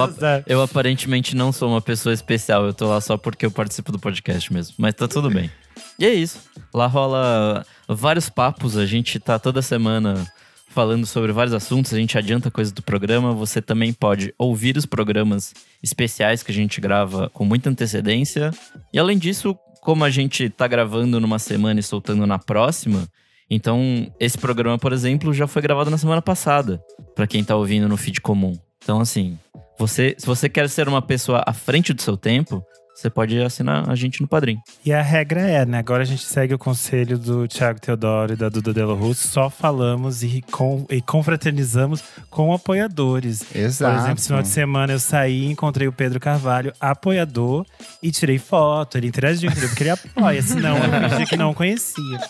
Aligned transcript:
eu 0.47 0.63
aparentemente 0.63 1.35
não 1.35 1.53
sou 1.53 1.69
uma 1.69 1.81
pessoa 1.81 2.13
especial, 2.13 2.67
eu 2.67 2.75
tô 2.75 2.89
lá 2.89 3.01
só 3.01 3.17
porque 3.17 3.47
eu 3.47 3.51
participo 3.51 3.93
do 3.93 3.99
podcast 3.99 4.53
mesmo. 4.53 4.75
Mas 4.79 4.95
tá 4.95 5.09
tudo 5.09 5.31
bem. 5.31 5.51
E 5.99 6.07
é 6.07 6.13
isso. 6.13 6.41
Lá 6.75 6.87
rola 6.87 7.65
vários 7.89 8.29
papos, 8.29 8.77
a 8.77 8.87
gente 8.87 9.19
tá 9.19 9.39
toda 9.39 9.63
semana 9.63 10.27
falando 10.69 11.07
sobre 11.07 11.33
vários 11.33 11.53
assuntos, 11.53 11.93
a 11.93 11.99
gente 11.99 12.17
adianta 12.17 12.51
coisas 12.51 12.73
do 12.73 12.83
programa. 12.83 13.33
Você 13.33 13.61
também 13.61 13.93
pode 13.93 14.35
ouvir 14.39 14.77
os 14.77 14.87
programas 14.87 15.53
especiais 15.83 16.43
que 16.43 16.51
a 16.51 16.55
gente 16.55 16.81
grava 16.81 17.29
com 17.31 17.45
muita 17.45 17.69
antecedência. 17.69 18.51
E 18.93 18.99
além 18.99 19.19
disso, 19.19 19.57
como 19.83 20.05
a 20.05 20.11
gente 20.11 20.49
tá 20.49 20.67
gravando 20.67 21.21
numa 21.21 21.39
semana 21.39 21.79
e 21.79 21.83
soltando 21.83 22.27
na 22.27 22.39
próxima, 22.39 23.07
então 23.55 24.11
esse 24.19 24.39
programa, 24.39 24.79
por 24.79 24.93
exemplo, 24.93 25.35
já 25.35 25.47
foi 25.47 25.61
gravado 25.61 25.91
na 25.91 25.99
semana 25.99 26.23
passada, 26.23 26.83
Pra 27.15 27.27
quem 27.27 27.45
tá 27.45 27.55
ouvindo 27.55 27.87
no 27.87 27.97
feed 27.99 28.23
comum. 28.23 28.59
Então, 28.83 28.99
assim, 28.99 29.39
você, 29.79 30.15
se 30.17 30.25
você 30.25 30.49
quer 30.49 30.67
ser 30.71 30.89
uma 30.89 31.03
pessoa 31.03 31.43
à 31.47 31.53
frente 31.53 31.93
do 31.93 32.01
seu 32.01 32.17
tempo, 32.17 32.65
você 32.95 33.09
pode 33.09 33.41
assinar 33.41 33.89
a 33.89 33.95
gente 33.95 34.21
no 34.21 34.29
Padrim. 34.29 34.59
E 34.85 34.93
a 34.93 35.03
regra 35.03 35.41
é, 35.41 35.65
né? 35.65 35.79
Agora 35.79 36.03
a 36.03 36.07
gente 36.07 36.25
segue 36.25 36.55
o 36.55 36.59
conselho 36.59 37.19
do 37.19 37.49
Thiago 37.49 37.81
Teodoro 37.81 38.35
e 38.35 38.37
da 38.37 38.49
Duda 38.49 38.73
Delo 38.73 38.95
Russo. 38.95 39.29
Só 39.29 39.49
falamos 39.49 40.23
e, 40.23 40.43
com, 40.51 40.87
e 40.91 41.01
confraternizamos 41.01 42.03
com 42.31 42.53
apoiadores. 42.53 43.45
Exato. 43.55 43.93
Por 43.93 43.99
exemplo, 44.01 44.19
esse 44.19 44.27
final 44.27 44.43
de 44.43 44.49
semana 44.49 44.93
eu 44.93 44.99
saí, 44.99 45.47
encontrei 45.47 45.89
o 45.89 45.93
Pedro 45.93 46.21
Carvalho, 46.21 46.73
apoiador, 46.81 47.67
e 48.03 48.11
tirei 48.11 48.39
foto. 48.39 48.99
Ele 48.99 49.09
interagiu, 49.09 49.51
entendeu? 49.51 49.69
Porque 49.69 49.83
ele 49.83 49.91
apoia, 49.91 50.43
senão 50.43 50.77
eu 50.77 51.11
fingi 51.11 51.27
que 51.27 51.37
não 51.37 51.55
conhecia. 51.55 52.21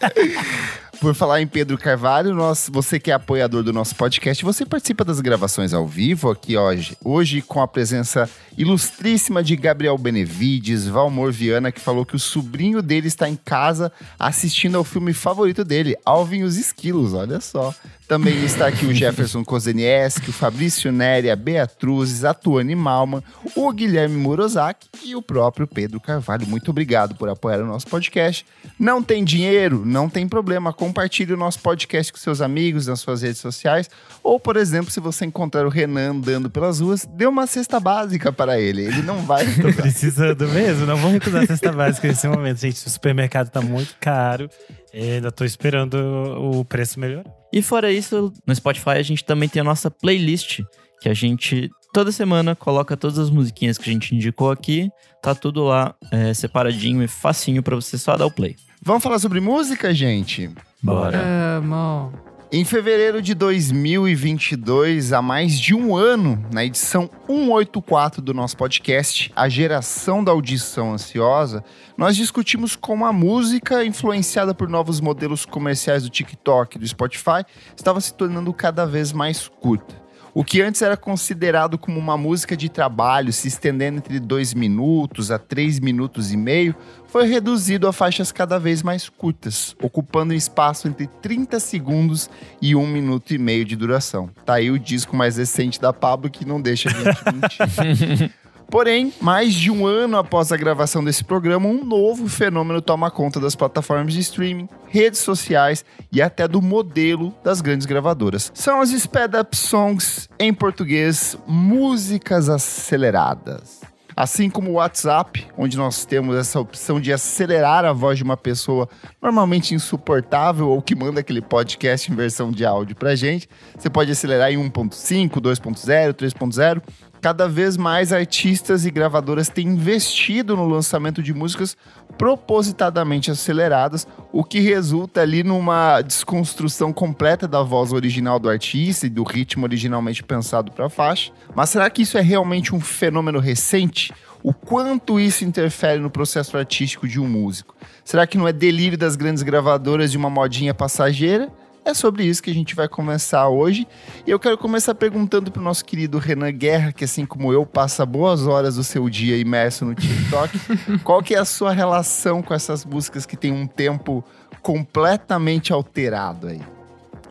Por 1.00 1.14
falar 1.14 1.40
em 1.40 1.46
Pedro 1.46 1.78
Carvalho, 1.78 2.34
nós, 2.34 2.68
você 2.70 3.00
que 3.00 3.10
é 3.10 3.14
apoiador 3.14 3.62
do 3.62 3.72
nosso 3.72 3.96
podcast, 3.96 4.44
você 4.44 4.66
participa 4.66 5.02
das 5.02 5.18
gravações 5.22 5.72
ao 5.72 5.86
vivo 5.86 6.30
aqui 6.30 6.58
hoje, 6.58 6.94
hoje 7.02 7.40
com 7.40 7.62
a 7.62 7.66
presença 7.66 8.28
ilustríssima 8.56 9.42
de 9.42 9.56
Gabriel 9.56 9.96
Benevides, 9.96 10.86
Valmor 10.86 11.32
Viana, 11.32 11.72
que 11.72 11.80
falou 11.80 12.04
que 12.04 12.14
o 12.14 12.18
sobrinho 12.18 12.82
dele 12.82 13.08
está 13.08 13.26
em 13.26 13.34
casa 13.34 13.90
assistindo 14.18 14.76
ao 14.76 14.84
filme 14.84 15.14
favorito 15.14 15.64
dele, 15.64 15.96
Alvin 16.04 16.40
e 16.40 16.44
os 16.44 16.58
Esquilos, 16.58 17.14
olha 17.14 17.40
só. 17.40 17.74
Também 18.10 18.44
está 18.44 18.66
aqui 18.66 18.86
o 18.86 18.92
Jefferson 18.92 19.44
Kozenieski, 19.44 20.30
o 20.30 20.32
Fabrício 20.32 20.90
Neri, 20.90 21.30
a 21.30 21.36
Beatruzes, 21.36 22.24
a 22.24 22.34
Tuane 22.34 22.74
Malman, 22.74 23.22
o 23.54 23.72
Guilherme 23.72 24.16
Morozaki 24.16 24.88
e 25.04 25.14
o 25.14 25.22
próprio 25.22 25.64
Pedro 25.64 26.00
Carvalho. 26.00 26.44
Muito 26.44 26.72
obrigado 26.72 27.14
por 27.14 27.28
apoiar 27.28 27.60
o 27.60 27.66
nosso 27.66 27.86
podcast. 27.86 28.44
Não 28.76 29.00
tem 29.00 29.22
dinheiro? 29.22 29.84
Não 29.86 30.08
tem 30.08 30.26
problema. 30.26 30.72
Compartilhe 30.72 31.34
o 31.34 31.36
nosso 31.36 31.60
podcast 31.60 32.12
com 32.12 32.18
seus 32.18 32.40
amigos 32.40 32.88
nas 32.88 32.98
suas 32.98 33.22
redes 33.22 33.38
sociais. 33.38 33.88
Ou, 34.24 34.40
por 34.40 34.56
exemplo, 34.56 34.90
se 34.90 34.98
você 34.98 35.24
encontrar 35.24 35.64
o 35.64 35.68
Renan 35.68 36.10
andando 36.10 36.50
pelas 36.50 36.80
ruas, 36.80 37.06
dê 37.14 37.28
uma 37.28 37.46
cesta 37.46 37.78
básica 37.78 38.32
para 38.32 38.58
ele. 38.58 38.86
Ele 38.86 39.02
não 39.02 39.18
vai. 39.18 39.46
Precisando 39.80 40.48
mesmo, 40.48 40.84
não 40.84 40.96
vou 40.96 41.12
recusar 41.12 41.44
a 41.44 41.46
cesta 41.46 41.70
básica 41.70 42.08
nesse 42.08 42.26
momento. 42.26 42.58
Gente, 42.58 42.84
o 42.84 42.90
supermercado 42.90 43.50
tá 43.50 43.62
muito 43.62 43.94
caro. 44.00 44.50
Eu 44.92 45.14
ainda 45.14 45.30
tô 45.30 45.44
esperando 45.44 45.94
o 45.94 46.64
preço 46.64 46.98
melhorar. 46.98 47.30
E 47.52 47.62
fora 47.62 47.92
isso, 47.92 48.32
no 48.46 48.54
Spotify 48.54 48.90
a 48.90 49.02
gente 49.02 49.24
também 49.24 49.48
tem 49.48 49.60
a 49.60 49.64
nossa 49.64 49.90
playlist, 49.90 50.60
que 51.00 51.08
a 51.08 51.14
gente 51.14 51.70
toda 51.92 52.12
semana 52.12 52.54
coloca 52.54 52.96
todas 52.96 53.18
as 53.18 53.30
musiquinhas 53.30 53.78
que 53.78 53.88
a 53.88 53.92
gente 53.92 54.14
indicou 54.14 54.50
aqui. 54.50 54.90
Tá 55.22 55.34
tudo 55.34 55.64
lá 55.64 55.94
é, 56.10 56.32
separadinho 56.34 57.02
e 57.02 57.08
facinho 57.08 57.62
pra 57.62 57.76
você 57.76 57.98
só 57.98 58.16
dar 58.16 58.26
o 58.26 58.30
play. 58.30 58.56
Vamos 58.82 59.02
falar 59.02 59.18
sobre 59.18 59.40
música, 59.40 59.92
gente? 59.92 60.50
Bora. 60.82 61.20
Amo. 61.58 62.29
Em 62.52 62.64
fevereiro 62.64 63.22
de 63.22 63.32
2022, 63.32 65.12
há 65.12 65.22
mais 65.22 65.56
de 65.56 65.72
um 65.72 65.94
ano, 65.94 66.44
na 66.52 66.64
edição 66.64 67.08
184 67.28 68.20
do 68.20 68.34
nosso 68.34 68.56
podcast, 68.56 69.30
A 69.36 69.48
Geração 69.48 70.24
da 70.24 70.32
Audição 70.32 70.92
Ansiosa, 70.92 71.62
nós 71.96 72.16
discutimos 72.16 72.74
como 72.74 73.06
a 73.06 73.12
música, 73.12 73.84
influenciada 73.84 74.52
por 74.52 74.68
novos 74.68 75.00
modelos 75.00 75.46
comerciais 75.46 76.02
do 76.02 76.10
TikTok 76.10 76.76
e 76.76 76.80
do 76.80 76.88
Spotify, 76.88 77.44
estava 77.76 78.00
se 78.00 78.12
tornando 78.14 78.52
cada 78.52 78.84
vez 78.84 79.12
mais 79.12 79.46
curta. 79.46 79.99
O 80.32 80.44
que 80.44 80.62
antes 80.62 80.80
era 80.82 80.96
considerado 80.96 81.76
como 81.76 81.98
uma 81.98 82.16
música 82.16 82.56
de 82.56 82.68
trabalho, 82.68 83.32
se 83.32 83.48
estendendo 83.48 83.98
entre 83.98 84.20
dois 84.20 84.54
minutos 84.54 85.30
a 85.30 85.38
três 85.38 85.80
minutos 85.80 86.32
e 86.32 86.36
meio, 86.36 86.74
foi 87.08 87.26
reduzido 87.26 87.88
a 87.88 87.92
faixas 87.92 88.30
cada 88.30 88.58
vez 88.58 88.82
mais 88.82 89.08
curtas, 89.08 89.74
ocupando 89.82 90.32
espaço 90.32 90.86
entre 90.86 91.08
30 91.20 91.58
segundos 91.58 92.30
e 92.62 92.76
um 92.76 92.86
minuto 92.86 93.34
e 93.34 93.38
meio 93.38 93.64
de 93.64 93.74
duração. 93.74 94.30
Tá 94.46 94.54
aí 94.54 94.70
o 94.70 94.78
disco 94.78 95.16
mais 95.16 95.36
recente 95.36 95.80
da 95.80 95.92
Pablo 95.92 96.30
que 96.30 96.44
não 96.44 96.60
deixa 96.60 96.88
a 96.88 96.92
gente 96.92 97.24
mentir. 97.32 98.32
Porém, 98.70 99.12
mais 99.20 99.52
de 99.52 99.68
um 99.68 99.84
ano 99.84 100.16
após 100.16 100.52
a 100.52 100.56
gravação 100.56 101.02
desse 101.02 101.24
programa, 101.24 101.68
um 101.68 101.84
novo 101.84 102.28
fenômeno 102.28 102.80
toma 102.80 103.10
conta 103.10 103.40
das 103.40 103.56
plataformas 103.56 104.12
de 104.14 104.20
streaming, 104.20 104.68
redes 104.86 105.18
sociais 105.18 105.84
e 106.12 106.22
até 106.22 106.46
do 106.46 106.62
modelo 106.62 107.34
das 107.42 107.60
grandes 107.60 107.84
gravadoras. 107.84 108.52
São 108.54 108.80
as 108.80 108.90
sped 108.90 109.36
up 109.36 109.56
songs, 109.56 110.28
em 110.38 110.54
português, 110.54 111.36
músicas 111.48 112.48
aceleradas. 112.48 113.80
Assim 114.16 114.50
como 114.50 114.70
o 114.70 114.74
WhatsApp, 114.74 115.46
onde 115.56 115.76
nós 115.76 116.04
temos 116.04 116.36
essa 116.36 116.60
opção 116.60 117.00
de 117.00 117.12
acelerar 117.12 117.84
a 117.84 117.92
voz 117.92 118.18
de 118.18 118.22
uma 118.22 118.36
pessoa 118.36 118.88
normalmente 119.20 119.74
insuportável 119.74 120.68
ou 120.68 120.82
que 120.82 120.94
manda 120.94 121.20
aquele 121.20 121.40
podcast 121.40 122.12
em 122.12 122.14
versão 122.14 122.52
de 122.52 122.64
áudio 122.64 122.94
pra 122.94 123.16
gente, 123.16 123.48
você 123.76 123.88
pode 123.88 124.12
acelerar 124.12 124.52
em 124.52 124.58
1.5, 124.58 125.40
2.0, 125.40 126.12
3.0 126.12 126.82
cada 127.20 127.46
vez 127.46 127.76
mais 127.76 128.12
artistas 128.12 128.86
e 128.86 128.90
gravadoras 128.90 129.48
têm 129.48 129.68
investido 129.68 130.56
no 130.56 130.66
lançamento 130.66 131.22
de 131.22 131.34
músicas 131.34 131.76
propositadamente 132.16 133.30
aceleradas, 133.30 134.06
o 134.32 134.42
que 134.42 134.60
resulta 134.60 135.20
ali 135.20 135.42
numa 135.42 136.00
desconstrução 136.02 136.92
completa 136.92 137.46
da 137.46 137.62
voz 137.62 137.92
original 137.92 138.38
do 138.38 138.48
artista 138.48 139.06
e 139.06 139.10
do 139.10 139.22
ritmo 139.22 139.64
originalmente 139.64 140.22
pensado 140.22 140.72
para 140.72 140.86
a 140.86 140.90
faixa. 140.90 141.32
Mas 141.54 141.70
será 141.70 141.88
que 141.90 142.02
isso 142.02 142.16
é 142.18 142.20
realmente 142.20 142.74
um 142.74 142.80
fenômeno 142.80 143.38
recente? 143.38 144.12
O 144.42 144.54
quanto 144.54 145.20
isso 145.20 145.44
interfere 145.44 146.00
no 146.00 146.10
processo 146.10 146.56
artístico 146.56 147.06
de 147.06 147.20
um 147.20 147.28
músico? 147.28 147.74
Será 148.02 148.26
que 148.26 148.38
não 148.38 148.48
é 148.48 148.52
delírio 148.52 148.96
das 148.96 149.14
grandes 149.14 149.42
gravadoras 149.42 150.10
de 150.10 150.16
uma 150.16 150.30
modinha 150.30 150.72
passageira? 150.72 151.52
É 151.84 151.94
sobre 151.94 152.24
isso 152.24 152.42
que 152.42 152.50
a 152.50 152.54
gente 152.54 152.74
vai 152.74 152.88
começar 152.88 153.48
hoje. 153.48 153.86
E 154.26 154.30
eu 154.30 154.38
quero 154.38 154.58
começar 154.58 154.94
perguntando 154.94 155.50
para 155.50 155.60
o 155.60 155.64
nosso 155.64 155.84
querido 155.84 156.18
Renan 156.18 156.52
Guerra, 156.52 156.92
que 156.92 157.04
assim 157.04 157.24
como 157.24 157.52
eu, 157.52 157.64
passa 157.64 158.04
boas 158.04 158.46
horas 158.46 158.76
do 158.76 158.84
seu 158.84 159.08
dia 159.08 159.36
imerso 159.36 159.84
no 159.84 159.94
TikTok. 159.94 160.58
qual 161.02 161.22
que 161.22 161.34
é 161.34 161.38
a 161.38 161.44
sua 161.44 161.72
relação 161.72 162.42
com 162.42 162.52
essas 162.52 162.84
músicas 162.84 163.24
que 163.24 163.36
tem 163.36 163.52
um 163.52 163.66
tempo 163.66 164.22
completamente 164.60 165.72
alterado 165.72 166.48
aí? 166.48 166.60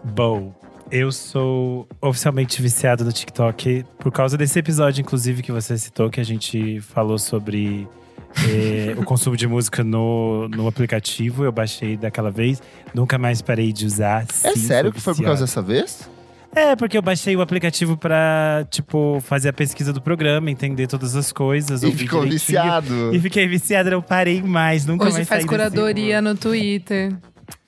Bom, 0.04 0.54
eu 0.92 1.12
sou 1.12 1.88
oficialmente 2.02 2.62
viciado 2.62 3.06
no 3.06 3.12
TikTok 3.12 3.86
por 4.00 4.12
causa 4.12 4.36
desse 4.36 4.58
episódio, 4.58 5.02
inclusive, 5.02 5.44
que 5.44 5.52
você 5.52 5.78
citou, 5.78 6.10
que 6.10 6.20
a 6.20 6.26
gente 6.26 6.82
falou 6.82 7.20
sobre 7.20 7.88
é, 8.48 8.96
o 8.98 9.04
consumo 9.04 9.36
de 9.36 9.48
música 9.48 9.84
no, 9.84 10.48
no 10.50 10.68
aplicativo. 10.68 11.44
Eu 11.44 11.52
baixei 11.52 11.98
daquela 11.98 12.32
vez, 12.32 12.62
nunca 12.94 13.18
mais 13.18 13.42
parei 13.42 13.72
de 13.74 13.86
usar. 13.86 14.26
É 14.44 14.54
Sim, 14.54 14.60
sério 14.60 14.92
que 14.92 15.02
foi 15.02 15.16
por 15.16 15.24
causa 15.24 15.42
dessa 15.42 15.62
vez? 15.62 16.10
É, 16.56 16.76
porque 16.76 16.98
eu 16.98 17.02
baixei 17.02 17.36
o 17.36 17.42
aplicativo 17.42 17.96
pra, 17.96 18.66
tipo, 18.72 19.22
fazer 19.22 19.50
a 19.50 19.54
pesquisa 19.54 19.94
do 19.94 20.02
programa, 20.02 20.50
entender 20.50 20.88
todas 20.88 21.16
as 21.16 21.32
coisas. 21.32 21.84
E 21.84 21.92
ficou 21.92 22.24
direitinho. 22.24 22.32
viciado. 22.32 23.16
E 23.16 23.20
fiquei 23.20 23.48
viciado, 23.48 23.90
eu 23.90 24.02
parei 24.02 24.42
mais, 24.42 24.86
nunca 24.86 25.06
Hoje 25.06 25.14
mais 25.14 25.28
faz 25.28 25.44
saí 25.44 25.48
desse 25.48 25.70
curadoria 25.70 26.22
no 26.22 26.36
Twitter. 26.36 27.16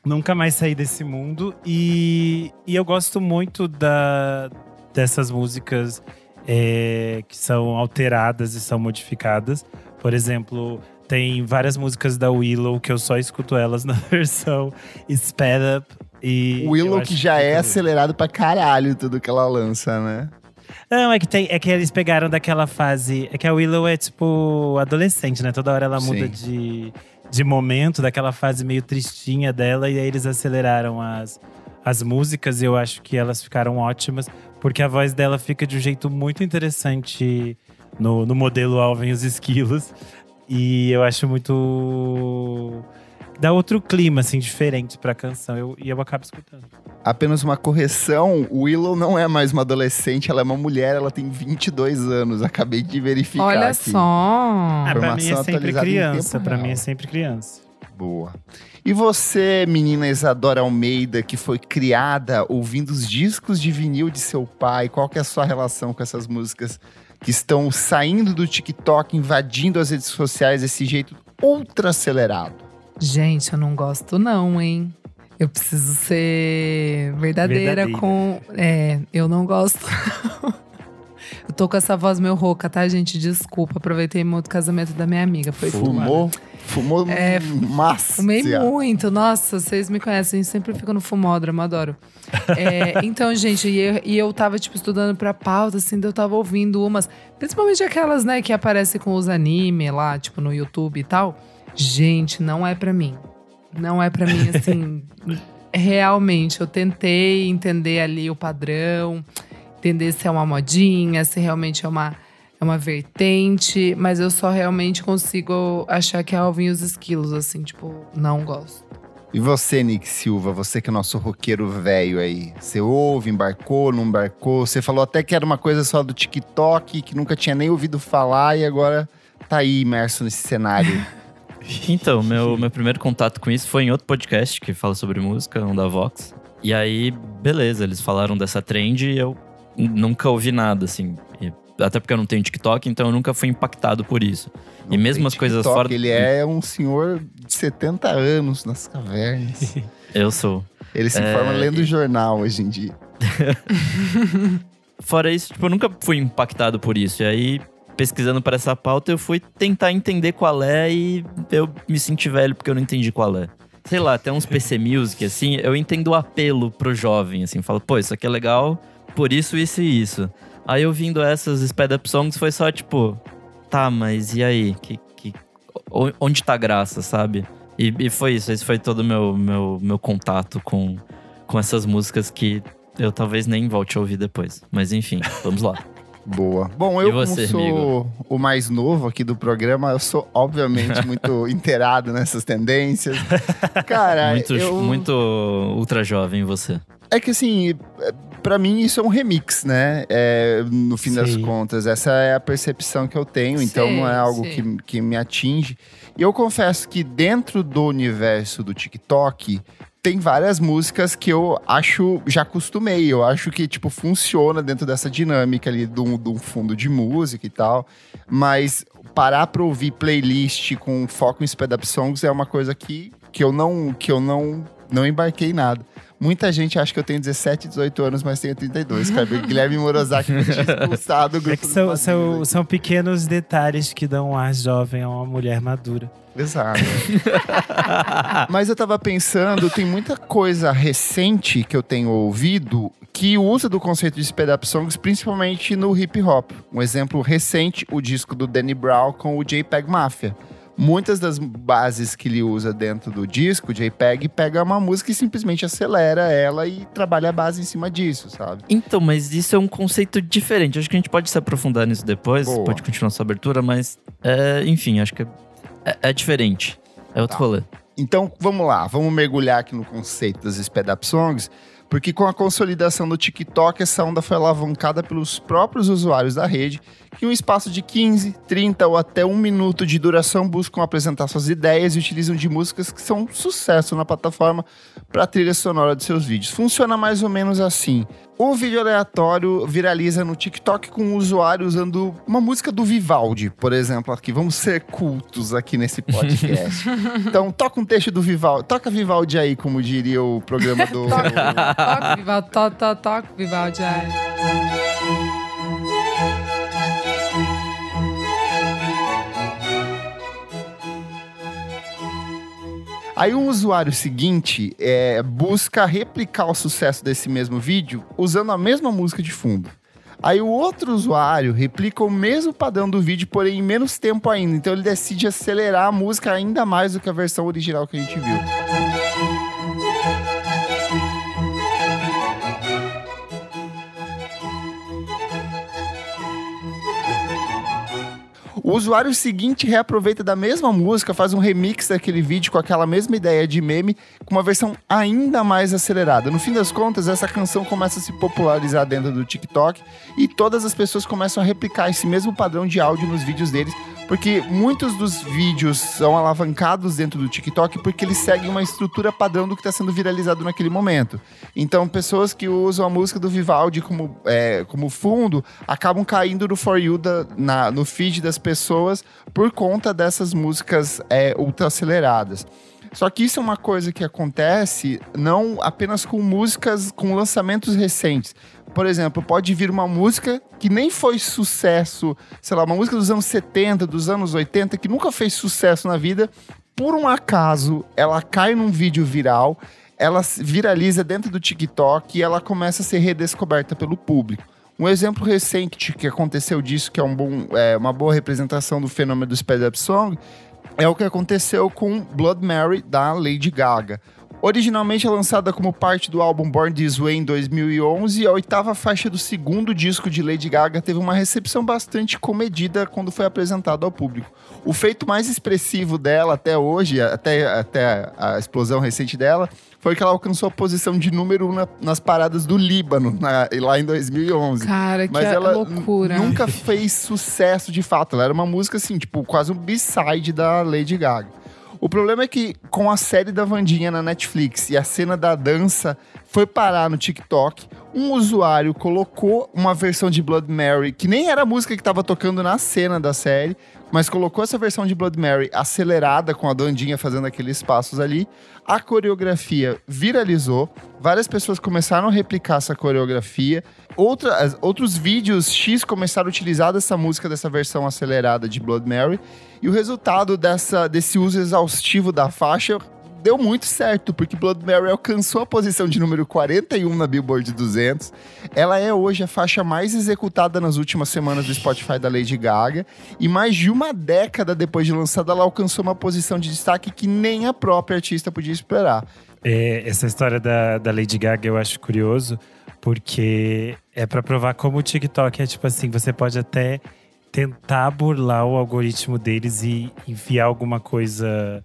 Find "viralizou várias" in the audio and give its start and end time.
449.87-451.27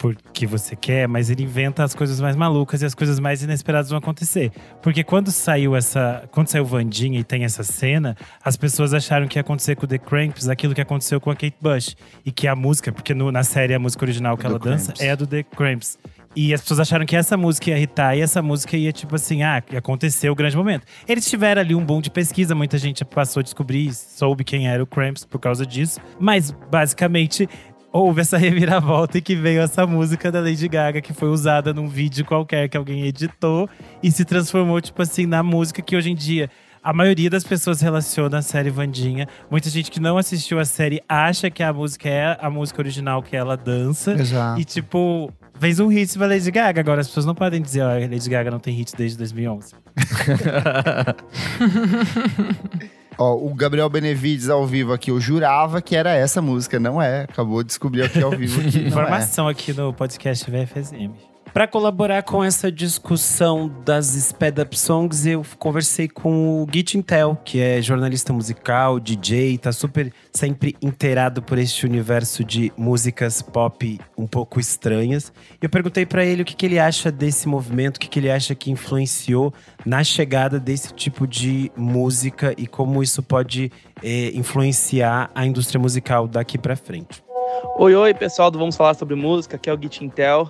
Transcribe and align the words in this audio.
porque 0.00 0.46
você 0.46 0.74
quer, 0.74 1.06
mas 1.06 1.28
ele 1.28 1.42
inventa 1.42 1.84
as 1.84 1.94
coisas 1.94 2.18
mais 2.22 2.34
malucas 2.34 2.80
e 2.80 2.86
as 2.86 2.94
coisas 2.94 3.20
mais 3.20 3.42
inesperadas 3.42 3.90
vão 3.90 3.98
acontecer. 3.98 4.50
Porque 4.80 5.04
quando 5.04 5.30
saiu 5.30 5.76
essa. 5.76 6.26
Quando 6.32 6.48
saiu 6.48 6.64
Vandinha 6.64 7.20
e 7.20 7.22
tem 7.24 7.44
essa 7.44 7.62
cena, 7.62 8.16
as 8.42 8.56
pessoas 8.56 8.94
acharam 8.94 9.28
que 9.28 9.36
ia 9.38 9.42
acontecer 9.42 9.76
com 9.76 9.84
o 9.84 9.86
The 9.86 9.98
Cramps 9.98 10.48
aquilo 10.48 10.74
que 10.74 10.80
aconteceu 10.80 11.20
com 11.20 11.30
a 11.30 11.34
Kate 11.34 11.56
Bush. 11.60 11.94
E 12.24 12.32
que 12.32 12.48
a 12.48 12.56
música, 12.56 12.90
porque 12.90 13.12
no- 13.12 13.30
na 13.30 13.42
série 13.44 13.74
a 13.74 13.78
música 13.78 14.02
original 14.02 14.38
que 14.38 14.44
Do 14.44 14.48
ela 14.48 14.58
dança 14.58 14.86
Cramps. 14.86 15.02
é 15.02 15.10
a 15.10 15.14
do 15.14 15.26
The 15.26 15.42
Cramps. 15.42 15.98
E 16.34 16.54
as 16.54 16.60
pessoas 16.62 16.78
acharam 16.80 17.04
que 17.04 17.16
essa 17.16 17.36
música 17.36 17.70
ia 17.70 17.76
irritar 17.76 18.16
e 18.16 18.20
essa 18.20 18.40
música 18.40 18.76
ia, 18.76 18.92
tipo 18.92 19.16
assim, 19.16 19.42
ah, 19.42 19.60
ia 19.70 19.80
acontecer 19.80 20.30
o 20.30 20.34
grande 20.34 20.56
momento. 20.56 20.86
Eles 21.08 21.28
tiveram 21.28 21.60
ali 21.60 21.74
um 21.74 21.84
boom 21.84 22.00
de 22.00 22.08
pesquisa, 22.08 22.54
muita 22.54 22.78
gente 22.78 23.04
passou 23.04 23.40
a 23.40 23.42
descobrir, 23.42 23.92
soube 23.92 24.44
quem 24.44 24.68
era 24.68 24.80
o 24.80 24.86
Cramps 24.86 25.24
por 25.24 25.40
causa 25.40 25.66
disso. 25.66 25.98
Mas, 26.20 26.52
basicamente, 26.70 27.48
houve 27.92 28.20
essa 28.20 28.38
reviravolta 28.38 29.18
e 29.18 29.20
que 29.20 29.34
veio 29.34 29.60
essa 29.60 29.86
música 29.86 30.30
da 30.30 30.40
Lady 30.40 30.68
Gaga, 30.68 31.00
que 31.00 31.12
foi 31.12 31.28
usada 31.28 31.72
num 31.72 31.88
vídeo 31.88 32.24
qualquer 32.24 32.68
que 32.68 32.76
alguém 32.76 33.04
editou 33.04 33.68
e 34.02 34.10
se 34.10 34.24
transformou, 34.24 34.80
tipo 34.80 35.00
assim, 35.02 35.26
na 35.26 35.42
música 35.42 35.82
que 35.82 35.96
hoje 35.96 36.10
em 36.10 36.14
dia. 36.14 36.50
A 36.82 36.94
maioria 36.94 37.28
das 37.28 37.44
pessoas 37.44 37.82
relaciona 37.82 38.38
a 38.38 38.42
série 38.42 38.70
Vandinha. 38.70 39.28
Muita 39.50 39.68
gente 39.68 39.90
que 39.90 40.00
não 40.00 40.16
assistiu 40.16 40.58
a 40.58 40.64
série 40.64 41.02
acha 41.06 41.50
que 41.50 41.62
a 41.62 41.74
música 41.74 42.08
é 42.08 42.38
a 42.40 42.48
música 42.48 42.80
original 42.80 43.22
que 43.22 43.36
ela 43.36 43.54
dança. 43.54 44.12
Exato. 44.12 44.58
E, 44.58 44.64
tipo, 44.64 45.30
fez 45.58 45.78
um 45.78 45.88
hit 45.88 46.16
pra 46.16 46.26
Lady 46.26 46.50
Gaga. 46.50 46.80
Agora 46.80 47.02
as 47.02 47.08
pessoas 47.08 47.26
não 47.26 47.34
podem 47.34 47.60
dizer, 47.60 47.82
ó, 47.82 47.88
Lady 47.88 48.30
Gaga 48.30 48.50
não 48.50 48.58
tem 48.58 48.74
hit 48.74 48.96
desde 48.96 49.18
2011. 49.18 49.74
Ó, 53.20 53.34
o 53.34 53.54
Gabriel 53.54 53.90
Benevides 53.90 54.48
ao 54.48 54.66
vivo 54.66 54.94
aqui, 54.94 55.10
eu 55.10 55.20
jurava 55.20 55.82
que 55.82 55.94
era 55.94 56.14
essa 56.14 56.40
música, 56.40 56.80
não 56.80 57.02
é. 57.02 57.24
Acabou 57.24 57.62
de 57.62 57.66
descobrir 57.66 58.02
aqui 58.02 58.22
ao 58.22 58.30
vivo 58.30 58.62
que 58.62 58.78
não 58.80 58.84
é. 58.84 58.88
Informação 58.88 59.46
aqui 59.46 59.74
no 59.74 59.92
podcast 59.92 60.50
VFSM. 60.50 61.29
Para 61.52 61.66
colaborar 61.66 62.22
com 62.22 62.44
essa 62.44 62.70
discussão 62.70 63.68
das 63.84 64.14
sped 64.14 64.60
up 64.60 64.78
songs, 64.78 65.26
eu 65.26 65.44
conversei 65.58 66.08
com 66.08 66.62
o 66.62 66.66
Git 66.72 66.96
Intel, 66.96 67.36
que 67.44 67.60
é 67.60 67.82
jornalista 67.82 68.32
musical, 68.32 69.00
DJ, 69.00 69.58
tá 69.58 69.72
super 69.72 70.12
sempre 70.32 70.76
inteirado 70.80 71.42
por 71.42 71.58
este 71.58 71.84
universo 71.84 72.44
de 72.44 72.72
músicas 72.76 73.42
pop 73.42 73.98
um 74.16 74.28
pouco 74.28 74.60
estranhas. 74.60 75.32
Eu 75.60 75.68
perguntei 75.68 76.06
para 76.06 76.24
ele 76.24 76.42
o 76.42 76.44
que, 76.44 76.54
que 76.54 76.66
ele 76.66 76.78
acha 76.78 77.10
desse 77.10 77.48
movimento, 77.48 77.96
o 77.96 78.00
que, 78.00 78.06
que 78.06 78.20
ele 78.20 78.30
acha 78.30 78.54
que 78.54 78.70
influenciou 78.70 79.52
na 79.84 80.04
chegada 80.04 80.60
desse 80.60 80.94
tipo 80.94 81.26
de 81.26 81.72
música 81.76 82.54
e 82.56 82.64
como 82.68 83.02
isso 83.02 83.24
pode 83.24 83.72
eh, 84.04 84.30
influenciar 84.34 85.28
a 85.34 85.44
indústria 85.44 85.80
musical 85.80 86.28
daqui 86.28 86.56
para 86.56 86.76
frente. 86.76 87.24
Oi, 87.76 87.92
oi, 87.92 88.14
pessoal 88.14 88.52
do 88.52 88.58
Vamos 88.58 88.76
Falar 88.76 88.94
Sobre 88.94 89.16
Música, 89.16 89.56
aqui 89.56 89.68
é 89.68 89.74
o 89.74 89.80
Git 89.80 90.04
Intel. 90.04 90.48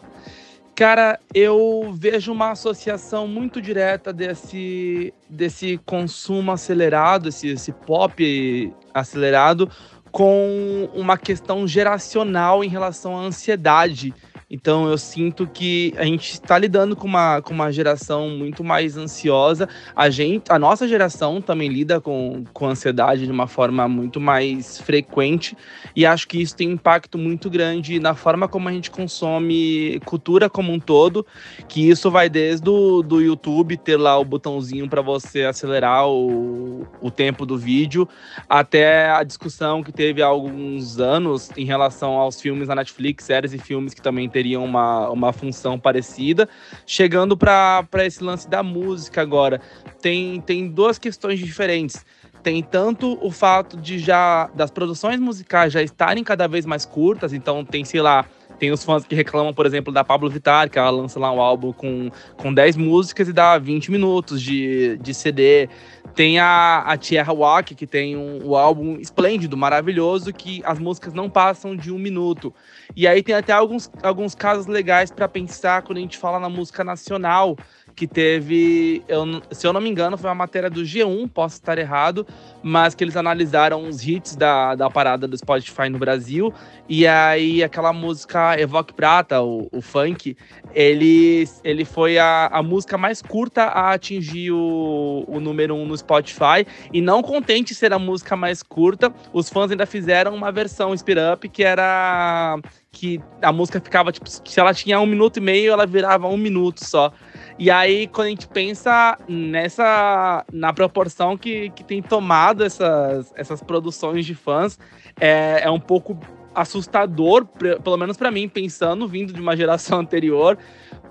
Cara, 0.75 1.21
eu 1.35 1.93
vejo 1.95 2.33
uma 2.33 2.53
associação 2.53 3.29
muito 3.29 3.61
direta 3.61 4.13
desse, 4.13 5.13
desse 5.29 5.79
consumo 5.85 6.53
acelerado, 6.53 7.29
esse, 7.29 7.49
esse 7.49 7.71
pop 7.73 8.73
acelerado, 8.95 9.71
com 10.11 10.89
uma 10.95 11.17
questão 11.19 11.67
geracional 11.69 12.65
em 12.65 12.69
relação 12.69 13.17
à 13.17 13.21
ansiedade. 13.21 14.15
Então 14.51 14.89
eu 14.89 14.99
sinto 14.99 15.47
que 15.47 15.95
a 15.97 16.05
gente 16.05 16.33
está 16.33 16.59
lidando 16.59 16.97
com 16.97 17.07
uma, 17.07 17.41
com 17.41 17.55
uma 17.55 17.71
geração 17.71 18.29
muito 18.31 18.65
mais 18.65 18.97
ansiosa. 18.97 19.69
A 19.95 20.11
gente, 20.11 20.51
a 20.51 20.59
nossa 20.59 20.89
geração 20.89 21.41
também 21.41 21.69
lida 21.69 22.01
com, 22.01 22.43
com 22.53 22.67
ansiedade 22.67 23.27
de 23.27 23.31
uma 23.31 23.47
forma 23.47 23.87
muito 23.87 24.21
mais 24.21 24.81
frequente. 24.81 25.57
E 25.95 26.05
acho 26.05 26.27
que 26.27 26.43
isso 26.43 26.57
tem 26.57 26.69
um 26.69 26.73
impacto 26.73 27.17
muito 27.17 27.49
grande 27.49 28.01
na 28.01 28.15
forma 28.15 28.49
como 28.49 28.69
a 28.69 28.73
gente 28.73 28.91
consome 28.91 30.01
cultura 30.05 30.51
como 30.51 30.73
um 30.73 30.81
todo. 30.81 31.25
Que 31.69 31.89
isso 31.89 32.11
vai 32.11 32.29
desde 32.29 32.69
o 32.69 33.03
do 33.03 33.21
YouTube 33.21 33.77
ter 33.77 33.97
lá 33.97 34.19
o 34.19 34.25
botãozinho 34.25 34.89
para 34.89 35.01
você 35.01 35.45
acelerar 35.45 36.09
o, 36.09 36.87
o 37.01 37.11
tempo 37.11 37.47
do 37.47 37.57
vídeo, 37.57 38.09
até 38.49 39.11
a 39.11 39.23
discussão 39.23 39.83
que 39.83 39.93
teve 39.93 40.23
há 40.23 40.27
alguns 40.27 40.99
anos 40.99 41.51
em 41.57 41.65
relação 41.65 42.13
aos 42.15 42.41
filmes 42.41 42.69
na 42.69 42.75
Netflix, 42.75 43.25
séries 43.25 43.53
e 43.53 43.59
filmes 43.59 43.95
que 43.95 44.03
também 44.03 44.29
teriam 44.41 44.65
uma, 44.65 45.11
uma 45.11 45.33
função 45.33 45.79
parecida. 45.79 46.49
Chegando 46.87 47.37
para 47.37 47.87
esse 47.99 48.25
lance 48.25 48.49
da 48.49 48.63
música 48.63 49.21
agora, 49.21 49.61
tem, 50.01 50.41
tem 50.41 50.67
duas 50.69 50.99
questões 50.99 51.39
diferentes 51.39 52.05
tem 52.43 52.63
tanto 52.63 53.19
o 53.21 53.31
fato 53.31 53.77
de 53.77 53.99
já 53.99 54.49
das 54.55 54.71
produções 54.71 55.21
musicais 55.21 55.75
já 55.75 55.83
estarem 55.83 56.25
cada 56.25 56.49
vez 56.49 56.65
mais 56.65 56.87
curtas, 56.87 57.35
então 57.35 57.63
tem, 57.63 57.85
sei 57.85 58.01
lá, 58.01 58.25
tem 58.59 58.71
os 58.71 58.85
fãs 58.85 59.05
que 59.05 59.15
reclamam, 59.15 59.53
por 59.53 59.67
exemplo, 59.67 59.93
da 59.93 60.05
Pablo 60.05 60.29
Vittar, 60.29 60.71
que 60.71 60.79
ela 60.79 60.91
lança 60.91 61.19
lá 61.19 61.33
um 61.33 61.41
álbum 61.41 61.73
com, 61.73 62.11
com 62.37 62.53
10 62.53 62.77
músicas 62.77 63.29
e 63.29 63.33
dá 63.33 63.59
20 63.59 63.91
minutos 63.91 64.41
de, 64.41 64.99
de 64.99 65.15
CD. 65.15 65.69
Tem 66.15 66.39
a, 66.39 66.81
a 66.81 66.97
Tierra 66.97 67.33
Walk, 67.33 67.75
que 67.75 67.87
tem 67.87 68.17
um, 68.17 68.49
um 68.49 68.57
álbum 68.57 68.97
esplêndido, 68.97 69.57
maravilhoso, 69.57 70.33
que 70.33 70.63
as 70.65 70.79
músicas 70.79 71.13
não 71.13 71.31
passam 71.31 71.77
de 71.77 71.93
um 71.93 71.99
minuto. 71.99 72.53
E 72.97 73.07
aí 73.07 73.23
tem 73.23 73.35
até 73.35 73.53
alguns, 73.53 73.91
alguns 74.03 74.35
casos 74.35 74.67
legais 74.67 75.11
para 75.11 75.29
pensar 75.29 75.83
quando 75.83 75.99
a 75.99 76.01
gente 76.01 76.19
fala 76.19 76.41
na 76.41 76.49
música 76.49 76.83
nacional, 76.83 77.57
que 78.01 78.07
teve, 78.07 79.05
eu, 79.07 79.43
se 79.51 79.67
eu 79.67 79.75
não 79.75 79.81
me 79.81 79.91
engano, 79.91 80.17
foi 80.17 80.31
uma 80.31 80.35
matéria 80.35 80.71
do 80.71 80.81
G1, 80.81 81.29
posso 81.29 81.57
estar 81.57 81.77
errado, 81.77 82.27
mas 82.63 82.95
que 82.95 83.05
eles 83.05 83.15
analisaram 83.15 83.87
os 83.87 84.03
hits 84.09 84.35
da, 84.35 84.75
da 84.75 84.89
parada 84.89 85.29
do 85.29 85.37
Spotify 85.37 85.91
no 85.91 85.99
Brasil, 85.99 86.51
e 86.89 87.07
aí 87.07 87.63
aquela 87.63 87.93
música 87.93 88.59
Evoque 88.59 88.95
Prata, 88.95 89.43
o, 89.43 89.69
o 89.71 89.83
funk, 89.83 90.35
ele, 90.73 91.47
ele 91.63 91.85
foi 91.85 92.17
a, 92.17 92.47
a 92.47 92.63
música 92.63 92.97
mais 92.97 93.21
curta 93.21 93.65
a 93.65 93.93
atingir 93.93 94.51
o, 94.51 95.27
o 95.29 95.39
número 95.39 95.75
1 95.75 95.83
um 95.83 95.85
no 95.85 95.99
Spotify, 95.99 96.67
e 96.91 97.03
não 97.03 97.23
contente 97.23 97.75
ser 97.75 97.93
a 97.93 97.99
música 97.99 98.35
mais 98.35 98.63
curta, 98.63 99.13
os 99.31 99.51
fãs 99.51 99.71
ainda 99.71 99.85
fizeram 99.85 100.35
uma 100.35 100.51
versão 100.51 100.97
Speed 100.97 101.19
Up 101.35 101.47
que 101.51 101.63
era 101.63 102.59
que 102.93 103.21
a 103.41 103.53
música 103.53 103.81
ficava, 103.81 104.11
tipo, 104.11 104.29
se 104.29 104.59
ela 104.59 104.75
tinha 104.75 104.99
um 105.01 105.07
minuto 105.07 105.37
e 105.37 105.41
meio, 105.41 105.73
ela 105.73 105.87
virava 105.87 106.27
um 106.27 106.37
minuto 106.37 106.85
só. 106.85 107.13
E 107.61 107.71
aí, 107.71 108.07
quando 108.07 108.29
a 108.29 108.31
gente 108.31 108.49
pensa 108.49 109.19
nessa. 109.29 110.47
na 110.51 110.73
proporção 110.73 111.37
que, 111.37 111.69
que 111.69 111.85
tem 111.85 112.01
tomado 112.01 112.65
essas, 112.65 113.31
essas 113.37 113.63
produções 113.63 114.25
de 114.25 114.35
fãs, 114.35 114.79
é, 115.21 115.61
é 115.65 115.71
um 115.71 115.79
pouco 115.79 116.19
assustador, 116.55 117.45
pelo 117.45 117.99
menos 117.99 118.17
para 118.17 118.31
mim, 118.31 118.49
pensando, 118.49 119.07
vindo 119.07 119.35
de 119.35 119.43
uma 119.43 119.55
geração 119.59 120.01
anterior, 120.01 120.57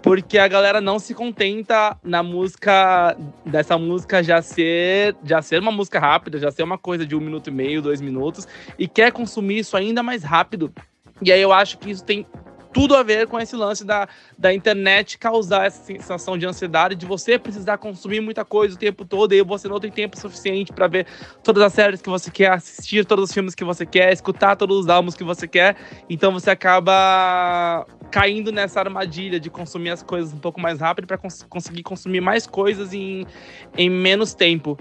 porque 0.02 0.40
a 0.40 0.48
galera 0.48 0.82
não 0.82 0.98
se 0.98 1.14
contenta 1.14 1.96
na 2.04 2.24
música, 2.24 3.16
dessa 3.46 3.78
música 3.78 4.24
já 4.24 4.42
ser, 4.42 5.16
já 5.24 5.44
ser 5.44 5.62
uma 5.62 5.72
música 5.72 6.00
rápida, 6.00 6.40
já 6.40 6.50
ser 6.50 6.64
uma 6.64 6.80
coisa 6.80 7.06
de 7.06 7.16
um 7.16 7.20
minuto 7.20 7.50
e 7.50 7.52
meio, 7.52 7.80
dois 7.80 8.02
minutos, 8.02 8.48
e 8.76 8.88
quer 8.88 9.12
consumir 9.12 9.60
isso 9.60 9.78
ainda 9.78 10.02
mais 10.02 10.24
rápido. 10.24 10.74
E 11.22 11.32
aí 11.32 11.42
eu 11.44 11.54
acho 11.54 11.78
que 11.78 11.92
isso 11.92 12.04
tem 12.04 12.26
tudo 12.71 12.95
a 12.95 13.03
ver 13.03 13.27
com 13.27 13.39
esse 13.39 13.55
lance 13.55 13.84
da, 13.84 14.08
da 14.38 14.53
internet 14.53 15.17
causar 15.17 15.65
essa 15.65 15.84
sensação 15.84 16.38
de 16.38 16.45
ansiedade, 16.45 16.95
de 16.95 17.05
você 17.05 17.39
precisar 17.39 17.77
consumir 17.77 18.21
muita 18.21 18.45
coisa 18.45 18.75
o 18.75 18.77
tempo 18.77 19.03
todo 19.05 19.34
e 19.34 19.41
você 19.43 19.67
não 19.67 19.79
tem 19.79 19.91
tempo 19.91 20.17
suficiente 20.19 20.71
para 20.71 20.88
ver 20.88 21.08
todas 21.43 21.63
as 21.63 21.73
séries 21.73 22.01
que 22.01 22.10
você 22.10 22.29
quer, 22.29 22.51
assistir 22.51 23.05
todos 23.05 23.25
os 23.25 23.34
filmes 23.34 23.55
que 23.55 23.63
você 23.63 23.86
quer, 23.86 24.13
escutar 24.13 24.55
todos 24.55 24.77
os 24.79 24.89
álbuns 24.89 25.15
que 25.15 25.23
você 25.23 25.47
quer. 25.47 25.75
Então 26.10 26.32
você 26.32 26.51
acaba 26.51 27.86
caindo 28.12 28.51
nessa 28.51 28.79
armadilha 28.79 29.39
de 29.39 29.49
consumir 29.49 29.91
as 29.91 30.03
coisas 30.03 30.34
um 30.34 30.39
pouco 30.39 30.60
mais 30.60 30.79
rápido 30.79 31.08
para 31.08 31.17
cons 31.17 31.43
conseguir 31.49 31.84
consumir 31.84 32.21
mais 32.21 32.45
coisas 32.45 32.93
em, 32.93 33.25
em 33.77 33.89
menos 33.89 34.34
tempo. 34.34 34.77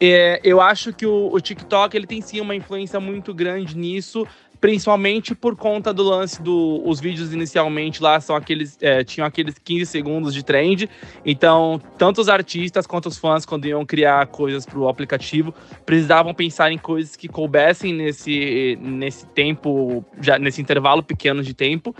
É, 0.00 0.40
eu 0.44 0.60
acho 0.60 0.92
que 0.92 1.04
o, 1.04 1.28
o 1.32 1.40
TikTok 1.40 1.96
ele 1.96 2.06
tem 2.06 2.20
sim 2.20 2.40
uma 2.40 2.54
influência 2.54 3.00
muito 3.00 3.34
grande 3.34 3.76
nisso, 3.76 4.26
principalmente 4.60 5.34
por 5.34 5.56
conta 5.56 5.92
do 5.92 6.02
lance 6.02 6.42
dos 6.42 6.98
do, 6.98 7.02
vídeos 7.02 7.32
inicialmente 7.32 8.02
lá 8.02 8.20
são 8.20 8.34
aqueles 8.34 8.76
é, 8.80 9.04
tinham 9.04 9.26
aqueles 9.26 9.56
15 9.58 9.86
segundos 9.86 10.34
de 10.34 10.44
trend. 10.44 10.88
Então 11.24 11.80
tanto 11.96 12.20
os 12.20 12.28
artistas 12.28 12.86
quanto 12.86 13.06
os 13.06 13.18
fãs 13.18 13.44
quando 13.44 13.66
iam 13.66 13.84
criar 13.84 14.26
coisas 14.26 14.66
para 14.66 14.78
o 14.78 14.88
aplicativo 14.88 15.54
precisavam 15.86 16.34
pensar 16.34 16.72
em 16.72 16.78
coisas 16.78 17.16
que 17.16 17.28
coubessem 17.28 17.92
nesse 17.92 18.78
nesse 18.80 19.26
tempo 19.26 20.04
já 20.20 20.38
nesse 20.38 20.60
intervalo 20.60 21.02
pequeno 21.02 21.42
de 21.42 21.54
tempo 21.54 21.94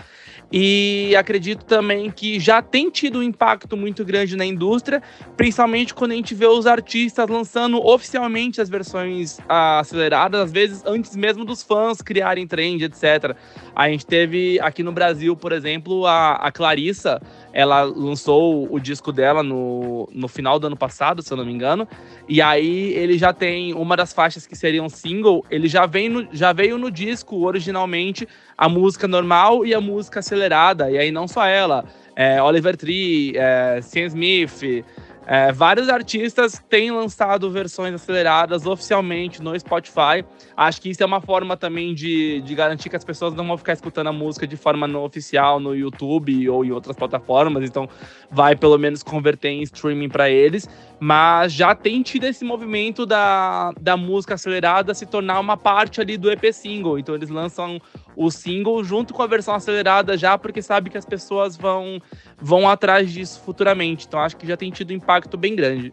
e 0.50 1.14
acredito 1.16 1.64
também 1.64 2.10
que 2.10 2.40
já 2.40 2.62
tem 2.62 2.90
tido 2.90 3.18
um 3.18 3.22
impacto 3.22 3.76
muito 3.76 4.04
grande 4.04 4.36
na 4.36 4.46
indústria, 4.46 5.02
principalmente 5.36 5.92
quando 5.92 6.12
a 6.12 6.14
gente 6.14 6.34
vê 6.34 6.46
os 6.46 6.66
artistas 6.66 7.28
lançando 7.28 7.78
oficialmente 7.84 8.60
as 8.60 8.68
versões 8.68 9.38
aceleradas, 9.48 10.40
às 10.40 10.52
vezes 10.52 10.82
antes 10.86 11.14
mesmo 11.14 11.44
dos 11.44 11.62
fãs 11.62 12.00
criarem 12.00 12.46
trend, 12.46 12.82
etc. 12.82 13.36
A 13.76 13.88
gente 13.90 14.06
teve 14.06 14.58
aqui 14.60 14.82
no 14.82 14.90
Brasil, 14.90 15.36
por 15.36 15.52
exemplo, 15.52 16.06
a, 16.06 16.36
a 16.36 16.50
Clarissa, 16.50 17.20
ela 17.52 17.82
lançou 17.82 18.72
o 18.72 18.80
disco 18.80 19.12
dela 19.12 19.42
no, 19.42 20.08
no 20.12 20.28
final 20.28 20.58
do 20.58 20.66
ano 20.66 20.76
passado, 20.76 21.22
se 21.22 21.32
eu 21.32 21.36
não 21.36 21.44
me 21.44 21.52
engano. 21.52 21.86
E 22.28 22.40
aí 22.40 22.92
ele 22.94 23.18
já 23.18 23.32
tem 23.32 23.74
uma 23.74 23.96
das 23.96 24.12
faixas 24.12 24.46
que 24.46 24.56
seria 24.56 24.82
um 24.82 24.88
single, 24.88 25.44
ele 25.50 25.68
já, 25.68 25.86
vem 25.86 26.08
no, 26.08 26.28
já 26.32 26.52
veio 26.52 26.78
no 26.78 26.90
disco 26.90 27.44
originalmente 27.44 28.26
a 28.58 28.68
música 28.68 29.06
normal 29.06 29.64
e 29.64 29.72
a 29.72 29.80
música 29.80 30.18
acelerada. 30.18 30.90
E 30.90 30.98
aí 30.98 31.12
não 31.12 31.28
só 31.28 31.46
ela, 31.46 31.84
é, 32.16 32.42
Oliver 32.42 32.76
Tree, 32.76 33.32
é, 33.36 33.80
Sam 33.80 34.06
Smith. 34.06 34.84
É, 35.30 35.52
vários 35.52 35.90
artistas 35.90 36.58
têm 36.70 36.90
lançado 36.90 37.50
versões 37.50 37.94
aceleradas 37.94 38.64
oficialmente 38.64 39.42
no 39.42 39.56
Spotify. 39.60 40.24
Acho 40.56 40.80
que 40.80 40.88
isso 40.88 41.02
é 41.02 41.06
uma 41.06 41.20
forma 41.20 41.54
também 41.54 41.94
de, 41.94 42.40
de 42.40 42.54
garantir 42.54 42.88
que 42.88 42.96
as 42.96 43.04
pessoas 43.04 43.34
não 43.34 43.46
vão 43.46 43.58
ficar 43.58 43.74
escutando 43.74 44.06
a 44.06 44.12
música 44.12 44.46
de 44.46 44.56
forma 44.56 44.88
não 44.88 45.04
oficial 45.04 45.60
no 45.60 45.76
YouTube 45.76 46.48
ou 46.48 46.64
em 46.64 46.72
outras 46.72 46.96
plataformas. 46.96 47.62
Então, 47.62 47.86
vai 48.30 48.56
pelo 48.56 48.78
menos 48.78 49.02
converter 49.02 49.50
em 49.50 49.62
streaming 49.64 50.08
para 50.08 50.30
eles. 50.30 50.66
Mas 50.98 51.52
já 51.52 51.74
tem 51.74 52.02
tido 52.02 52.24
esse 52.24 52.42
movimento 52.42 53.04
da, 53.04 53.72
da 53.78 53.98
música 53.98 54.32
acelerada 54.32 54.94
se 54.94 55.04
tornar 55.04 55.38
uma 55.40 55.58
parte 55.58 56.00
ali 56.00 56.16
do 56.16 56.30
EP 56.30 56.52
single. 56.54 56.98
Então, 56.98 57.14
eles 57.14 57.28
lançam 57.28 57.78
o 58.18 58.32
single 58.32 58.82
junto 58.82 59.14
com 59.14 59.22
a 59.22 59.28
versão 59.28 59.54
acelerada 59.54 60.18
já, 60.18 60.36
porque 60.36 60.60
sabe 60.60 60.90
que 60.90 60.98
as 60.98 61.04
pessoas 61.04 61.56
vão, 61.56 62.02
vão 62.36 62.68
atrás 62.68 63.12
disso 63.12 63.40
futuramente. 63.44 64.06
Então 64.08 64.18
acho 64.18 64.36
que 64.36 64.44
já 64.44 64.56
tem 64.56 64.72
tido 64.72 64.90
um 64.90 64.94
impacto 64.94 65.38
bem 65.38 65.54
grande. 65.54 65.92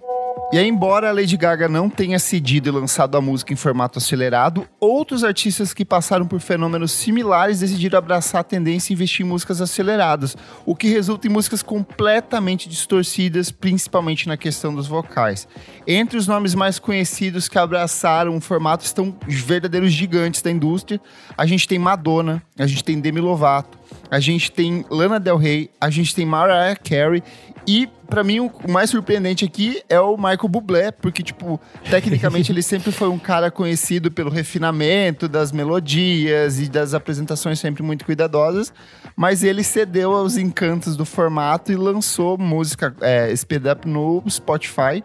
E 0.53 0.59
aí, 0.59 0.67
embora 0.67 1.09
a 1.09 1.11
Lady 1.11 1.35
Gaga 1.35 1.67
não 1.67 1.89
tenha 1.89 2.19
cedido 2.19 2.69
e 2.69 2.71
lançado 2.71 3.17
a 3.17 3.21
música 3.21 3.51
em 3.51 3.55
formato 3.55 3.97
acelerado, 3.97 4.67
outros 4.79 5.23
artistas 5.23 5.73
que 5.73 5.83
passaram 5.83 6.27
por 6.27 6.39
fenômenos 6.39 6.91
similares 6.91 7.59
decidiram 7.59 7.97
abraçar 7.97 8.41
a 8.41 8.43
tendência 8.43 8.93
e 8.93 8.95
investir 8.95 9.25
em 9.25 9.29
músicas 9.29 9.59
aceleradas, 9.59 10.37
o 10.63 10.75
que 10.75 10.87
resulta 10.87 11.27
em 11.27 11.31
músicas 11.31 11.63
completamente 11.63 12.69
distorcidas, 12.69 13.51
principalmente 13.51 14.27
na 14.27 14.37
questão 14.37 14.73
dos 14.73 14.87
vocais. 14.87 15.47
Entre 15.87 16.17
os 16.17 16.27
nomes 16.27 16.53
mais 16.53 16.77
conhecidos 16.77 17.49
que 17.49 17.57
abraçaram 17.57 18.37
o 18.37 18.39
formato 18.39 18.85
estão 18.85 19.17
os 19.27 19.35
verdadeiros 19.35 19.91
gigantes 19.91 20.43
da 20.43 20.51
indústria. 20.51 21.01
A 21.35 21.45
gente 21.45 21.67
tem 21.67 21.79
Madonna, 21.79 22.41
a 22.57 22.67
gente 22.67 22.83
tem 22.83 22.99
Demi 22.99 23.19
Lovato, 23.19 23.77
a 24.11 24.19
gente 24.19 24.51
tem 24.51 24.85
Lana 24.91 25.19
Del 25.19 25.37
Rey, 25.37 25.71
a 25.81 25.89
gente 25.89 26.13
tem 26.13 26.25
Mariah 26.25 26.75
Carey 26.75 27.23
e, 27.67 27.87
para 28.07 28.23
mim, 28.23 28.39
o 28.39 28.51
mais 28.69 28.89
surpreendente 28.91 29.43
aqui 29.43 29.81
é 29.89 29.99
o 29.99 30.15
Michael 30.15 30.47
Bublé, 30.47 30.91
porque, 30.91 31.23
tipo, 31.23 31.59
tecnicamente 31.89 32.51
ele 32.51 32.61
sempre 32.61 32.91
foi 32.91 33.09
um 33.09 33.17
cara 33.17 33.49
conhecido 33.49 34.11
pelo 34.11 34.29
refinamento 34.29 35.27
das 35.27 35.51
melodias 35.51 36.59
e 36.59 36.69
das 36.69 36.93
apresentações 36.93 37.59
sempre 37.59 37.81
muito 37.81 38.05
cuidadosas, 38.05 38.71
mas 39.15 39.43
ele 39.43 39.63
cedeu 39.63 40.13
aos 40.13 40.37
encantos 40.37 40.95
do 40.95 41.05
formato 41.05 41.71
e 41.71 41.75
lançou 41.75 42.37
música 42.37 42.95
é, 43.01 43.35
Speed 43.35 43.65
Up 43.65 43.87
no 43.87 44.23
Spotify. 44.29 45.03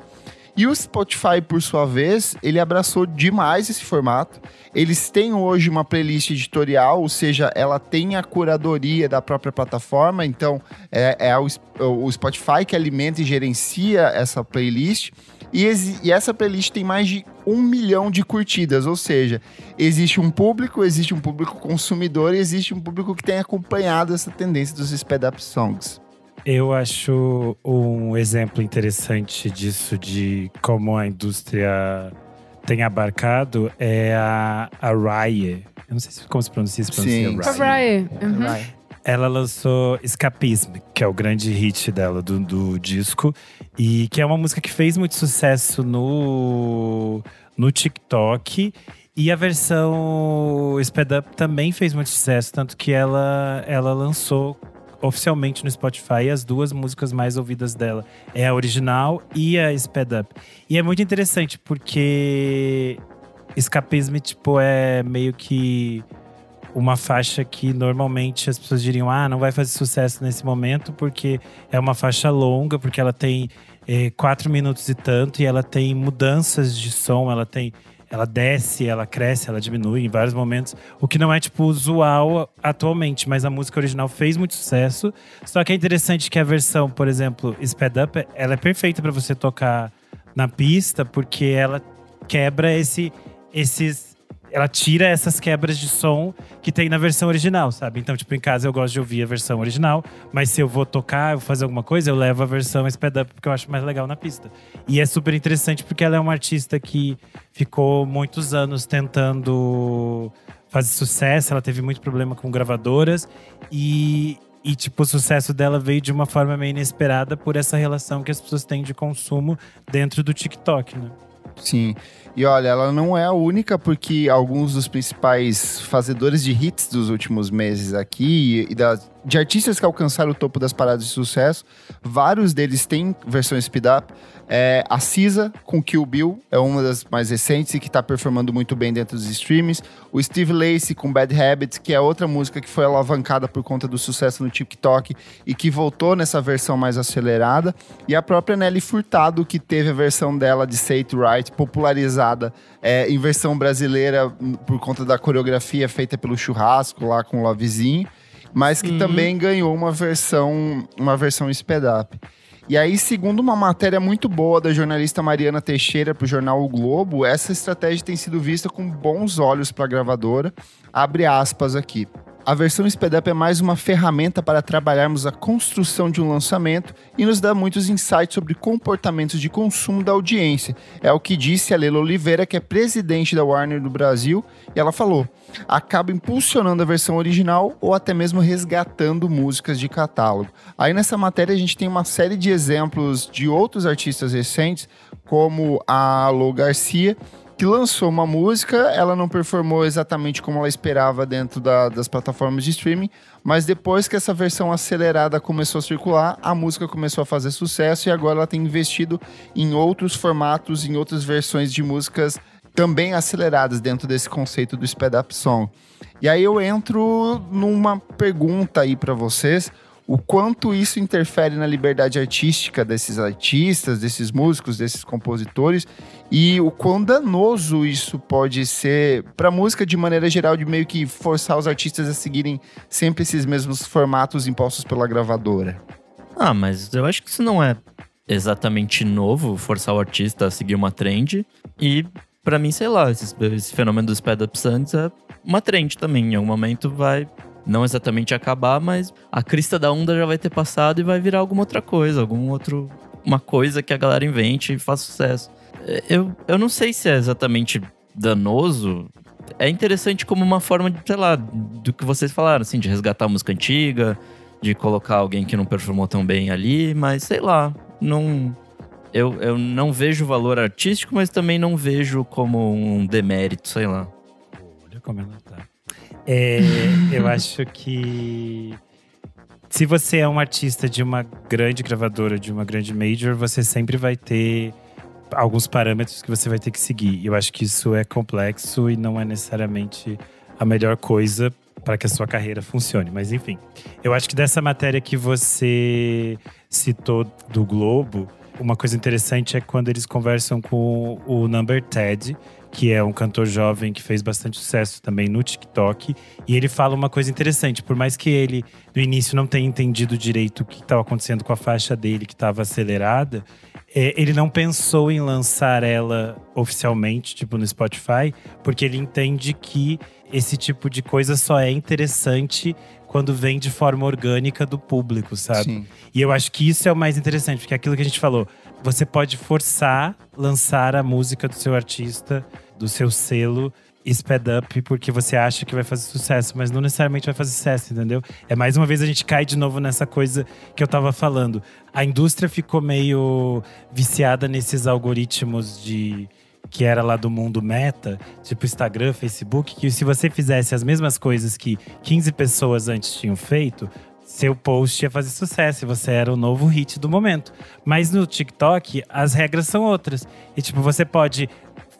E 0.56 0.66
o 0.66 0.74
Spotify, 0.74 1.40
por 1.46 1.62
sua 1.62 1.86
vez, 1.86 2.34
ele 2.42 2.58
abraçou 2.58 3.06
demais 3.06 3.70
esse 3.70 3.84
formato. 3.84 4.40
Eles 4.74 5.10
têm 5.10 5.32
hoje 5.32 5.70
uma 5.70 5.84
playlist 5.84 6.30
editorial, 6.30 7.00
ou 7.00 7.08
seja, 7.08 7.50
ela 7.54 7.78
tem 7.78 8.16
a 8.16 8.22
curadoria 8.22 9.08
da 9.08 9.22
própria 9.22 9.52
plataforma, 9.52 10.24
então 10.24 10.60
é, 10.90 11.16
é 11.18 11.38
o, 11.38 11.46
o 11.78 12.12
Spotify 12.12 12.64
que 12.66 12.76
alimenta 12.76 13.22
e 13.22 13.24
gerencia 13.24 14.02
essa 14.14 14.44
playlist. 14.44 15.12
E, 15.52 15.66
e, 16.04 16.12
essa 16.12 16.32
playlist 16.32 16.70
tem 16.72 16.84
mais 16.84 17.08
de 17.08 17.24
um 17.44 17.60
milhão 17.60 18.10
de 18.10 18.24
curtidas, 18.24 18.86
ou 18.86 18.96
seja, 18.96 19.42
existe 19.76 20.20
um 20.20 20.30
público, 20.30 20.84
existe 20.84 21.12
um 21.12 21.20
público 21.20 21.56
consumidor 21.56 22.34
e 22.34 22.38
existe 22.38 22.72
um 22.72 22.80
público 22.80 23.14
que 23.14 23.22
tem 23.22 23.38
acompanhado 23.38 24.14
essa 24.14 24.30
tendência 24.30 24.76
dos 24.76 24.92
sped 24.92 25.26
up 25.26 25.42
songs. 25.42 26.00
Eu 26.52 26.72
acho 26.72 27.56
um 27.64 28.16
exemplo 28.16 28.60
interessante 28.60 29.48
disso, 29.48 29.96
de 29.96 30.50
como 30.60 30.96
a 30.96 31.06
indústria 31.06 32.12
tem 32.66 32.82
abarcado, 32.82 33.70
é 33.78 34.16
a, 34.16 34.68
a 34.82 34.90
Rye. 34.92 35.64
Eu 35.88 35.92
não 35.92 36.00
sei 36.00 36.10
se, 36.10 36.26
como 36.26 36.42
se 36.42 36.50
pronuncia, 36.50 36.82
se 36.82 36.90
pronuncia 36.90 37.52
Sim. 37.52 37.62
Rye. 37.62 38.08
Uhum. 38.20 38.64
Ela 39.04 39.28
lançou 39.28 39.96
Escapism, 40.02 40.72
que 40.92 41.04
é 41.04 41.06
o 41.06 41.12
grande 41.12 41.52
hit 41.52 41.92
dela, 41.92 42.20
do, 42.20 42.40
do 42.40 42.80
disco. 42.80 43.32
E 43.78 44.08
que 44.08 44.20
é 44.20 44.26
uma 44.26 44.36
música 44.36 44.60
que 44.60 44.72
fez 44.72 44.96
muito 44.96 45.14
sucesso 45.14 45.84
no, 45.84 47.22
no 47.56 47.70
TikTok. 47.70 48.74
E 49.16 49.30
a 49.30 49.36
versão 49.36 50.78
Sped 50.82 51.14
Up 51.14 51.36
também 51.36 51.70
fez 51.70 51.94
muito 51.94 52.10
sucesso, 52.10 52.52
tanto 52.52 52.76
que 52.76 52.90
ela, 52.90 53.62
ela 53.68 53.92
lançou 53.92 54.58
oficialmente 55.02 55.64
no 55.64 55.70
Spotify 55.70 56.30
as 56.30 56.44
duas 56.44 56.72
músicas 56.72 57.12
mais 57.12 57.36
ouvidas 57.36 57.74
dela. 57.74 58.04
É 58.34 58.46
a 58.46 58.54
original 58.54 59.22
e 59.34 59.58
a 59.58 59.72
Sped 59.74 60.14
Up. 60.14 60.34
E 60.68 60.78
é 60.78 60.82
muito 60.82 61.02
interessante 61.02 61.58
porque 61.58 62.98
Escapism, 63.56 64.16
tipo, 64.18 64.60
é 64.60 65.02
meio 65.02 65.32
que 65.32 66.04
uma 66.74 66.96
faixa 66.96 67.44
que 67.44 67.72
normalmente 67.72 68.48
as 68.48 68.58
pessoas 68.58 68.82
diriam: 68.82 69.10
ah, 69.10 69.28
não 69.28 69.38
vai 69.38 69.52
fazer 69.52 69.70
sucesso 69.70 70.22
nesse 70.22 70.44
momento 70.44 70.92
porque 70.92 71.40
é 71.70 71.78
uma 71.78 71.94
faixa 71.94 72.30
longa, 72.30 72.78
porque 72.78 73.00
ela 73.00 73.12
tem 73.12 73.48
eh, 73.88 74.10
quatro 74.16 74.48
minutos 74.50 74.88
e 74.88 74.94
tanto, 74.94 75.42
e 75.42 75.46
ela 75.46 75.62
tem 75.62 75.94
mudanças 75.94 76.78
de 76.78 76.90
som, 76.90 77.30
ela 77.30 77.44
tem 77.44 77.72
ela 78.10 78.26
desce, 78.26 78.88
ela 78.88 79.06
cresce, 79.06 79.48
ela 79.48 79.60
diminui 79.60 80.04
em 80.04 80.08
vários 80.08 80.34
momentos, 80.34 80.74
o 81.00 81.06
que 81.06 81.16
não 81.16 81.32
é 81.32 81.38
tipo 81.38 81.64
usual 81.64 82.52
atualmente, 82.60 83.28
mas 83.28 83.44
a 83.44 83.50
música 83.50 83.78
original 83.78 84.08
fez 84.08 84.36
muito 84.36 84.52
sucesso. 84.54 85.14
Só 85.46 85.62
que 85.62 85.72
é 85.72 85.76
interessante 85.76 86.28
que 86.28 86.38
a 86.38 86.44
versão, 86.44 86.90
por 86.90 87.06
exemplo, 87.06 87.56
Sped 87.64 88.00
Up, 88.00 88.26
ela 88.34 88.54
é 88.54 88.56
perfeita 88.56 89.00
para 89.00 89.12
você 89.12 89.34
tocar 89.34 89.92
na 90.34 90.48
pista, 90.48 91.04
porque 91.04 91.44
ela 91.46 91.80
quebra 92.26 92.74
esse 92.74 93.12
esses 93.52 94.09
ela 94.52 94.68
tira 94.68 95.06
essas 95.06 95.38
quebras 95.38 95.78
de 95.78 95.88
som 95.88 96.34
que 96.62 96.72
tem 96.72 96.88
na 96.88 96.98
versão 96.98 97.28
original, 97.28 97.70
sabe? 97.70 98.00
Então, 98.00 98.16
tipo, 98.16 98.34
em 98.34 98.40
casa 98.40 98.66
eu 98.68 98.72
gosto 98.72 98.94
de 98.94 99.00
ouvir 99.00 99.22
a 99.22 99.26
versão 99.26 99.60
original, 99.60 100.04
mas 100.32 100.50
se 100.50 100.60
eu 100.60 100.68
vou 100.68 100.84
tocar, 100.84 101.32
eu 101.32 101.38
vou 101.38 101.46
fazer 101.46 101.64
alguma 101.64 101.82
coisa, 101.82 102.10
eu 102.10 102.16
levo 102.16 102.42
a 102.42 102.46
versão 102.46 102.86
sped 102.86 103.20
up 103.20 103.34
porque 103.34 103.48
eu 103.48 103.52
acho 103.52 103.70
mais 103.70 103.84
legal 103.84 104.06
na 104.06 104.16
pista. 104.16 104.50
E 104.88 105.00
é 105.00 105.06
super 105.06 105.34
interessante 105.34 105.84
porque 105.84 106.04
ela 106.04 106.16
é 106.16 106.20
uma 106.20 106.32
artista 106.32 106.78
que 106.78 107.16
ficou 107.52 108.04
muitos 108.04 108.54
anos 108.54 108.86
tentando 108.86 110.32
fazer 110.68 110.88
sucesso, 110.88 111.52
ela 111.52 111.62
teve 111.62 111.82
muito 111.82 112.00
problema 112.00 112.34
com 112.34 112.50
gravadoras 112.50 113.28
e 113.70 114.38
e, 114.62 114.74
tipo, 114.74 115.02
o 115.02 115.06
sucesso 115.06 115.54
dela 115.54 115.78
veio 115.78 116.02
de 116.02 116.12
uma 116.12 116.26
forma 116.26 116.54
meio 116.54 116.70
inesperada 116.70 117.34
por 117.34 117.56
essa 117.56 117.78
relação 117.78 118.22
que 118.22 118.30
as 118.30 118.38
pessoas 118.38 118.62
têm 118.62 118.82
de 118.82 118.92
consumo 118.92 119.58
dentro 119.90 120.22
do 120.22 120.34
TikTok, 120.34 120.98
né? 120.98 121.10
Sim. 121.60 121.94
E 122.36 122.44
olha, 122.44 122.68
ela 122.68 122.92
não 122.92 123.18
é 123.18 123.24
a 123.24 123.32
única, 123.32 123.78
porque 123.78 124.28
alguns 124.30 124.74
dos 124.74 124.86
principais 124.86 125.80
fazedores 125.80 126.44
de 126.44 126.52
hits 126.52 126.88
dos 126.88 127.10
últimos 127.10 127.50
meses 127.50 127.92
aqui 127.92 128.66
e 128.70 128.74
de 129.24 129.36
artistas 129.36 129.80
que 129.80 129.84
alcançaram 129.84 130.30
o 130.30 130.34
topo 130.34 130.60
das 130.60 130.72
paradas 130.72 131.04
de 131.04 131.10
sucesso, 131.10 131.64
vários 132.02 132.54
deles 132.54 132.86
têm 132.86 133.14
versões 133.26 133.64
speed 133.64 133.84
up. 133.86 134.14
É, 134.52 134.82
a 134.90 134.98
Cisa 134.98 135.52
com 135.62 135.80
Kill 135.80 136.04
Bill 136.04 136.42
é 136.50 136.58
uma 136.58 136.82
das 136.82 137.04
mais 137.04 137.30
recentes 137.30 137.72
e 137.72 137.78
que 137.78 137.86
está 137.86 138.02
performando 138.02 138.52
muito 138.52 138.74
bem 138.74 138.92
dentro 138.92 139.16
dos 139.16 139.30
streams. 139.30 139.80
O 140.10 140.20
Steve 140.20 140.52
Lacey 140.52 140.92
com 140.92 141.12
Bad 141.12 141.40
Habits, 141.40 141.78
que 141.78 141.94
é 141.94 142.00
outra 142.00 142.26
música 142.26 142.60
que 142.60 142.68
foi 142.68 142.84
alavancada 142.84 143.46
por 143.46 143.62
conta 143.62 143.86
do 143.86 143.96
sucesso 143.96 144.42
no 144.42 144.50
TikTok 144.50 145.14
e 145.46 145.54
que 145.54 145.70
voltou 145.70 146.16
nessa 146.16 146.40
versão 146.40 146.76
mais 146.76 146.98
acelerada. 146.98 147.72
E 148.08 148.16
a 148.16 148.20
própria 148.20 148.56
Nelly 148.56 148.80
Furtado, 148.80 149.46
que 149.46 149.60
teve 149.60 149.90
a 149.90 149.94
versão 149.94 150.36
dela 150.36 150.66
de 150.66 150.76
Say 150.76 150.98
It 150.98 151.14
Right 151.14 151.52
popularizada 151.52 152.52
é, 152.82 153.08
em 153.08 153.18
versão 153.18 153.56
brasileira 153.56 154.30
por 154.66 154.80
conta 154.80 155.04
da 155.04 155.16
coreografia 155.16 155.88
feita 155.88 156.18
pelo 156.18 156.36
Churrasco 156.36 157.06
lá 157.06 157.22
com 157.22 157.38
o 157.38 157.42
Lovezinho, 157.44 158.08
mas 158.52 158.82
que 158.82 158.90
uhum. 158.90 158.98
também 158.98 159.38
ganhou 159.38 159.72
uma 159.72 159.92
versão, 159.92 160.88
uma 160.98 161.16
versão 161.16 161.48
sped 161.48 161.86
up. 161.86 162.18
E 162.70 162.78
aí, 162.78 162.96
segundo 162.96 163.40
uma 163.40 163.56
matéria 163.56 163.98
muito 163.98 164.28
boa 164.28 164.60
da 164.60 164.72
jornalista 164.72 165.20
Mariana 165.20 165.60
Teixeira 165.60 166.14
para 166.14 166.24
o 166.24 166.28
jornal 166.28 166.62
O 166.62 166.68
Globo, 166.68 167.26
essa 167.26 167.50
estratégia 167.50 168.04
tem 168.04 168.14
sido 168.14 168.38
vista 168.38 168.68
com 168.68 168.88
bons 168.88 169.40
olhos 169.40 169.72
para 169.72 169.86
a 169.86 169.88
gravadora. 169.88 170.54
Abre 170.92 171.26
aspas 171.26 171.74
aqui. 171.74 172.06
A 172.44 172.54
versão 172.54 172.86
SpeedUp 172.86 173.28
é 173.28 173.34
mais 173.34 173.60
uma 173.60 173.76
ferramenta 173.76 174.42
para 174.42 174.62
trabalharmos 174.62 175.26
a 175.26 175.30
construção 175.30 176.10
de 176.10 176.22
um 176.22 176.28
lançamento 176.28 176.94
e 177.18 177.26
nos 177.26 177.38
dá 177.38 177.54
muitos 177.54 177.90
insights 177.90 178.34
sobre 178.34 178.54
comportamentos 178.54 179.38
de 179.38 179.50
consumo 179.50 180.02
da 180.02 180.12
audiência. 180.12 180.74
É 181.02 181.12
o 181.12 181.20
que 181.20 181.36
disse 181.36 181.74
a 181.74 181.76
Leila 181.76 181.98
Oliveira, 181.98 182.46
que 182.46 182.56
é 182.56 182.60
presidente 182.60 183.36
da 183.36 183.44
Warner 183.44 183.80
do 183.80 183.90
Brasil, 183.90 184.42
e 184.74 184.80
ela 184.80 184.90
falou: 184.90 185.28
acaba 185.68 186.12
impulsionando 186.12 186.82
a 186.82 186.86
versão 186.86 187.16
original 187.16 187.76
ou 187.78 187.92
até 187.92 188.14
mesmo 188.14 188.40
resgatando 188.40 189.28
músicas 189.28 189.78
de 189.78 189.88
catálogo. 189.88 190.50
Aí 190.78 190.94
nessa 190.94 191.18
matéria 191.18 191.54
a 191.54 191.58
gente 191.58 191.76
tem 191.76 191.86
uma 191.86 192.04
série 192.04 192.38
de 192.38 192.50
exemplos 192.50 193.28
de 193.30 193.48
outros 193.48 193.84
artistas 193.84 194.32
recentes, 194.32 194.88
como 195.26 195.82
a 195.86 196.24
Alô 196.24 196.52
Garcia, 196.54 197.16
que 197.60 197.66
lançou 197.66 198.08
uma 198.08 198.26
música, 198.26 198.74
ela 198.94 199.14
não 199.14 199.28
performou 199.28 199.84
exatamente 199.84 200.40
como 200.40 200.56
ela 200.56 200.66
esperava 200.66 201.26
dentro 201.26 201.60
da, 201.60 201.90
das 201.90 202.08
plataformas 202.08 202.64
de 202.64 202.70
streaming, 202.70 203.10
mas 203.44 203.66
depois 203.66 204.08
que 204.08 204.16
essa 204.16 204.32
versão 204.32 204.72
acelerada 204.72 205.38
começou 205.38 205.78
a 205.78 205.82
circular, 205.82 206.38
a 206.40 206.54
música 206.54 206.88
começou 206.88 207.20
a 207.20 207.26
fazer 207.26 207.50
sucesso 207.50 208.08
e 208.08 208.12
agora 208.12 208.38
ela 208.38 208.46
tem 208.46 208.62
investido 208.62 209.20
em 209.54 209.74
outros 209.74 210.14
formatos, 210.14 210.86
em 210.86 210.96
outras 210.96 211.22
versões 211.22 211.70
de 211.70 211.82
músicas 211.82 212.38
também 212.74 213.12
aceleradas 213.12 213.78
dentro 213.78 214.08
desse 214.08 214.30
conceito 214.30 214.74
do 214.74 214.86
sped 214.86 215.14
up 215.14 215.34
song. 215.34 215.70
E 216.22 216.30
aí 216.30 216.42
eu 216.42 216.62
entro 216.62 217.44
numa 217.52 218.00
pergunta 218.00 218.80
aí 218.80 218.96
para 218.96 219.12
vocês, 219.12 219.70
o 220.06 220.16
quanto 220.16 220.74
isso 220.74 220.98
interfere 220.98 221.54
na 221.54 221.66
liberdade 221.66 222.18
artística 222.18 222.84
desses 222.84 223.18
artistas, 223.18 224.00
desses 224.00 224.32
músicos, 224.32 224.78
desses 224.78 225.04
compositores 225.04 225.86
e 226.30 226.60
o 226.60 226.70
quão 226.70 227.02
danoso 227.02 227.84
isso 227.84 228.18
pode 228.18 228.64
ser 228.64 229.24
para 229.36 229.50
música 229.50 229.84
de 229.84 229.96
maneira 229.96 230.30
geral, 230.30 230.56
de 230.56 230.64
meio 230.64 230.86
que 230.86 231.06
forçar 231.06 231.58
os 231.58 231.66
artistas 231.66 232.08
a 232.08 232.14
seguirem 232.14 232.60
sempre 232.88 233.22
esses 233.22 233.44
mesmos 233.44 233.84
formatos 233.84 234.46
impostos 234.46 234.84
pela 234.84 235.06
gravadora. 235.06 235.82
Ah, 236.36 236.54
mas 236.54 236.92
eu 236.94 237.04
acho 237.04 237.22
que 237.22 237.28
isso 237.28 237.42
não 237.42 237.62
é 237.62 237.76
exatamente 238.28 239.04
novo, 239.04 239.56
forçar 239.56 239.94
o 239.94 239.98
artista 239.98 240.46
a 240.46 240.50
seguir 240.50 240.76
uma 240.76 240.92
trend. 240.92 241.44
E 241.80 242.06
para 242.44 242.58
mim, 242.58 242.70
sei 242.70 242.86
lá, 242.86 243.10
esse, 243.10 243.34
esse 243.52 243.74
fenômeno 243.74 244.06
dos 244.06 244.18
sped 244.18 244.44
up 244.44 244.58
songs 244.58 244.94
é 244.94 245.10
uma 245.44 245.60
trend 245.60 245.98
também. 245.98 246.32
Em 246.32 246.36
algum 246.36 246.46
momento 246.46 246.88
vai 246.88 247.28
não 247.66 247.84
exatamente 247.84 248.34
acabar, 248.34 248.80
mas 248.80 249.12
a 249.32 249.42
crista 249.42 249.78
da 249.78 249.92
onda 249.92 250.16
já 250.16 250.24
vai 250.24 250.38
ter 250.38 250.50
passado 250.50 251.00
e 251.00 251.04
vai 251.04 251.20
virar 251.20 251.40
alguma 251.40 251.62
outra 251.62 251.82
coisa, 251.82 252.20
algum 252.20 252.50
outro 252.50 252.88
uma 253.24 253.38
coisa 253.38 253.82
que 253.82 253.92
a 253.92 253.96
galera 253.96 254.24
invente 254.24 254.72
e 254.72 254.78
faz 254.78 255.00
sucesso. 255.00 255.50
Eu, 256.08 256.34
eu 256.46 256.58
não 256.58 256.68
sei 256.68 256.92
se 256.92 257.08
é 257.08 257.16
exatamente 257.16 257.80
danoso. 258.14 259.08
É 259.58 259.68
interessante 259.68 260.24
como 260.24 260.44
uma 260.44 260.60
forma 260.60 260.90
de, 260.90 261.00
sei 261.04 261.16
lá, 261.16 261.36
do 261.36 261.92
que 261.92 262.04
vocês 262.04 262.30
falaram, 262.30 262.62
assim, 262.62 262.78
de 262.78 262.88
resgatar 262.88 263.24
a 263.24 263.28
música 263.28 263.52
antiga, 263.52 264.18
de 264.60 264.74
colocar 264.74 265.16
alguém 265.16 265.44
que 265.44 265.56
não 265.56 265.64
performou 265.64 266.06
tão 266.06 266.24
bem 266.24 266.50
ali, 266.50 266.94
mas 266.94 267.24
sei 267.24 267.40
lá, 267.40 267.74
não. 268.00 268.56
Eu, 269.12 269.42
eu 269.42 269.58
não 269.58 269.92
vejo 269.92 270.24
valor 270.24 270.56
artístico, 270.56 271.16
mas 271.16 271.28
também 271.28 271.58
não 271.58 271.76
vejo 271.76 272.24
como 272.24 272.72
um 272.72 273.04
demérito, 273.04 273.68
sei 273.68 273.86
lá. 273.86 274.06
Olha 274.84 275.00
como 275.00 275.20
ela 275.20 275.36
tá. 275.44 275.56
É, 276.24 276.60
eu 277.10 277.26
acho 277.26 277.66
que 277.66 278.72
se 279.68 279.84
você 279.84 280.18
é 280.18 280.28
um 280.28 280.38
artista 280.38 280.88
de 280.88 281.02
uma 281.02 281.24
grande 281.48 281.82
gravadora, 281.82 282.38
de 282.38 282.52
uma 282.52 282.64
grande 282.64 282.94
major, 282.94 283.34
você 283.34 283.64
sempre 283.64 283.96
vai 283.96 284.14
ter 284.16 284.72
alguns 285.32 285.66
parâmetros 285.66 286.22
que 286.22 286.28
você 286.28 286.48
vai 286.48 286.58
ter 286.58 286.70
que 286.70 286.80
seguir. 286.80 287.24
Eu 287.24 287.34
acho 287.34 287.52
que 287.52 287.64
isso 287.64 287.94
é 287.94 288.04
complexo 288.04 288.90
e 288.90 288.96
não 288.96 289.20
é 289.20 289.24
necessariamente 289.24 290.18
a 290.58 290.64
melhor 290.64 290.96
coisa 290.96 291.52
para 291.84 291.96
que 291.96 292.06
a 292.06 292.08
sua 292.08 292.26
carreira 292.26 292.62
funcione. 292.62 293.10
Mas 293.10 293.32
enfim, 293.32 293.58
eu 294.04 294.12
acho 294.12 294.28
que 294.28 294.34
dessa 294.34 294.60
matéria 294.60 295.00
que 295.00 295.16
você 295.16 296.38
citou 296.68 297.24
do 297.50 297.64
Globo, 297.64 298.28
uma 298.58 298.76
coisa 298.76 298.94
interessante 298.94 299.56
é 299.56 299.60
quando 299.60 299.88
eles 299.88 300.04
conversam 300.04 300.60
com 300.60 301.18
o 301.26 301.48
Number 301.48 301.82
Ted, 301.82 302.36
que 302.70 302.92
é 302.92 303.02
um 303.02 303.12
cantor 303.12 303.46
jovem 303.46 303.92
que 303.92 304.02
fez 304.02 304.22
bastante 304.22 304.58
sucesso 304.58 305.02
também 305.02 305.28
no 305.28 305.42
TikTok. 305.42 306.14
E 306.46 306.56
ele 306.56 306.68
fala 306.68 306.94
uma 306.94 307.08
coisa 307.08 307.30
interessante: 307.30 307.82
por 307.82 307.96
mais 307.96 308.16
que 308.16 308.30
ele, 308.30 308.64
no 308.94 309.00
início, 309.00 309.34
não 309.34 309.46
tenha 309.46 309.66
entendido 309.66 310.16
direito 310.16 310.60
o 310.60 310.64
que 310.64 310.82
estava 310.82 311.00
acontecendo 311.00 311.42
com 311.42 311.52
a 311.52 311.56
faixa 311.56 311.96
dele, 311.96 312.26
que 312.26 312.34
estava 312.34 312.62
acelerada, 312.62 313.44
ele 313.94 314.32
não 314.32 314.48
pensou 314.48 315.10
em 315.10 315.20
lançar 315.20 315.82
ela 315.82 316.36
oficialmente, 316.54 317.34
tipo 317.34 317.58
no 317.58 317.66
Spotify, 317.66 318.32
porque 318.62 318.84
ele 318.84 318.96
entende 318.96 319.52
que 319.52 319.98
esse 320.32 320.56
tipo 320.56 320.88
de 320.88 321.02
coisa 321.02 321.36
só 321.36 321.58
é 321.58 321.70
interessante 321.70 322.74
quando 323.06 323.34
vem 323.34 323.58
de 323.58 323.70
forma 323.70 324.06
orgânica 324.06 324.64
do 324.64 324.78
público, 324.78 325.34
sabe? 325.34 325.64
Sim. 325.64 325.86
E 326.14 326.20
eu 326.20 326.30
acho 326.30 326.52
que 326.52 326.68
isso 326.68 326.88
é 326.88 326.92
o 326.92 326.96
mais 326.96 327.18
interessante, 327.18 327.58
porque 327.58 327.74
é 327.74 327.76
aquilo 327.76 327.96
que 327.96 328.02
a 328.02 328.04
gente 328.04 328.20
falou, 328.20 328.46
você 328.84 329.04
pode 329.04 329.36
forçar 329.36 330.16
lançar 330.36 330.94
a 330.94 331.02
música 331.02 331.48
do 331.48 331.54
seu 331.56 331.74
artista, 331.74 332.46
do 332.78 332.88
seu 332.88 333.10
selo, 333.10 333.72
sped 334.06 334.50
up 334.50 334.82
porque 334.82 335.12
você 335.12 335.36
acha 335.36 335.64
que 335.66 335.74
vai 335.74 335.84
fazer 335.84 336.02
sucesso, 336.02 336.56
mas 336.56 336.70
não 336.70 336.80
necessariamente 336.80 337.26
vai 337.26 337.34
fazer 337.34 337.50
sucesso, 337.50 337.92
entendeu? 337.92 338.22
É 338.48 338.56
mais 338.56 338.76
uma 338.76 338.86
vez 338.86 339.02
a 339.02 339.06
gente 339.06 339.24
cai 339.24 339.44
de 339.44 339.56
novo 339.56 339.78
nessa 339.80 340.06
coisa 340.06 340.46
que 340.74 340.82
eu 340.82 340.88
tava 340.88 341.12
falando. 341.12 341.62
A 341.92 342.04
indústria 342.04 342.48
ficou 342.48 342.80
meio 342.80 343.62
viciada 343.92 344.48
nesses 344.48 344.86
algoritmos 344.86 345.82
de 345.82 346.28
que 346.70 346.84
era 346.84 347.02
lá 347.02 347.16
do 347.16 347.28
mundo 347.28 347.60
meta, 347.60 348.18
tipo 348.42 348.64
Instagram, 348.64 349.12
Facebook, 349.12 349.74
que 349.74 349.90
se 349.90 350.04
você 350.04 350.30
fizesse 350.30 350.74
as 350.74 350.84
mesmas 350.84 351.18
coisas 351.18 351.56
que 351.56 351.76
15 352.02 352.30
pessoas 352.32 352.88
antes 352.88 353.14
tinham 353.14 353.34
feito, 353.34 353.90
seu 354.30 354.54
post 354.54 355.04
ia 355.04 355.10
fazer 355.10 355.30
sucesso, 355.30 355.84
e 355.84 355.88
você 355.88 356.12
era 356.12 356.32
o 356.32 356.36
novo 356.36 356.66
hit 356.66 357.00
do 357.00 357.08
momento. 357.08 357.52
Mas 357.84 358.12
no 358.12 358.24
TikTok, 358.24 359.02
as 359.08 359.34
regras 359.34 359.66
são 359.66 359.82
outras. 359.82 360.26
E 360.56 360.62
tipo, 360.62 360.80
você 360.80 361.04
pode 361.04 361.50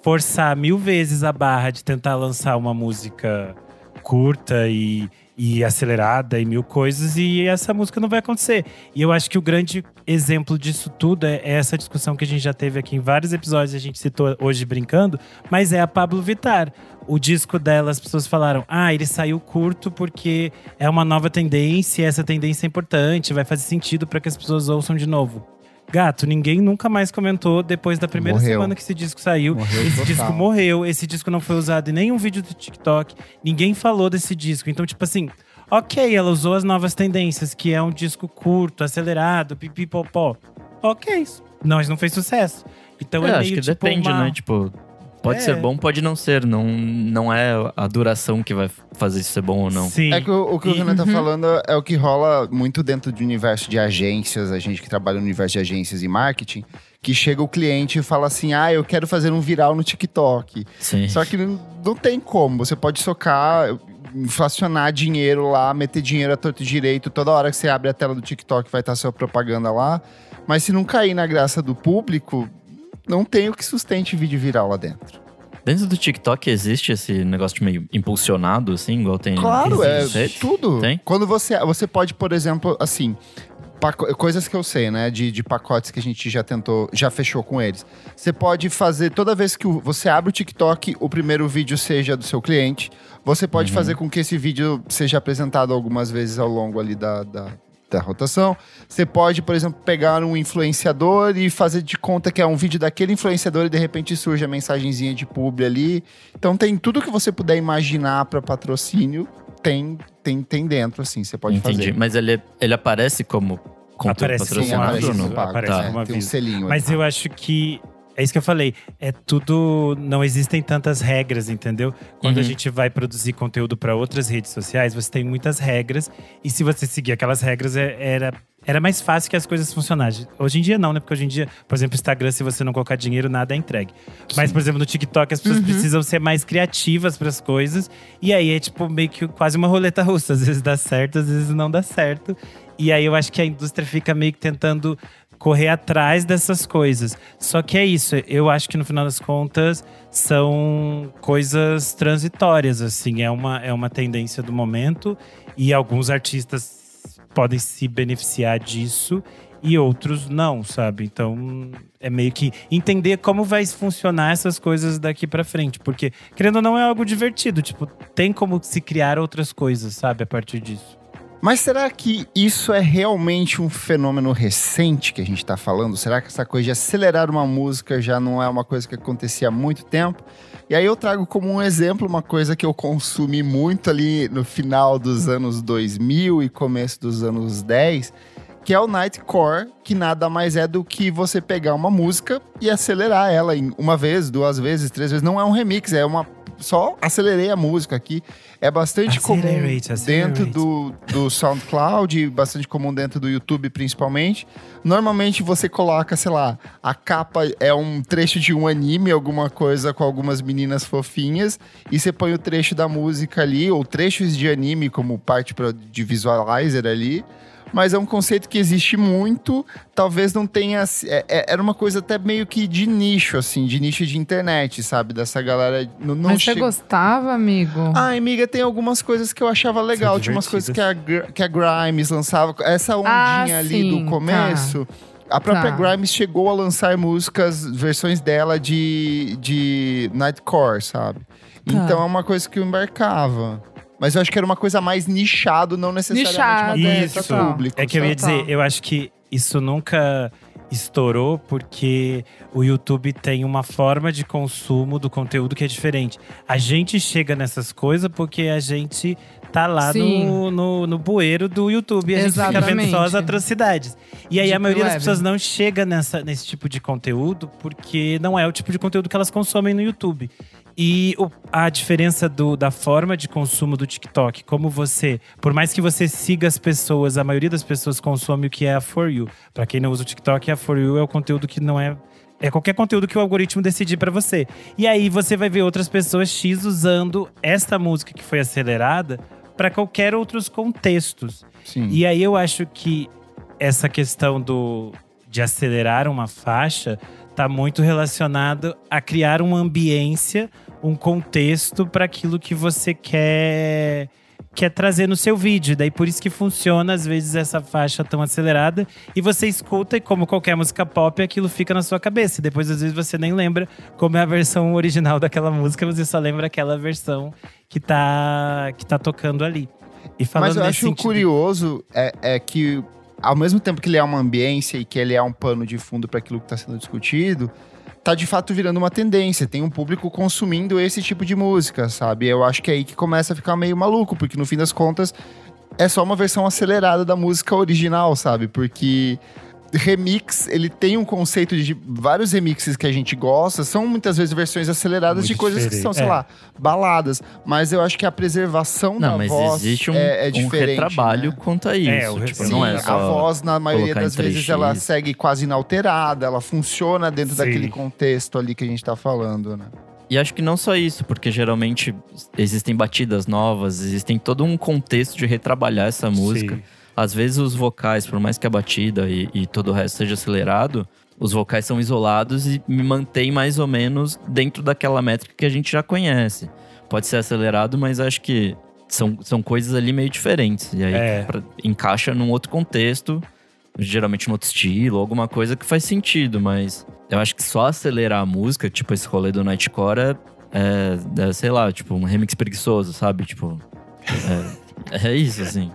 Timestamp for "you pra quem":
279.10-279.80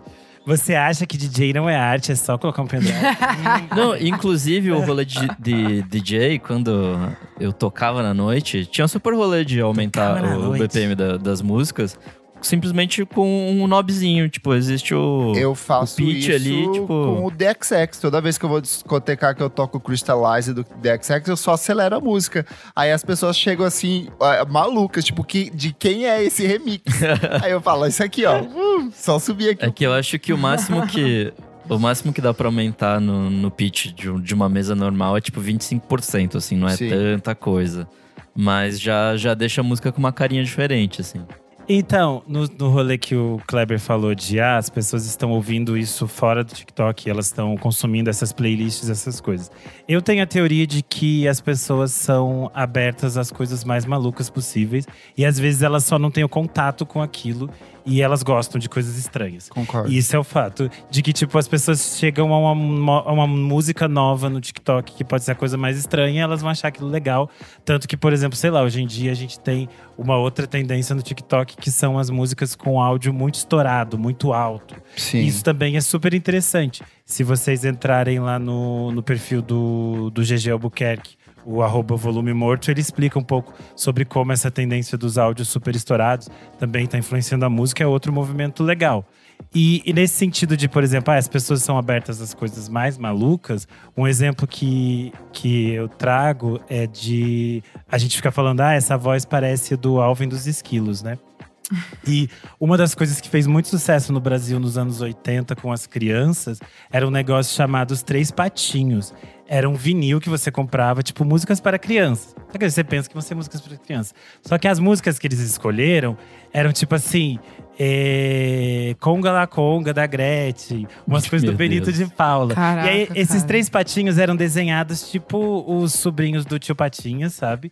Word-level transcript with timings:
Você 0.45 0.75
acha 0.75 1.05
que 1.07 1.17
DJ 1.17 1.53
não 1.53 1.67
é 1.67 1.75
arte, 1.75 2.11
é 2.11 2.15
só 2.15 2.37
colocar 2.37 2.61
um 2.61 2.67
pendrive? 2.67 2.93
Não, 3.75 3.97
inclusive 3.97 4.71
o 4.71 4.79
rolê 4.79 5.03
de, 5.03 5.19
de 5.39 5.81
DJ, 5.83 6.37
quando 6.39 6.97
eu 7.39 7.51
tocava 7.51 8.03
na 8.03 8.13
noite, 8.13 8.65
tinha 8.65 8.85
um 8.85 8.87
super 8.87 9.13
rolê 9.15 9.43
de 9.43 9.59
aumentar 9.59 10.23
o 10.23 10.39
noite. 10.55 10.61
BPM 10.61 10.93
da- 10.95 11.17
das 11.17 11.41
músicas, 11.41 11.97
simplesmente 12.45 13.05
com 13.05 13.49
um 13.51 13.65
knobzinho. 13.67 14.29
Tipo, 14.29 14.53
existe 14.53 14.93
o. 14.93 15.33
Eu 15.35 15.55
faço 15.55 15.97
pitch 15.97 16.27
isso 16.27 16.31
ali, 16.31 16.71
tipo- 16.71 16.87
com 16.87 17.25
o 17.25 17.31
DXX. 17.31 17.99
Toda 17.99 18.21
vez 18.21 18.37
que 18.37 18.45
eu 18.45 18.49
vou 18.49 18.61
discotecar 18.61 19.35
que 19.35 19.43
eu 19.43 19.49
toco 19.49 19.77
o 19.77 19.81
Crystallize 19.81 20.53
do 20.53 20.63
DXX, 20.81 21.27
eu 21.27 21.37
só 21.37 21.53
acelero 21.53 21.95
a 21.95 21.99
música. 21.99 22.45
Aí 22.75 22.91
as 22.91 23.03
pessoas 23.03 23.37
chegam 23.37 23.65
assim, 23.65 24.07
malucas, 24.49 25.03
tipo, 25.05 25.23
que, 25.23 25.49
de 25.49 25.73
quem 25.73 26.05
é 26.05 26.23
esse 26.23 26.45
remix? 26.45 26.83
Aí 27.41 27.51
eu 27.51 27.61
falo, 27.61 27.85
isso 27.85 28.03
aqui, 28.03 28.25
ó, 28.25 28.41
uh, 28.41 28.91
só 28.93 29.19
subir 29.19 29.49
aqui. 29.51 29.65
É 29.65 29.71
que 29.71 29.85
eu 29.85 29.93
acho 29.93 30.17
que 30.19 30.31
o 30.33 30.37
máximo 30.37 30.85
que 30.87 31.33
O 31.67 31.79
máximo 31.79 32.13
que 32.13 32.21
dá 32.21 32.33
pra 32.33 32.47
aumentar 32.47 33.01
no, 33.01 33.29
no 33.29 33.49
pitch 33.49 33.87
de, 33.87 34.21
de 34.21 34.33
uma 34.33 34.47
mesa 34.47 34.75
normal 34.75 35.17
é 35.17 35.21
tipo 35.21 35.41
25%, 35.41 36.35
assim, 36.35 36.55
não 36.55 36.67
é 36.67 36.75
Sim. 36.75 36.89
tanta 36.89 37.33
coisa. 37.33 37.87
Mas 38.35 38.79
já, 38.79 39.15
já 39.15 39.33
deixa 39.33 39.61
a 39.61 39.63
música 39.63 39.91
com 39.91 39.99
uma 39.99 40.11
carinha 40.11 40.43
diferente, 40.43 41.01
assim. 41.01 41.21
Então, 41.67 42.21
no, 42.27 42.47
no 42.59 42.69
rolê 42.69 42.95
que 42.95 43.15
o 43.15 43.41
Kleber 43.47 43.79
falou 43.79 44.13
de 44.13 44.39
ah, 44.39 44.57
as 44.57 44.69
pessoas 44.69 45.03
estão 45.07 45.31
ouvindo 45.31 45.75
isso 45.75 46.07
fora 46.07 46.43
do 46.43 46.53
TikTok, 46.53 47.09
elas 47.09 47.25
estão 47.25 47.57
consumindo 47.57 48.07
essas 48.07 48.31
playlists, 48.31 48.87
essas 48.87 49.19
coisas. 49.19 49.51
Eu 49.87 49.99
tenho 49.99 50.21
a 50.21 50.27
teoria 50.27 50.67
de 50.67 50.83
que 50.83 51.27
as 51.27 51.41
pessoas 51.41 51.91
são 51.91 52.51
abertas 52.53 53.17
às 53.17 53.31
coisas 53.31 53.63
mais 53.63 53.83
malucas 53.83 54.29
possíveis 54.29 54.87
e 55.17 55.25
às 55.25 55.39
vezes 55.39 55.63
elas 55.63 55.83
só 55.83 55.97
não 55.97 56.11
têm 56.11 56.23
o 56.23 56.29
contato 56.29 56.85
com 56.85 57.01
aquilo 57.01 57.49
e 57.85 58.01
elas 58.01 58.23
gostam 58.23 58.59
de 58.59 58.67
coisas 58.67 58.97
estranhas. 58.97 59.47
Concordo. 59.47 59.91
E 59.91 59.97
Isso 59.97 60.15
é 60.15 60.19
o 60.19 60.23
fato 60.23 60.69
de 60.89 61.01
que, 61.01 61.13
tipo, 61.13 61.37
as 61.37 61.47
pessoas 61.47 61.97
chegam 61.99 62.33
a 62.33 62.51
uma, 62.51 63.01
a 63.01 63.11
uma 63.11 63.27
música 63.27 63.87
nova 63.87 64.29
no 64.29 64.41
TikTok, 64.41 64.93
que 64.93 65.03
pode 65.03 65.23
ser 65.23 65.31
a 65.31 65.35
coisa 65.35 65.57
mais 65.57 65.77
estranha, 65.77 66.19
e 66.19 66.23
elas 66.23 66.41
vão 66.41 66.49
achar 66.49 66.69
aquilo 66.69 66.89
legal. 66.89 67.29
Tanto 67.63 67.87
que, 67.87 67.95
por 67.95 68.11
exemplo, 68.11 68.35
sei 68.35 68.49
lá, 68.49 68.63
hoje 68.63 68.81
em 68.81 68.87
dia 68.87 69.11
a 69.11 69.15
gente 69.15 69.39
tem 69.39 69.69
uma 69.97 70.17
outra 70.17 70.47
tendência 70.47 70.95
no 70.95 71.01
TikTok, 71.01 71.57
que 71.57 71.69
são 71.69 71.99
as 71.99 72.09
músicas 72.09 72.55
com 72.55 72.81
áudio 72.81 73.13
muito 73.13 73.35
estourado, 73.35 73.97
muito 73.97 74.33
alto. 74.33 74.75
Sim. 74.97 75.19
Isso 75.19 75.43
também 75.43 75.77
é 75.77 75.81
super 75.81 76.13
interessante. 76.13 76.83
Se 77.05 77.23
vocês 77.23 77.63
entrarem 77.63 78.19
lá 78.19 78.39
no, 78.39 78.91
no 78.91 79.03
perfil 79.03 79.41
do, 79.41 80.09
do 80.09 80.23
GG 80.23 80.49
Albuquerque, 80.51 81.15
o 81.45 81.61
arroba 81.61 81.95
volume 81.95 82.33
morto, 82.33 82.69
ele 82.69 82.81
explica 82.81 83.19
um 83.19 83.23
pouco 83.23 83.53
sobre 83.75 84.03
como 84.03 84.31
essa 84.31 84.49
tendência 84.49 84.97
dos 84.97 85.17
áudios 85.17 85.47
super 85.47 85.75
estourados 85.75 86.29
também 86.57 86.85
está 86.85 86.97
influenciando 86.97 87.45
a 87.45 87.49
música, 87.49 87.83
é 87.83 87.87
outro 87.87 88.11
movimento 88.11 88.63
legal. 88.63 89.05
E, 89.53 89.81
e 89.85 89.93
nesse 89.93 90.15
sentido 90.15 90.57
de, 90.57 90.67
por 90.67 90.83
exemplo, 90.83 91.13
ah, 91.13 91.17
as 91.17 91.27
pessoas 91.27 91.61
são 91.61 91.77
abertas 91.77 92.21
às 92.21 92.33
coisas 92.33 92.67
mais 92.67 92.97
malucas, 92.97 93.67
um 93.95 94.07
exemplo 94.07 94.47
que, 94.47 95.13
que 95.31 95.71
eu 95.71 95.87
trago 95.87 96.59
é 96.69 96.87
de. 96.87 97.63
A 97.89 97.97
gente 97.97 98.15
fica 98.15 98.31
falando, 98.31 98.61
ah, 98.61 98.73
essa 98.73 98.97
voz 98.97 99.25
parece 99.25 99.75
do 99.75 100.01
Alvin 100.01 100.27
dos 100.27 100.47
Esquilos, 100.47 101.03
né? 101.03 101.17
E 102.07 102.29
uma 102.59 102.77
das 102.77 102.93
coisas 102.93 103.19
que 103.19 103.27
fez 103.27 103.47
muito 103.47 103.67
sucesso 103.67 104.13
no 104.13 104.19
Brasil 104.19 104.59
nos 104.59 104.77
anos 104.77 105.01
80 105.01 105.55
com 105.55 105.71
as 105.71 105.87
crianças 105.87 106.59
era 106.91 107.07
um 107.07 107.09
negócio 107.09 107.55
chamado 107.55 107.91
Os 107.91 108.03
Três 108.03 108.29
Patinhos. 108.29 109.13
Era 109.47 109.69
um 109.69 109.75
vinil 109.75 110.19
que 110.19 110.29
você 110.29 110.51
comprava, 110.51 111.03
tipo, 111.03 111.23
músicas 111.23 111.59
para 111.59 111.77
crianças. 111.77 112.35
Só 112.51 112.57
que 112.57 112.69
você 112.69 112.83
pensa 112.83 113.07
que 113.07 113.13
vão 113.13 113.21
ser 113.21 113.35
músicas 113.35 113.61
para 113.61 113.77
crianças. 113.77 114.15
Só 114.41 114.57
que 114.57 114.67
as 114.67 114.79
músicas 114.79 115.19
que 115.19 115.27
eles 115.27 115.39
escolheram 115.39 116.17
eram 116.51 116.71
tipo 116.71 116.95
assim. 116.95 117.37
É... 117.77 118.95
Conga 118.99 119.31
La 119.31 119.45
Conga 119.45 119.93
da 119.93 120.07
Gretchen, 120.07 120.87
umas 121.05 121.27
coisas 121.27 121.45
do 121.45 121.51
Meu 121.51 121.57
Benito 121.57 121.91
Deus. 121.91 121.97
de 121.97 122.05
Paula. 122.05 122.55
Caraca, 122.55 122.87
e 122.87 122.89
aí, 122.89 123.09
esses 123.13 123.35
cara. 123.35 123.47
três 123.47 123.69
patinhos 123.69 124.17
eram 124.17 124.35
desenhados 124.35 125.11
tipo 125.11 125.63
os 125.67 125.93
sobrinhos 125.93 126.45
do 126.45 126.57
tio 126.57 126.73
Patinhas, 126.73 127.33
sabe? 127.33 127.71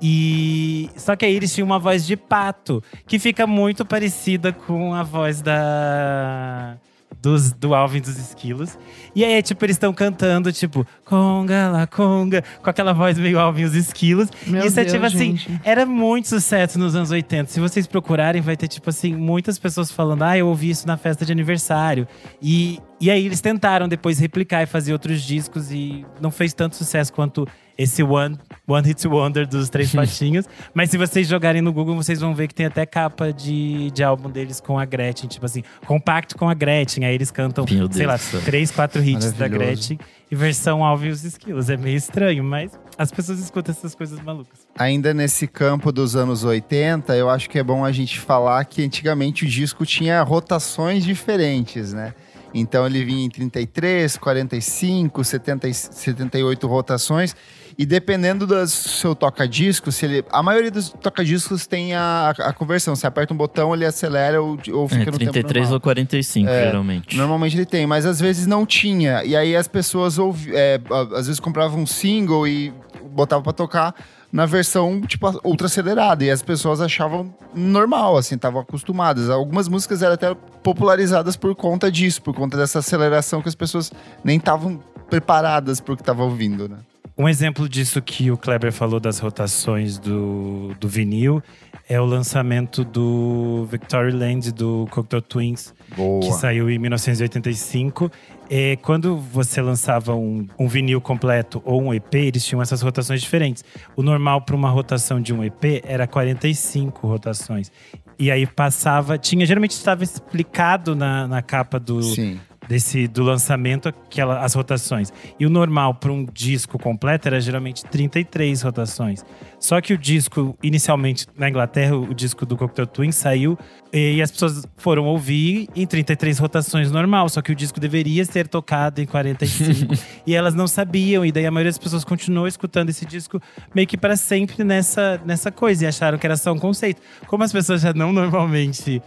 E 0.00 0.90
só 0.96 1.14
que 1.14 1.26
aí 1.26 1.34
eles 1.34 1.54
tinham 1.54 1.66
uma 1.66 1.78
voz 1.78 2.06
de 2.06 2.16
pato, 2.16 2.82
que 3.06 3.18
fica 3.18 3.46
muito 3.46 3.84
parecida 3.84 4.52
com 4.52 4.94
a 4.94 5.02
voz 5.02 5.42
da 5.42 6.76
dos, 7.20 7.52
do 7.52 7.74
Alvin 7.74 8.00
dos 8.00 8.16
Esquilos. 8.18 8.78
E 9.14 9.24
aí, 9.24 9.42
tipo, 9.42 9.64
eles 9.64 9.76
estão 9.76 9.92
cantando, 9.92 10.52
tipo, 10.52 10.86
conga 11.04 11.68
la 11.68 11.86
conga, 11.86 12.42
com 12.62 12.70
aquela 12.70 12.92
voz 12.92 13.18
meio 13.18 13.38
Alvin 13.38 13.64
dos 13.64 13.74
Esquilos. 13.74 14.28
Meu 14.46 14.64
Isso 14.64 14.78
é 14.78 14.84
Deus, 14.84 14.92
tipo 14.94 15.06
assim, 15.06 15.36
gente. 15.36 15.60
era 15.64 15.84
muito 15.84 16.28
sucesso 16.28 16.78
nos 16.78 16.94
anos 16.94 17.10
80. 17.10 17.50
Se 17.50 17.60
vocês 17.60 17.86
procurarem, 17.86 18.40
vai 18.40 18.56
ter, 18.56 18.68
tipo 18.68 18.88
assim, 18.88 19.14
muitas 19.14 19.58
pessoas 19.58 19.90
falando: 19.90 20.22
ah, 20.22 20.36
eu 20.36 20.48
ouvi 20.48 20.70
isso 20.70 20.86
na 20.86 20.96
festa 20.96 21.24
de 21.24 21.32
aniversário. 21.32 22.06
E, 22.40 22.78
e 23.00 23.10
aí 23.10 23.26
eles 23.26 23.40
tentaram 23.40 23.88
depois 23.88 24.18
replicar 24.18 24.62
e 24.62 24.66
fazer 24.66 24.92
outros 24.92 25.22
discos 25.22 25.70
e 25.70 26.04
não 26.20 26.30
fez 26.30 26.54
tanto 26.54 26.76
sucesso 26.76 27.12
quanto 27.12 27.46
esse 27.76 28.02
One, 28.02 28.38
one 28.66 28.86
Hit 28.86 29.06
Wonder 29.06 29.46
dos 29.46 29.68
Três 29.70 29.90
Patinhos. 29.94 30.46
Mas 30.74 30.90
se 30.90 30.98
vocês 30.98 31.26
jogarem 31.26 31.62
no 31.62 31.72
Google, 31.72 31.94
vocês 31.96 32.20
vão 32.20 32.34
ver 32.34 32.48
que 32.48 32.54
tem 32.54 32.66
até 32.66 32.84
capa 32.84 33.32
de, 33.32 33.90
de 33.90 34.02
álbum 34.02 34.30
deles 34.30 34.60
com 34.60 34.78
a 34.78 34.84
Gretchen. 34.84 35.28
Tipo 35.28 35.46
assim, 35.46 35.62
compacto 35.86 36.36
com 36.36 36.48
a 36.48 36.54
Gretchen. 36.54 37.04
Aí 37.04 37.14
eles 37.14 37.30
cantam, 37.30 37.64
Meu 37.64 37.86
sei 37.86 38.06
Deus 38.06 38.06
lá, 38.06 38.18
céu. 38.18 38.40
três, 38.44 38.70
quatro 38.70 39.02
hits 39.02 39.32
da. 39.32 39.48
Gretchen. 39.48 39.98
E 40.30 40.34
versão 40.34 40.82
Alvin 40.82 41.08
e 41.08 41.10
os 41.10 41.24
Esquilos. 41.24 41.68
É 41.68 41.76
meio 41.76 41.96
estranho, 41.96 42.42
mas 42.42 42.72
as 42.96 43.10
pessoas 43.10 43.38
escutam 43.38 43.74
essas 43.74 43.94
coisas 43.94 44.18
malucas. 44.20 44.66
Ainda 44.78 45.12
nesse 45.12 45.46
campo 45.46 45.92
dos 45.92 46.16
anos 46.16 46.42
80, 46.42 47.14
eu 47.14 47.28
acho 47.28 47.50
que 47.50 47.58
é 47.58 47.62
bom 47.62 47.84
a 47.84 47.92
gente 47.92 48.18
falar 48.18 48.64
que 48.64 48.82
antigamente 48.82 49.44
o 49.44 49.48
disco 49.48 49.84
tinha 49.84 50.22
rotações 50.22 51.04
diferentes, 51.04 51.92
né? 51.92 52.14
Então 52.54 52.86
ele 52.86 53.04
vinha 53.04 53.24
em 53.24 53.28
33, 53.28 54.16
45, 54.16 55.24
70, 55.24 55.68
e 55.68 55.74
78 55.74 56.66
rotações. 56.66 57.34
E 57.78 57.86
dependendo 57.86 58.46
do 58.46 58.66
seu 58.66 59.14
toca-disco, 59.14 59.90
se 59.90 60.04
ele. 60.04 60.24
A 60.30 60.42
maioria 60.42 60.70
dos 60.70 60.90
toca-discos 60.90 61.66
tem 61.66 61.94
a, 61.94 62.30
a 62.38 62.52
conversão. 62.52 62.94
Você 62.94 63.06
aperta 63.06 63.32
um 63.32 63.36
botão, 63.36 63.74
ele 63.74 63.84
acelera 63.86 64.40
ou, 64.42 64.58
ou 64.72 64.88
fica 64.88 65.02
É, 65.02 65.06
no 65.12 65.18
tempo 65.18 65.32
33 65.32 65.62
normal. 65.64 65.74
ou 65.74 65.80
45, 65.80 66.48
É, 66.50 66.64
geralmente. 66.66 67.16
Normalmente 67.16 67.56
ele 67.56 67.66
tem, 67.66 67.86
mas 67.86 68.04
às 68.06 68.20
vezes 68.20 68.46
não 68.46 68.66
tinha. 68.66 69.24
E 69.24 69.34
aí 69.36 69.56
as 69.56 69.66
pessoas 69.68 70.18
ouvi, 70.18 70.50
é, 70.54 70.80
às 71.16 71.26
vezes 71.26 71.40
compravam 71.40 71.80
um 71.80 71.86
single 71.86 72.46
e 72.46 72.72
botavam 73.10 73.42
pra 73.42 73.52
tocar 73.52 73.94
na 74.30 74.46
versão, 74.46 75.00
tipo, 75.02 75.26
ultra 75.44 75.66
acelerada. 75.66 76.24
E 76.24 76.30
as 76.30 76.42
pessoas 76.42 76.80
achavam 76.80 77.34
normal, 77.54 78.16
assim, 78.16 78.34
estavam 78.34 78.60
acostumadas. 78.62 79.28
Algumas 79.28 79.68
músicas 79.68 80.02
eram 80.02 80.14
até 80.14 80.34
popularizadas 80.62 81.36
por 81.36 81.54
conta 81.54 81.90
disso, 81.90 82.22
por 82.22 82.34
conta 82.34 82.56
dessa 82.56 82.78
aceleração 82.78 83.42
que 83.42 83.48
as 83.48 83.54
pessoas 83.54 83.92
nem 84.24 84.38
estavam 84.38 84.80
preparadas 85.10 85.80
pro 85.80 85.94
que 85.96 86.02
estavam 86.02 86.26
ouvindo, 86.26 86.68
né? 86.68 86.76
Um 87.16 87.28
exemplo 87.28 87.68
disso 87.68 88.00
que 88.00 88.30
o 88.30 88.36
Kleber 88.38 88.72
falou 88.72 88.98
das 88.98 89.18
rotações 89.18 89.98
do, 89.98 90.74
do 90.80 90.88
vinil 90.88 91.42
é 91.88 92.00
o 92.00 92.06
lançamento 92.06 92.84
do 92.84 93.66
Victory 93.70 94.12
Land 94.12 94.52
do 94.52 94.86
Cocteau 94.90 95.20
Twins, 95.20 95.74
que 95.90 95.96
Boa. 95.96 96.32
saiu 96.32 96.70
em 96.70 96.78
1985. 96.78 98.10
É, 98.48 98.76
quando 98.76 99.16
você 99.16 99.60
lançava 99.60 100.14
um, 100.14 100.46
um 100.58 100.66
vinil 100.66 101.00
completo 101.00 101.60
ou 101.64 101.82
um 101.82 101.92
EP, 101.92 102.14
eles 102.14 102.44
tinham 102.46 102.62
essas 102.62 102.80
rotações 102.80 103.20
diferentes. 103.20 103.62
O 103.94 104.02
normal 104.02 104.40
para 104.42 104.56
uma 104.56 104.70
rotação 104.70 105.20
de 105.20 105.34
um 105.34 105.44
EP 105.44 105.82
era 105.84 106.06
45 106.06 107.06
rotações. 107.06 107.70
E 108.18 108.30
aí 108.30 108.46
passava, 108.46 109.18
tinha 109.18 109.44
geralmente 109.44 109.72
estava 109.72 110.02
explicado 110.02 110.94
na, 110.94 111.26
na 111.26 111.42
capa 111.42 111.78
do, 111.78 112.02
Sim. 112.02 112.38
Desse 112.68 113.08
do 113.08 113.22
lançamento 113.22 113.88
aquela, 113.88 114.40
as 114.40 114.54
rotações. 114.54 115.12
E 115.38 115.46
o 115.46 115.50
normal 115.50 115.94
para 115.94 116.12
um 116.12 116.24
disco 116.24 116.78
completo 116.78 117.28
era 117.28 117.40
geralmente 117.40 117.84
33 117.84 118.62
rotações. 118.62 119.24
Só 119.58 119.80
que 119.80 119.92
o 119.92 119.98
disco, 119.98 120.56
inicialmente 120.62 121.26
na 121.36 121.48
Inglaterra, 121.48 121.96
o 121.96 122.14
disco 122.14 122.44
do 122.44 122.56
Cocktail 122.56 122.86
Twins 122.86 123.14
saiu 123.14 123.56
e 123.92 124.20
as 124.20 124.30
pessoas 124.30 124.66
foram 124.76 125.04
ouvir 125.04 125.68
em 125.76 125.86
33 125.86 126.38
rotações 126.38 126.90
normal. 126.90 127.28
Só 127.28 127.40
que 127.40 127.52
o 127.52 127.54
disco 127.54 127.78
deveria 127.78 128.24
ser 128.24 128.48
tocado 128.48 129.00
em 129.00 129.06
45 129.06 129.94
e 130.26 130.34
elas 130.34 130.54
não 130.54 130.66
sabiam. 130.66 131.24
E 131.24 131.30
daí 131.30 131.46
a 131.46 131.50
maioria 131.50 131.70
das 131.70 131.78
pessoas 131.78 132.04
continuou 132.04 132.48
escutando 132.48 132.90
esse 132.90 133.06
disco 133.06 133.40
meio 133.74 133.86
que 133.86 133.96
para 133.96 134.16
sempre 134.16 134.64
nessa, 134.64 135.20
nessa 135.24 135.52
coisa 135.52 135.84
e 135.84 135.86
acharam 135.86 136.18
que 136.18 136.26
era 136.26 136.36
só 136.36 136.52
um 136.52 136.58
conceito. 136.58 137.00
Como 137.26 137.44
as 137.44 137.52
pessoas 137.52 137.82
já 137.82 137.92
não 137.92 138.12
normalmente 138.12 139.00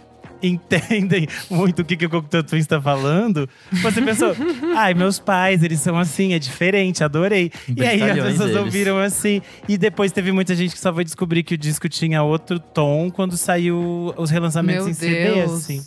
entendem 0.48 1.28
muito 1.50 1.82
o 1.82 1.86
que, 1.86 1.96
que 1.98 2.06
o 2.06 2.10
Cocteau 2.10 2.44
Twins 2.44 2.62
está 2.64 2.82
falando, 2.82 3.50
você 3.82 4.02
pensou, 4.02 4.36
ai, 4.76 4.94
meus 4.94 5.20
pais, 5.20 5.64
eles 5.64 5.80
são 5.80 5.98
assim, 5.98 6.34
é 6.34 6.40
diferente, 6.40 7.04
adorei. 7.04 7.52
E 7.76 7.84
aí 7.86 8.02
as 8.02 8.16
pessoas 8.24 8.50
eles. 8.52 8.56
ouviram 8.62 8.98
assim. 9.00 9.42
E 9.68 9.78
depois 9.78 10.12
teve 10.12 10.32
muita 10.32 10.56
gente 10.56 10.74
que 10.74 10.80
só 10.80 10.94
foi 10.94 11.04
descobrir 11.04 11.44
que 11.44 11.54
o 11.56 11.58
disco 11.58 11.88
tinha 11.90 12.22
outro 12.24 12.60
tom 12.60 13.10
quando 13.12 13.36
saiu 13.38 14.14
os 14.18 14.30
relançamentos 14.30 14.84
Meu 14.86 14.92
em 14.92 14.94
CD, 14.94 15.34
Deus. 15.34 15.52
assim. 15.54 15.84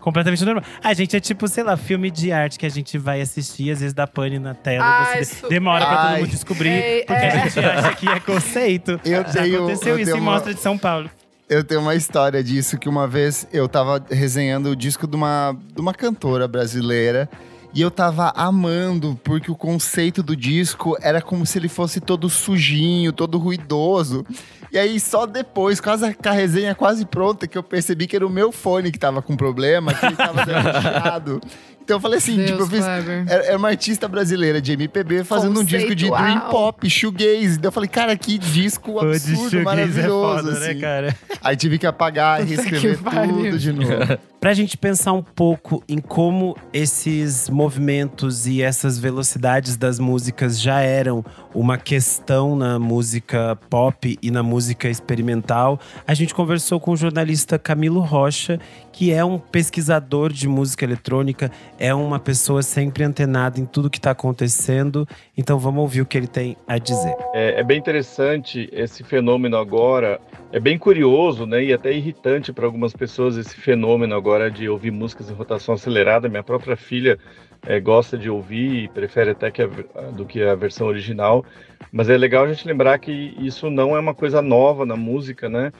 Completamente 0.00 0.44
normal. 0.44 0.64
A 0.82 0.92
gente 0.94 1.16
é 1.16 1.20
tipo, 1.20 1.46
sei 1.46 1.62
lá, 1.62 1.76
filme 1.76 2.10
de 2.10 2.32
arte 2.32 2.58
que 2.58 2.66
a 2.66 2.68
gente 2.68 2.98
vai 2.98 3.20
assistir, 3.20 3.70
às 3.70 3.78
vezes 3.78 3.94
dá 3.94 4.04
pane 4.04 4.36
na 4.40 4.52
tela. 4.52 4.84
Ai, 4.84 5.24
você 5.24 5.36
su- 5.36 5.48
demora 5.48 5.86
pra 5.86 5.96
todo 5.96 6.06
Ai. 6.08 6.20
mundo 6.22 6.30
descobrir, 6.30 6.68
É, 6.70 7.04
porque 7.06 7.24
é. 7.24 7.28
a 7.28 7.36
gente 7.46 7.58
acha 7.60 7.94
que 7.94 8.08
é 8.08 8.18
conceito. 8.18 9.00
Eu 9.04 9.22
Já 9.22 9.24
tenho- 9.42 9.58
aconteceu 9.58 9.94
eu 9.94 9.98
isso 10.00 10.10
em 10.10 10.14
uma- 10.20 10.32
Mostra 10.32 10.52
de 10.52 10.60
São 10.60 10.76
Paulo. 10.76 11.08
Eu 11.52 11.62
tenho 11.62 11.82
uma 11.82 11.94
história 11.94 12.42
disso, 12.42 12.78
que 12.78 12.88
uma 12.88 13.06
vez 13.06 13.46
eu 13.52 13.68
tava 13.68 14.02
resenhando 14.10 14.70
o 14.70 14.76
disco 14.76 15.06
de 15.06 15.14
uma, 15.14 15.54
de 15.74 15.82
uma 15.82 15.92
cantora 15.92 16.48
brasileira. 16.48 17.28
E 17.74 17.82
eu 17.82 17.90
tava 17.90 18.32
amando, 18.34 19.20
porque 19.22 19.50
o 19.50 19.54
conceito 19.54 20.22
do 20.22 20.34
disco 20.34 20.96
era 21.02 21.20
como 21.20 21.44
se 21.44 21.58
ele 21.58 21.68
fosse 21.68 22.00
todo 22.00 22.30
sujinho, 22.30 23.12
todo 23.12 23.36
ruidoso. 23.36 24.24
E 24.72 24.78
aí, 24.78 24.98
só 24.98 25.26
depois, 25.26 25.78
quase 25.78 26.14
com 26.14 26.28
a 26.30 26.32
resenha 26.32 26.74
quase 26.74 27.04
pronta, 27.04 27.46
que 27.46 27.58
eu 27.58 27.62
percebi 27.62 28.06
que 28.06 28.16
era 28.16 28.26
o 28.26 28.30
meu 28.30 28.50
fone 28.50 28.90
que 28.90 28.98
tava 28.98 29.20
com 29.20 29.36
problema, 29.36 29.92
que 29.92 30.06
ele 30.06 30.16
tava 30.16 30.44
dando. 31.20 31.40
Então 31.84 31.96
eu 31.96 32.00
falei 32.00 32.18
assim, 32.18 32.36
Deus, 32.36 32.50
tipo, 32.50 32.62
eu 32.62 32.66
fiz. 32.66 32.84
Era 32.84 33.52
era 33.52 33.58
uma 33.58 33.68
artista 33.68 34.08
brasileira 34.08 34.60
de 34.60 34.72
MPB 34.72 35.24
fazendo 35.24 35.60
um 35.60 35.64
disco 35.64 35.94
de 35.94 36.08
dream 36.08 36.40
pop, 36.50 36.88
shoegaze. 36.88 37.58
Daí 37.58 37.68
eu 37.68 37.72
falei, 37.72 37.88
cara, 37.88 38.16
que 38.16 38.38
disco 38.38 38.98
absurdo, 38.98 39.62
maravilhoso. 39.62 40.00
é 40.00 40.42
foda, 40.42 40.60
né, 40.60 40.70
assim. 40.70 40.80
cara? 40.80 41.16
Aí 41.42 41.56
tive 41.56 41.78
que 41.78 41.86
apagar 41.86 42.40
e 42.40 42.44
reescrever 42.44 42.98
tudo 42.98 43.58
de 43.58 43.72
novo. 43.72 44.18
Pra 44.42 44.54
gente 44.54 44.76
pensar 44.76 45.12
um 45.12 45.22
pouco 45.22 45.84
em 45.88 45.98
como 45.98 46.56
esses 46.72 47.48
movimentos 47.48 48.44
e 48.44 48.60
essas 48.60 48.98
velocidades 48.98 49.76
das 49.76 50.00
músicas 50.00 50.60
já 50.60 50.80
eram 50.80 51.24
uma 51.54 51.78
questão 51.78 52.56
na 52.56 52.76
música 52.76 53.56
pop 53.70 54.18
e 54.20 54.30
na 54.32 54.42
música 54.42 54.88
experimental, 54.88 55.78
a 56.04 56.12
gente 56.12 56.34
conversou 56.34 56.80
com 56.80 56.90
o 56.90 56.96
jornalista 56.96 57.56
Camilo 57.56 58.00
Rocha, 58.00 58.58
que 58.90 59.12
é 59.12 59.24
um 59.24 59.38
pesquisador 59.38 60.32
de 60.32 60.48
música 60.48 60.84
eletrônica, 60.84 61.48
é 61.82 61.92
uma 61.92 62.20
pessoa 62.20 62.62
sempre 62.62 63.02
antenada 63.02 63.58
em 63.58 63.66
tudo 63.66 63.90
que 63.90 63.98
está 63.98 64.12
acontecendo. 64.12 65.04
Então 65.36 65.58
vamos 65.58 65.80
ouvir 65.80 66.00
o 66.00 66.06
que 66.06 66.16
ele 66.16 66.28
tem 66.28 66.56
a 66.64 66.78
dizer. 66.78 67.12
É, 67.34 67.58
é 67.58 67.64
bem 67.64 67.76
interessante 67.76 68.70
esse 68.72 69.02
fenômeno 69.02 69.56
agora. 69.56 70.20
É 70.52 70.60
bem 70.60 70.78
curioso, 70.78 71.44
né, 71.44 71.64
e 71.64 71.72
até 71.72 71.92
irritante 71.92 72.52
para 72.52 72.66
algumas 72.66 72.92
pessoas 72.92 73.36
esse 73.36 73.56
fenômeno 73.56 74.14
agora 74.14 74.48
de 74.48 74.68
ouvir 74.68 74.92
músicas 74.92 75.28
em 75.28 75.34
rotação 75.34 75.74
acelerada. 75.74 76.28
Minha 76.28 76.44
própria 76.44 76.76
filha 76.76 77.18
é, 77.66 77.80
gosta 77.80 78.16
de 78.16 78.30
ouvir 78.30 78.84
e 78.84 78.88
prefere 78.88 79.30
até 79.30 79.50
que 79.50 79.62
a, 79.62 79.66
do 80.14 80.24
que 80.24 80.40
a 80.40 80.54
versão 80.54 80.86
original. 80.86 81.44
Mas 81.90 82.08
é 82.08 82.16
legal 82.16 82.44
a 82.44 82.48
gente 82.52 82.64
lembrar 82.64 82.96
que 83.00 83.34
isso 83.40 83.68
não 83.68 83.96
é 83.96 83.98
uma 83.98 84.14
coisa 84.14 84.40
nova 84.40 84.86
na 84.86 84.94
música, 84.94 85.48
né? 85.48 85.72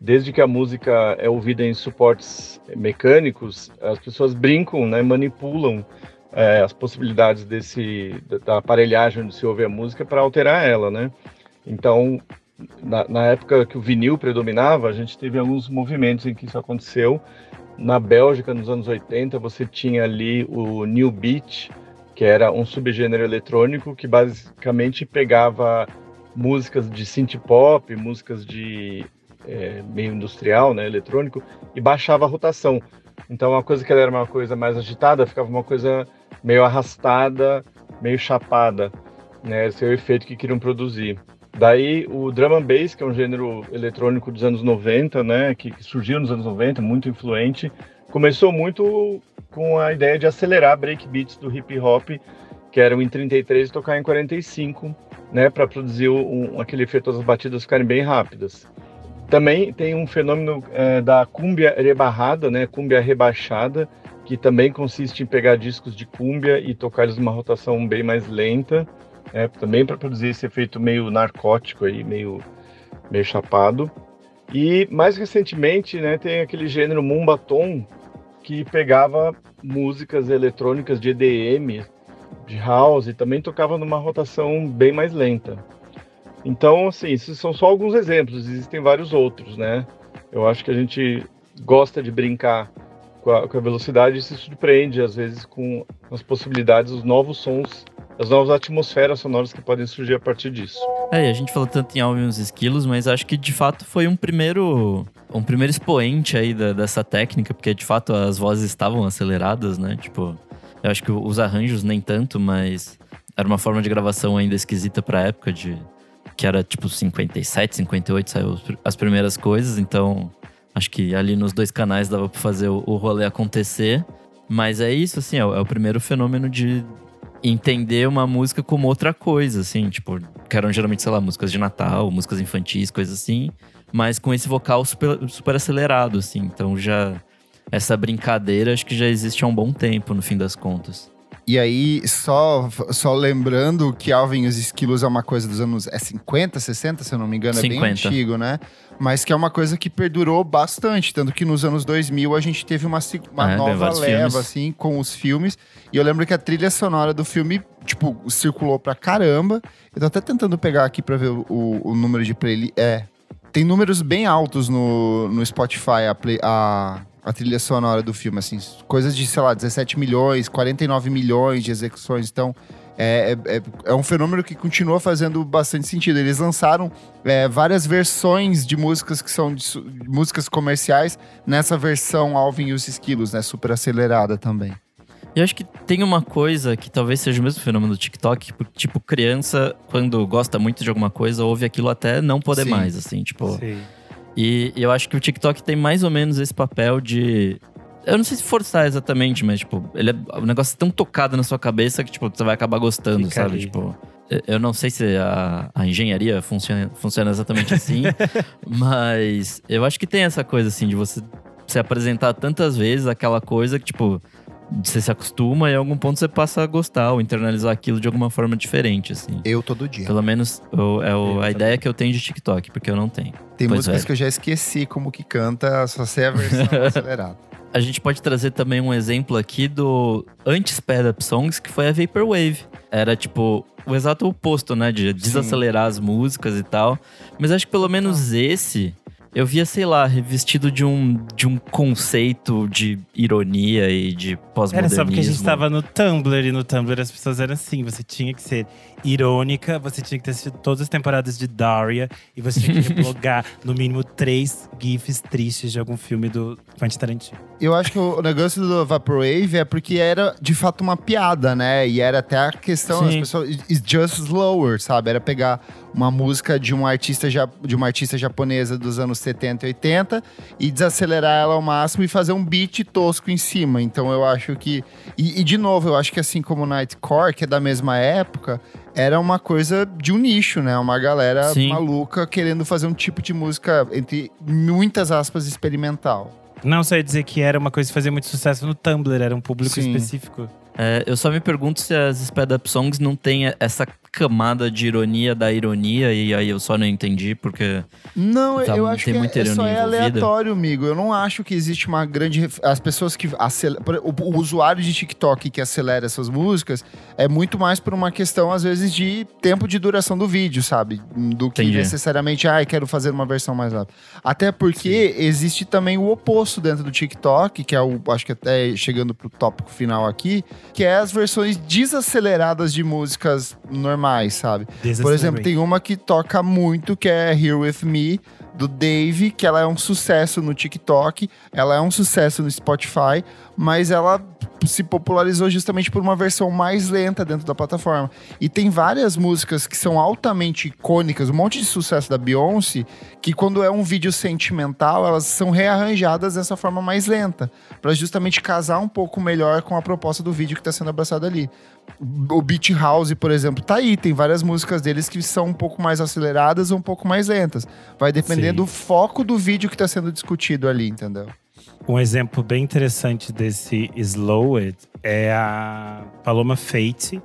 Desde 0.00 0.32
que 0.32 0.40
a 0.40 0.46
música 0.46 1.14
é 1.18 1.28
ouvida 1.28 1.62
em 1.62 1.74
suportes 1.74 2.58
mecânicos, 2.74 3.70
as 3.82 3.98
pessoas 3.98 4.32
brincam, 4.32 4.86
né, 4.86 5.02
manipulam 5.02 5.84
é, 6.32 6.62
as 6.62 6.72
possibilidades 6.72 7.44
desse 7.44 8.14
da- 8.46 8.56
aparelhagem 8.56 9.24
onde 9.24 9.34
se 9.34 9.44
ouve 9.44 9.62
a 9.62 9.68
música 9.68 10.04
para 10.04 10.22
alterar 10.22 10.66
ela, 10.66 10.90
né? 10.90 11.10
Então, 11.66 12.18
na, 12.82 13.06
na 13.08 13.26
época 13.26 13.66
que 13.66 13.76
o 13.76 13.80
vinil 13.80 14.16
predominava, 14.16 14.88
a 14.88 14.92
gente 14.92 15.18
teve 15.18 15.38
alguns 15.38 15.68
movimentos 15.68 16.24
em 16.24 16.34
que 16.34 16.46
isso 16.46 16.58
aconteceu. 16.58 17.20
Na 17.76 17.98
Bélgica, 17.98 18.54
nos 18.54 18.70
anos 18.70 18.88
80, 18.88 19.38
você 19.38 19.66
tinha 19.66 20.04
ali 20.04 20.46
o 20.48 20.84
New 20.86 21.10
Beat, 21.10 21.70
que 22.14 22.24
era 22.24 22.50
um 22.50 22.64
subgênero 22.64 23.24
eletrônico 23.24 23.94
que 23.94 24.06
basicamente 24.06 25.04
pegava 25.04 25.86
músicas 26.34 26.90
de 26.90 27.04
synth 27.04 27.36
pop, 27.40 27.94
músicas 27.96 28.46
de 28.46 29.04
é, 29.46 29.82
meio 29.82 30.12
industrial, 30.12 30.74
né, 30.74 30.86
eletrônico, 30.86 31.42
e 31.74 31.80
baixava 31.80 32.24
a 32.24 32.28
rotação. 32.28 32.80
Então, 33.28 33.52
uma 33.52 33.62
coisa 33.62 33.84
que 33.84 33.92
era 33.92 34.10
uma 34.10 34.26
coisa 34.26 34.56
mais 34.56 34.76
agitada, 34.76 35.26
ficava 35.26 35.48
uma 35.48 35.62
coisa 35.62 36.06
meio 36.42 36.64
arrastada, 36.64 37.64
meio 38.00 38.18
chapada, 38.18 38.90
né? 39.42 39.66
Esse 39.66 39.84
é 39.84 39.88
o 39.88 39.92
efeito 39.92 40.26
que 40.26 40.36
queriam 40.36 40.58
produzir. 40.58 41.18
Daí 41.58 42.06
o 42.08 42.30
drum 42.30 42.56
and 42.56 42.62
bass, 42.62 42.94
que 42.94 43.02
é 43.02 43.06
um 43.06 43.12
gênero 43.12 43.64
eletrônico 43.72 44.30
dos 44.30 44.44
anos 44.44 44.62
90, 44.62 45.22
né, 45.24 45.54
que, 45.54 45.70
que 45.70 45.82
surgiu 45.82 46.20
nos 46.20 46.30
anos 46.30 46.44
90, 46.44 46.80
muito 46.80 47.08
influente, 47.08 47.70
começou 48.10 48.52
muito 48.52 49.20
com 49.50 49.78
a 49.78 49.92
ideia 49.92 50.18
de 50.18 50.26
acelerar 50.26 50.78
breakbeats 50.78 51.36
do 51.36 51.54
hip 51.54 51.78
hop, 51.78 52.10
que 52.70 52.80
eram 52.80 53.02
em 53.02 53.08
33 53.08 53.68
e 53.68 53.72
tocar 53.72 53.98
em 53.98 54.02
45, 54.02 54.94
né, 55.32 55.50
para 55.50 55.66
produzir 55.66 56.08
um, 56.08 56.60
aquele 56.60 56.84
efeito 56.84 57.12
das 57.12 57.22
batidas 57.22 57.62
ficarem 57.62 57.84
bem 57.84 58.02
rápidas. 58.02 58.66
Também 59.30 59.72
tem 59.72 59.94
um 59.94 60.08
fenômeno 60.08 60.62
eh, 60.72 61.00
da 61.00 61.24
cúmbia 61.24 61.72
rebarrada, 61.78 62.50
né, 62.50 62.66
cúmbia 62.66 63.00
rebaixada, 63.00 63.88
que 64.24 64.36
também 64.36 64.72
consiste 64.72 65.22
em 65.22 65.26
pegar 65.26 65.54
discos 65.54 65.94
de 65.94 66.04
cúmbia 66.04 66.58
e 66.58 66.74
tocar 66.74 67.04
eles 67.04 67.16
numa 67.16 67.30
rotação 67.30 67.86
bem 67.86 68.02
mais 68.02 68.26
lenta, 68.26 68.84
né, 69.32 69.46
também 69.46 69.86
para 69.86 69.96
produzir 69.96 70.30
esse 70.30 70.46
efeito 70.46 70.80
meio 70.80 71.12
narcótico 71.12 71.84
aí, 71.84 72.02
meio, 72.02 72.40
meio 73.08 73.24
chapado. 73.24 73.88
E 74.52 74.88
mais 74.90 75.16
recentemente, 75.16 76.00
né, 76.00 76.18
tem 76.18 76.40
aquele 76.40 76.66
gênero 76.66 77.00
mumbaton 77.00 77.86
que 78.42 78.64
pegava 78.64 79.32
músicas 79.62 80.28
eletrônicas 80.28 80.98
de 80.98 81.10
EDM, 81.10 81.84
de 82.48 82.58
house, 82.58 83.06
e 83.06 83.14
também 83.14 83.40
tocava 83.40 83.78
numa 83.78 83.96
rotação 83.96 84.66
bem 84.66 84.90
mais 84.90 85.12
lenta. 85.12 85.56
Então, 86.44 86.88
assim, 86.88 87.08
esses 87.12 87.38
são 87.38 87.52
só 87.52 87.66
alguns 87.66 87.94
exemplos, 87.94 88.48
existem 88.48 88.80
vários 88.80 89.12
outros, 89.12 89.56
né? 89.56 89.86
Eu 90.32 90.46
acho 90.48 90.64
que 90.64 90.70
a 90.70 90.74
gente 90.74 91.24
gosta 91.62 92.02
de 92.02 92.10
brincar 92.10 92.70
com 93.22 93.30
a, 93.30 93.46
com 93.48 93.58
a 93.58 93.60
velocidade 93.60 94.18
e 94.18 94.22
se 94.22 94.34
surpreende, 94.36 95.02
às 95.02 95.14
vezes, 95.14 95.44
com 95.44 95.84
as 96.10 96.22
possibilidades, 96.22 96.92
os 96.92 97.04
novos 97.04 97.38
sons, 97.38 97.84
as 98.18 98.30
novas 98.30 98.50
atmosferas 98.50 99.20
sonoras 99.20 99.52
que 99.52 99.60
podem 99.60 99.86
surgir 99.86 100.14
a 100.14 100.20
partir 100.20 100.50
disso. 100.50 100.78
É, 101.12 101.28
a 101.28 101.32
gente 101.32 101.52
falou 101.52 101.66
tanto 101.68 101.96
em 101.98 102.02
os 102.26 102.38
esquilos, 102.38 102.86
mas 102.86 103.06
acho 103.06 103.26
que 103.26 103.36
de 103.36 103.52
fato 103.52 103.84
foi 103.84 104.06
um 104.06 104.16
primeiro 104.16 105.06
um 105.32 105.42
primeiro 105.42 105.70
expoente 105.70 106.36
aí 106.36 106.52
da- 106.52 106.72
dessa 106.72 107.04
técnica, 107.04 107.54
porque 107.54 107.72
de 107.74 107.84
fato 107.84 108.12
as 108.14 108.36
vozes 108.38 108.64
estavam 108.64 109.04
aceleradas, 109.04 109.78
né? 109.78 109.96
Tipo, 110.00 110.36
eu 110.82 110.90
acho 110.90 111.02
que 111.02 111.12
os 111.12 111.38
arranjos 111.38 111.82
nem 111.82 112.00
tanto, 112.00 112.38
mas 112.40 112.98
era 113.36 113.46
uma 113.46 113.58
forma 113.58 113.80
de 113.80 113.88
gravação 113.88 114.36
ainda 114.36 114.54
esquisita 114.54 115.00
pra 115.02 115.22
época 115.26 115.52
de 115.52 115.76
que 116.40 116.46
era 116.46 116.64
tipo 116.64 116.88
57, 116.88 117.76
58 117.76 118.30
saiu 118.30 118.58
as 118.82 118.96
primeiras 118.96 119.36
coisas, 119.36 119.76
então 119.76 120.30
acho 120.74 120.90
que 120.90 121.14
ali 121.14 121.36
nos 121.36 121.52
dois 121.52 121.70
canais 121.70 122.08
dava 122.08 122.30
pra 122.30 122.40
fazer 122.40 122.70
o, 122.70 122.82
o 122.86 122.96
rolê 122.96 123.26
acontecer. 123.26 124.02
Mas 124.48 124.80
é 124.80 124.90
isso, 124.90 125.18
assim, 125.18 125.36
é 125.36 125.44
o, 125.44 125.54
é 125.54 125.60
o 125.60 125.66
primeiro 125.66 126.00
fenômeno 126.00 126.48
de 126.48 126.82
entender 127.44 128.08
uma 128.08 128.26
música 128.26 128.62
como 128.62 128.88
outra 128.88 129.12
coisa, 129.12 129.60
assim, 129.60 129.90
tipo, 129.90 130.18
que 130.48 130.56
eram 130.56 130.72
geralmente, 130.72 131.02
sei 131.02 131.12
lá, 131.12 131.20
músicas 131.20 131.52
de 131.52 131.58
Natal, 131.58 132.10
músicas 132.10 132.40
infantis, 132.40 132.90
coisas 132.90 133.20
assim, 133.20 133.50
mas 133.92 134.18
com 134.18 134.32
esse 134.32 134.48
vocal 134.48 134.82
super, 134.86 135.18
super 135.28 135.56
acelerado, 135.56 136.18
assim. 136.18 136.38
Então 136.40 136.74
já. 136.74 137.20
Essa 137.70 137.98
brincadeira 137.98 138.72
acho 138.72 138.86
que 138.86 138.96
já 138.96 139.06
existe 139.06 139.44
há 139.44 139.46
um 139.46 139.54
bom 139.54 139.72
tempo, 139.74 140.14
no 140.14 140.22
fim 140.22 140.38
das 140.38 140.56
contas. 140.56 141.12
E 141.46 141.58
aí, 141.58 142.06
só, 142.06 142.68
só 142.90 143.12
lembrando 143.14 143.92
que 143.92 144.12
Alvin 144.12 144.44
e 144.44 144.46
os 144.46 144.56
Esquilos 144.56 145.02
é 145.02 145.06
uma 145.06 145.22
coisa 145.22 145.48
dos 145.48 145.60
anos 145.60 145.88
é 145.88 145.98
50, 145.98 146.60
60, 146.60 147.02
se 147.02 147.12
eu 147.12 147.18
não 147.18 147.26
me 147.26 147.36
engano, 147.36 147.58
é 147.58 147.62
bem 147.62 147.72
50. 147.72 148.08
antigo, 148.08 148.36
né? 148.38 148.58
Mas 149.00 149.24
que 149.24 149.32
é 149.32 149.36
uma 149.36 149.50
coisa 149.50 149.76
que 149.76 149.88
perdurou 149.90 150.44
bastante, 150.44 151.12
tanto 151.12 151.32
que 151.32 151.44
nos 151.44 151.64
anos 151.64 151.84
2000 151.84 152.36
a 152.36 152.40
gente 152.40 152.64
teve 152.64 152.86
uma, 152.86 152.98
uma 153.32 153.52
É, 153.52 153.56
nova 153.56 153.88
leva, 153.88 154.04
filmes. 154.04 154.36
assim, 154.36 154.72
com 154.76 154.98
os 154.98 155.14
filmes. 155.14 155.56
E 155.92 155.96
eu 155.96 156.04
lembro 156.04 156.24
que 156.26 156.34
a 156.34 156.38
trilha 156.38 156.70
sonora 156.70 157.12
do 157.14 157.24
filme, 157.24 157.62
tipo, 157.84 158.16
circulou 158.28 158.78
pra 158.78 158.94
caramba. 158.94 159.60
Eu 159.94 160.00
tô 160.00 160.06
até 160.06 160.20
tentando 160.20 160.56
pegar 160.58 160.84
aqui 160.84 161.00
pra 161.02 161.16
ver 161.16 161.30
o, 161.30 161.46
o- 161.48 161.90
o 161.92 161.94
número 161.96 162.22
de 162.24 162.34
playlist. 162.34 162.74
É, 162.76 163.04
tem 163.50 163.64
números 163.64 164.02
bem 164.02 164.26
altos 164.26 164.68
no, 164.68 165.28
no 165.28 165.44
Spotify, 165.44 166.06
a, 166.08 166.14
play- 166.14 166.38
a, 166.42 167.00
a 167.24 167.32
trilha 167.32 167.58
sonora 167.58 168.02
do 168.02 168.14
filme, 168.14 168.38
assim, 168.38 168.58
coisas 168.88 169.16
de, 169.16 169.26
sei 169.26 169.42
lá, 169.42 169.54
17 169.54 169.98
milhões, 169.98 170.48
49 170.48 171.10
milhões 171.10 171.62
de 171.62 171.70
execuções. 171.70 172.30
Então, 172.30 172.54
é, 172.98 173.36
é, 173.46 173.56
é- 173.56 173.62
é 173.86 173.94
um 173.94 174.02
fenômeno 174.02 174.42
que 174.44 174.54
continua 174.54 175.00
fazendo 175.00 175.44
bastante 175.44 175.86
sentido. 175.86 176.18
Eles 176.18 176.38
lançaram 176.38 176.90
é, 177.24 177.48
várias 177.48 177.86
versões 177.86 178.66
de 178.66 178.76
músicas 178.76 179.22
que 179.22 179.30
são 179.30 179.54
de 179.54 179.64
de 179.70 180.08
músicas 180.08 180.48
comerciais 180.48 181.18
nessa 181.46 181.76
versão 181.78 182.36
Alvin 182.36 182.66
e 182.68 182.72
os 182.72 182.88
Esquilos, 182.88 183.32
né? 183.32 183.42
Super 183.42 183.72
acelerada 183.72 184.36
também. 184.36 184.72
E 185.34 185.38
eu 185.38 185.44
acho 185.44 185.54
que 185.54 185.62
tem 185.86 186.02
uma 186.02 186.20
coisa 186.20 186.76
que 186.76 186.90
talvez 186.90 187.20
seja 187.20 187.40
o 187.40 187.44
mesmo 187.44 187.60
fenômeno 187.62 187.92
do 187.92 187.98
TikTok, 187.98 188.52
porque, 188.54 188.72
tipo, 188.76 188.98
criança, 188.98 189.76
quando 189.88 190.26
gosta 190.26 190.58
muito 190.58 190.82
de 190.82 190.88
alguma 190.88 191.08
coisa, 191.08 191.44
ouve 191.44 191.64
aquilo 191.64 191.88
até 191.88 192.20
não 192.20 192.40
poder 192.40 192.64
Sim. 192.64 192.70
mais, 192.70 192.96
assim, 192.96 193.22
tipo. 193.22 193.56
Sim. 193.58 193.78
E, 194.36 194.72
e 194.76 194.82
eu 194.82 194.90
acho 194.90 195.08
que 195.08 195.16
o 195.16 195.20
TikTok 195.20 195.62
tem 195.62 195.76
mais 195.76 196.02
ou 196.02 196.10
menos 196.10 196.38
esse 196.38 196.54
papel 196.54 197.00
de. 197.00 197.60
Eu 198.06 198.16
não 198.16 198.24
sei 198.24 198.36
se 198.38 198.42
forçar 198.42 198.86
exatamente, 198.86 199.44
mas, 199.44 199.58
tipo, 199.60 199.90
ele 199.94 200.10
é, 200.10 200.14
o 200.38 200.46
negócio 200.46 200.74
é 200.74 200.78
tão 200.78 200.90
tocado 200.90 201.36
na 201.36 201.42
sua 201.42 201.58
cabeça 201.58 202.02
que, 202.02 202.10
tipo, 202.10 202.30
você 202.34 202.42
vai 202.42 202.54
acabar 202.54 202.78
gostando, 202.78 203.24
Fica 203.28 203.42
sabe? 203.42 203.54
ali. 203.56 203.60
Tipo. 203.66 203.94
eu- 204.30 204.40
Eu 204.46 204.58
não 204.58 204.72
sei 204.72 204.88
se 204.90 205.04
a, 205.16 205.70
a 205.74 205.86
engenharia 205.86 206.40
funciona, 206.40 206.90
funciona 206.94 207.30
exatamente 207.30 207.74
assim, 207.74 208.04
mas 208.66 209.62
eu 209.68 209.84
acho 209.84 209.98
que 209.98 210.06
tem 210.06 210.22
essa 210.22 210.42
coisa, 210.44 210.68
assim, 210.68 210.86
de 210.88 210.94
você 210.94 211.20
se 211.66 211.78
apresentar 211.78 212.32
tantas 212.34 212.76
vezes 212.76 213.06
aquela 213.06 213.40
coisa 213.40 213.78
que, 213.78 213.84
tipo, 213.86 214.20
você 214.84 215.00
se 215.00 215.10
acostuma 215.10 215.68
e 215.70 215.72
em 215.72 215.76
algum 215.76 215.96
ponto 215.96 216.18
você 216.18 216.28
passa 216.28 216.62
a 216.62 216.66
gostar 216.66 217.12
ou 217.12 217.20
internalizar 217.20 217.72
aquilo 217.72 218.00
de 218.00 218.06
alguma 218.08 218.30
forma 218.30 218.56
diferente, 218.56 219.12
assim. 219.12 219.40
Eu 219.44 219.62
todo 219.62 219.88
dia. 219.88 220.06
Pelo 220.06 220.22
menos 220.22 220.62
o- 220.72 221.02
é 221.02 221.14
o- 221.14 221.36
Eu 221.36 221.42
a 221.42 221.50
ideia 221.50 221.76
que 221.78 221.86
eu 221.88 221.94
tenho 221.94 222.12
de 222.12 222.20
TikTok, 222.20 222.70
porque 222.70 222.90
eu 222.90 222.96
não 222.96 223.08
tenho. 223.08 223.32
Tem 223.56 223.66
Pois 223.68 223.78
músicas 223.86 224.02
é. 224.02 224.06
que 224.06 224.12
eu 224.12 224.16
já 224.16 224.28
esqueci 224.28 224.86
como 224.86 225.10
que 225.10 225.22
canta, 225.24 225.86
só 225.86 226.04
sei 226.06 226.26
a 226.26 226.30
versão 226.30 226.58
acelerada. 226.86 227.36
A 227.72 227.78
gente 227.78 228.00
pode 228.00 228.20
trazer 228.20 228.50
também 228.50 228.80
um 228.80 228.92
exemplo 228.92 229.36
aqui 229.36 229.68
do 229.68 230.26
anti-sped 230.44 231.08
up 231.08 231.22
songs, 231.22 231.60
que 231.60 231.70
foi 231.70 231.86
a 231.88 231.92
Vaporwave. 231.92 232.64
Era 232.90 233.14
tipo 233.14 233.64
o 233.86 233.94
exato 233.94 234.26
oposto, 234.26 234.74
né? 234.74 234.90
De 234.90 235.12
desacelerar 235.12 235.86
as 235.86 236.00
músicas 236.00 236.56
e 236.58 236.62
tal. 236.64 236.98
Mas 237.38 237.52
acho 237.52 237.66
que 237.66 237.70
pelo 237.70 237.88
menos 237.88 238.32
esse 238.32 238.92
eu 239.32 239.46
via, 239.46 239.64
sei 239.64 239.86
lá, 239.86 240.06
revestido 240.06 240.70
de 240.70 240.84
um, 240.84 241.18
de 241.36 241.46
um 241.46 241.56
conceito 241.56 242.68
de 242.68 242.98
ironia 243.14 243.88
e 243.88 244.12
de 244.12 244.36
pós-modernismo. 244.54 244.78
Era 244.78 244.88
só 244.88 245.04
porque 245.04 245.20
a 245.20 245.22
gente 245.22 245.42
tava 245.42 245.70
no 245.70 245.82
Tumblr 245.82 246.46
e 246.46 246.50
no 246.50 246.64
Tumblr 246.64 247.00
as 247.00 247.10
pessoas 247.10 247.38
eram 247.38 247.54
assim: 247.54 247.84
você 247.84 248.02
tinha 248.02 248.34
que 248.34 248.42
ser 248.42 248.66
irônica, 249.04 249.78
você 249.78 250.02
tinha 250.02 250.18
que 250.18 250.24
ter 250.24 250.32
assistido 250.32 250.58
todas 250.58 250.80
as 250.80 250.88
temporadas 250.88 251.38
de 251.38 251.46
Daria 251.46 252.08
e 252.36 252.40
você 252.40 252.60
tinha 252.60 252.82
que 252.82 252.92
blogar 253.00 253.44
no 253.64 253.72
mínimo 253.72 254.02
três 254.02 254.68
GIFs 254.78 255.20
tristes 255.20 255.72
de 255.72 255.78
algum 255.78 255.96
filme 255.96 256.28
do 256.28 256.58
Quentin 256.78 256.98
Tarantino. 256.98 257.38
Eu 257.60 257.74
acho 257.74 257.92
que 257.92 257.98
o 257.98 258.20
negócio 258.22 258.60
do 258.62 258.84
Vaporwave 258.84 259.58
é 259.58 259.64
porque 259.64 259.96
era 259.96 260.34
de 260.40 260.54
fato 260.54 260.80
uma 260.80 260.96
piada, 260.96 261.54
né? 261.54 261.86
E 261.86 262.00
era 262.00 262.18
até 262.18 262.36
a 262.36 262.52
questão, 262.52 263.04
as 263.04 263.12
Sim. 263.12 263.20
pessoas. 263.20 263.50
It's 263.70 263.82
just 263.84 264.18
slower, 264.18 264.80
sabe? 264.80 265.10
Era 265.10 265.20
pegar 265.20 265.60
uma 265.94 266.10
música 266.10 266.58
de 266.58 266.72
uma 266.74 266.90
artista, 266.90 267.28
ja- 267.30 267.48
de 267.64 267.74
uma 267.74 267.86
artista 267.86 268.16
japonesa 268.16 268.78
dos 268.78 268.98
anos 268.98 269.18
70 269.18 269.66
e 269.66 269.68
80 269.68 270.22
e 270.58 270.70
desacelerar 270.70 271.42
ela 271.42 271.54
ao 271.54 271.62
máximo 271.62 272.04
e 272.04 272.08
fazer 272.08 272.32
um 272.32 272.44
beat 272.44 272.84
tosco 272.92 273.30
em 273.30 273.36
cima. 273.36 273.80
Então 273.82 274.10
eu 274.12 274.24
acho 274.24 274.54
que. 274.56 274.84
E, 275.18 275.40
e, 275.40 275.44
de 275.44 275.58
novo, 275.58 275.88
eu 275.88 275.96
acho 275.96 276.12
que 276.12 276.20
assim 276.20 276.40
como 276.42 276.62
o 276.62 276.66
Nightcore, 276.66 277.34
que 277.34 277.44
é 277.44 277.46
da 277.46 277.60
mesma 277.60 277.96
época, 277.98 278.60
era 278.94 279.18
uma 279.20 279.38
coisa 279.38 279.86
de 279.86 280.12
um 280.12 280.18
nicho, 280.18 280.60
né? 280.62 280.76
Uma 280.78 280.98
galera 280.98 281.52
Sim. 281.52 281.68
maluca 281.68 282.26
querendo 282.26 282.64
fazer 282.64 282.86
um 282.86 282.94
tipo 282.94 283.20
de 283.22 283.32
música, 283.32 283.86
entre 283.92 284.30
muitas 284.40 285.10
aspas, 285.10 285.46
experimental. 285.46 286.36
Não 286.62 286.84
só 286.84 286.96
ia 286.96 287.02
dizer 287.02 287.22
que 287.24 287.40
era 287.40 287.58
uma 287.58 287.70
coisa 287.70 287.88
que 287.88 287.94
fazia 287.94 288.12
muito 288.12 288.26
sucesso 288.26 288.66
no 288.66 288.74
Tumblr, 288.74 289.22
era 289.22 289.34
um 289.34 289.40
público 289.40 289.74
Sim. 289.74 289.90
específico. 289.92 290.46
É, 290.76 291.02
eu 291.06 291.16
só 291.16 291.30
me 291.30 291.40
pergunto 291.40 291.80
se 291.80 291.94
as 291.94 292.18
Sped 292.20 292.54
Up 292.54 292.68
Songs 292.70 292.98
não 292.98 293.16
tem 293.16 293.52
essa 293.58 293.86
camada 294.12 294.70
de 294.70 294.86
ironia 294.86 295.34
da 295.34 295.52
ironia, 295.52 296.12
e 296.12 296.34
aí 296.34 296.48
eu 296.48 296.58
só 296.58 296.76
não 296.76 296.86
entendi, 296.86 297.34
porque. 297.34 297.84
Não, 298.14 298.64
Tá, 298.64 298.76
eu 298.76 298.86
acho 298.86 299.04
tem 299.04 299.14
que 299.14 299.18
muita 299.20 299.40
é, 299.40 299.44
só 299.44 299.52
ironia 299.52 299.70
é 299.72 299.76
envolvida. 299.78 299.96
aleatório, 300.08 300.52
amigo. 300.52 300.84
Eu 300.84 300.94
não 300.94 301.12
acho 301.12 301.42
que 301.44 301.54
existe 301.54 301.86
uma 301.88 302.04
grande. 302.04 302.48
As 302.62 302.80
pessoas 302.80 303.16
que. 303.16 303.30
acel- 303.38 303.76
por- 303.82 303.96
O, 304.02 304.14
o 304.24 304.36
usuário 304.38 304.82
de 304.82 304.92
TikTok 304.92 305.50
que 305.50 305.60
acelera 305.60 306.04
essas 306.06 306.28
músicas 306.28 306.84
é 307.16 307.28
muito 307.28 307.58
mais 307.58 307.78
por 307.78 307.94
uma 307.94 308.10
questão, 308.10 308.50
às 308.50 308.62
vezes, 308.62 308.92
de 308.92 309.26
tempo 309.40 309.68
de 309.68 309.78
duração 309.78 310.18
do 310.18 310.26
vídeo, 310.26 310.62
sabe? 310.62 311.00
Do 311.16 311.50
que 311.50 311.62
Entendi. 311.62 311.78
necessariamente, 311.78 312.48
ai, 312.48 312.66
quero 312.66 312.86
fazer 312.86 313.10
uma 313.10 313.24
versão 313.26 313.54
mais 313.54 313.72
rápida. 313.72 313.96
Até 314.24 314.50
porque 314.50 315.14
existe 315.18 315.64
também 315.64 315.96
o 315.98 316.08
oposto 316.10 316.60
dentro 316.60 316.82
do 316.84 316.90
TikTok, 316.90 317.62
que 317.64 317.74
é 317.76 317.80
o. 317.80 318.00
Acho 318.08 318.26
que 318.26 318.32
até 318.32 318.74
chegando 318.76 319.14
pro 319.14 319.28
tópico 319.30 319.70
final 319.70 320.06
aqui, 320.06 320.44
que 320.74 320.82
é 320.84 320.96
as 320.96 321.12
versões 321.12 321.56
desaceleradas 321.56 322.72
de 322.72 322.82
músicas 322.82 323.56
normais, 323.70 323.99
sabe? 324.34 324.66
Por 325.02 325.12
exemplo, 325.12 325.42
tem 325.42 325.56
uma 325.58 325.80
que 325.80 325.96
toca 325.96 326.42
muito, 326.42 326.96
que 326.96 327.08
é 327.08 327.32
Here 327.32 327.54
With 327.54 327.84
Me, 327.84 328.20
do 328.54 328.68
Dave, 328.68 329.30
que 329.30 329.46
ela 329.46 329.60
é 329.60 329.66
um 329.66 329.76
sucesso 329.76 330.42
no 330.42 330.54
TikTok, 330.54 331.28
ela 331.52 331.76
é 331.76 331.80
um 331.80 331.90
sucesso 331.90 332.42
no 332.42 332.50
Spotify, 332.50 333.24
mas 333.56 333.90
ela 333.90 334.20
se 334.68 334.82
popularizou 334.82 335.48
justamente 335.50 335.90
por 335.90 336.02
uma 336.02 336.16
versão 336.16 336.50
mais 336.50 336.88
lenta 336.88 337.24
dentro 337.24 337.46
da 337.46 337.54
plataforma. 337.54 338.10
E 338.40 338.48
tem 338.48 338.70
várias 338.70 339.16
músicas 339.16 339.66
que 339.66 339.76
são 339.76 339.98
altamente 339.98 340.68
icônicas, 340.68 341.30
um 341.30 341.34
monte 341.34 341.58
de 341.58 341.64
sucesso 341.64 342.08
da 342.08 342.18
Beyoncé, 342.18 342.84
que 343.20 343.32
quando 343.32 343.62
é 343.62 343.70
um 343.70 343.82
vídeo 343.82 344.12
sentimental, 344.12 345.06
elas 345.06 345.24
são 345.24 345.50
rearranjadas 345.50 346.34
dessa 346.34 346.56
forma 346.56 346.80
mais 346.80 347.06
lenta, 347.06 347.50
para 347.80 347.92
justamente 347.94 348.40
casar 348.40 348.78
um 348.78 348.88
pouco 348.88 349.20
melhor 349.20 349.62
com 349.62 349.76
a 349.76 349.82
proposta 349.82 350.22
do 350.22 350.32
vídeo 350.32 350.54
que 350.54 350.60
está 350.60 350.72
sendo 350.72 350.90
abraçado 350.90 351.26
ali. 351.26 351.50
O 352.30 352.40
Beat 352.40 352.70
House, 352.70 353.12
por 353.14 353.30
exemplo, 353.30 353.62
tá 353.62 353.76
aí. 353.76 353.96
Tem 353.96 354.12
várias 354.12 354.42
músicas 354.42 354.80
deles 354.80 355.08
que 355.08 355.20
são 355.22 355.46
um 355.46 355.52
pouco 355.52 355.82
mais 355.82 356.00
aceleradas 356.00 356.70
ou 356.70 356.78
um 356.78 356.82
pouco 356.82 357.06
mais 357.06 357.28
lentas. 357.28 357.66
Vai 357.98 358.12
depender 358.12 358.50
Sim. 358.50 358.54
do 358.54 358.66
foco 358.66 359.24
do 359.24 359.36
vídeo 359.36 359.68
que 359.68 359.76
tá 359.76 359.88
sendo 359.88 360.12
discutido 360.12 360.68
ali, 360.68 360.88
entendeu? 360.88 361.26
Um 361.88 361.98
exemplo 361.98 362.42
bem 362.42 362.62
interessante 362.62 363.32
desse 363.32 363.90
Slow 363.96 364.56
It 364.56 364.76
é 365.02 365.32
a 365.32 366.04
Paloma 366.22 366.56
Fate, 366.56 367.20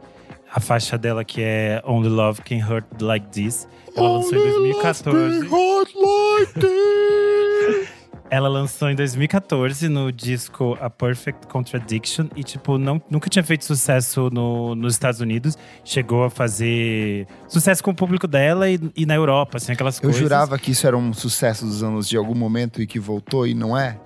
a 0.52 0.60
faixa 0.60 0.98
dela 0.98 1.24
que 1.24 1.42
é 1.42 1.82
Only 1.86 2.10
Love 2.10 2.42
Can 2.42 2.66
Hurt 2.68 2.86
Like 3.02 3.28
This. 3.28 3.68
Ela 3.96 4.10
lançou 4.10 4.38
em 4.38 4.44
2014. 4.44 5.50
Ela 8.30 8.50
lançou 8.50 8.90
em 8.90 8.96
2014 8.96 9.88
no 9.88 10.12
disco 10.12 10.76
A 10.82 10.90
Perfect 10.90 11.48
Contradiction 11.48 12.26
e, 12.36 12.44
tipo, 12.44 12.78
não, 12.78 13.00
nunca 13.10 13.30
tinha 13.30 13.44
feito 13.44 13.64
sucesso 13.64 14.30
no, 14.32 14.74
nos 14.74 14.96
Estados 14.96 15.22
Unidos. 15.22 15.56
Chegou 15.84 16.24
a 16.24 16.30
fazer 16.30 17.28
sucesso 17.48 17.84
com 17.84 17.92
o 17.92 17.96
público 17.96 18.28
dela 18.28 18.70
e, 18.70 18.80
e 18.96 19.06
na 19.06 19.14
Europa, 19.14 19.58
assim, 19.58 19.74
aquelas 19.74 19.98
Eu 19.98 20.04
coisas. 20.04 20.20
jurava 20.20 20.58
que 20.58 20.72
isso 20.72 20.88
era 20.88 20.98
um 20.98 21.14
sucesso 21.14 21.66
dos 21.66 21.84
anos 21.84 22.10
de 22.10 22.18
algum 22.18 22.36
momento 22.36 22.82
e 22.82 22.88
que 22.88 23.00
voltou 23.00 23.46
e 23.46 23.54
não 23.54 23.78
é. 23.78 24.00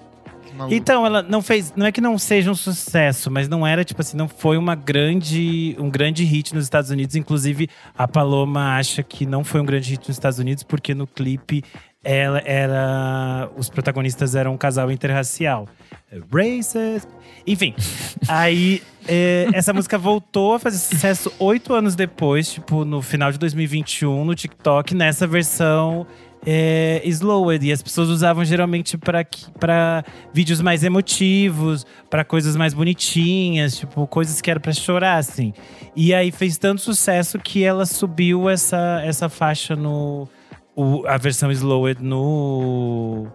Maluco. 0.60 0.76
Então, 0.76 1.05
ela 1.05 1.24
não 1.24 1.41
fez. 1.41 1.74
Não 1.76 1.86
é 1.86 1.91
que 1.91 2.01
não 2.01 2.18
seja 2.18 2.51
um 2.51 2.55
sucesso, 2.55 3.32
mas 3.32 3.47
não 3.47 3.66
era, 3.66 3.86
tipo 3.86 4.01
assim, 4.01 4.18
não 4.18 4.28
foi 4.28 4.57
uma 4.57 4.76
grande, 4.76 5.76
um 5.80 5.89
grande 5.89 6.26
hit 6.26 6.53
nos 6.53 6.66
Estados 6.66 6.91
Unidos. 6.91 7.16
Inclusive, 7.16 7.70
a 7.97 8.07
Paloma 8.07 8.76
acha 8.76 9.01
que 9.01 9.26
não 9.26 9.43
foi 9.43 9.62
um 9.62 9.66
grande 9.66 9.91
hit 9.91 10.07
nos 10.07 10.18
Estados 10.18 10.38
Unidos, 10.38 10.64
porque 10.64 10.93
no 10.93 11.07
clipe 11.07 11.64
ela 12.03 12.41
era. 12.45 13.49
Os 13.55 13.70
protagonistas 13.70 14.36
eram 14.36 14.53
um 14.53 14.57
casal 14.57 14.91
interracial. 14.91 15.68
Racist. 16.32 17.07
Enfim. 17.47 17.74
aí 18.28 18.82
é, 19.07 19.47
essa 19.53 19.72
música 19.74 19.97
voltou 19.97 20.55
a 20.55 20.60
fazer 20.60 20.78
sucesso 20.78 21.32
oito 21.39 21.74
anos 21.74 21.95
depois, 21.95 22.51
tipo, 22.51 22.84
no 22.84 23.01
final 23.01 23.32
de 23.32 23.38
2021, 23.39 24.26
no 24.26 24.36
TikTok, 24.36 24.93
nessa 24.93 25.26
versão 25.26 26.05
é, 26.46 27.02
slowed. 27.06 27.66
E 27.68 27.72
as 27.72 27.82
pessoas 27.82 28.10
usavam 28.10 28.44
geralmente 28.46 28.98
pra 28.98 30.04
vídeos 30.34 30.62
mais 30.62 30.84
emotivos, 30.84 31.86
pra 32.10 32.24
coisas 32.24 32.56
mais 32.56 32.74
bonitinhas, 32.74 33.78
tipo, 33.78 34.06
coisas 34.08 34.40
que 34.42 34.50
era 34.50 34.60
pra 34.60 34.72
chorar, 34.74 35.18
assim. 35.18 35.54
E 35.96 36.14
aí 36.14 36.32
fez 36.32 36.58
tanto 36.58 36.82
sucesso 36.82 37.38
que 37.40 37.64
ela 37.64 37.86
subiu 37.86 38.50
essa, 38.50 39.02
essa 39.04 39.28
faixa 39.30 39.76
no. 39.76 40.28
o- 40.76 41.06
a 41.08 41.18
versão 41.18 41.52
slowed 41.52 42.02
no, 42.04 43.28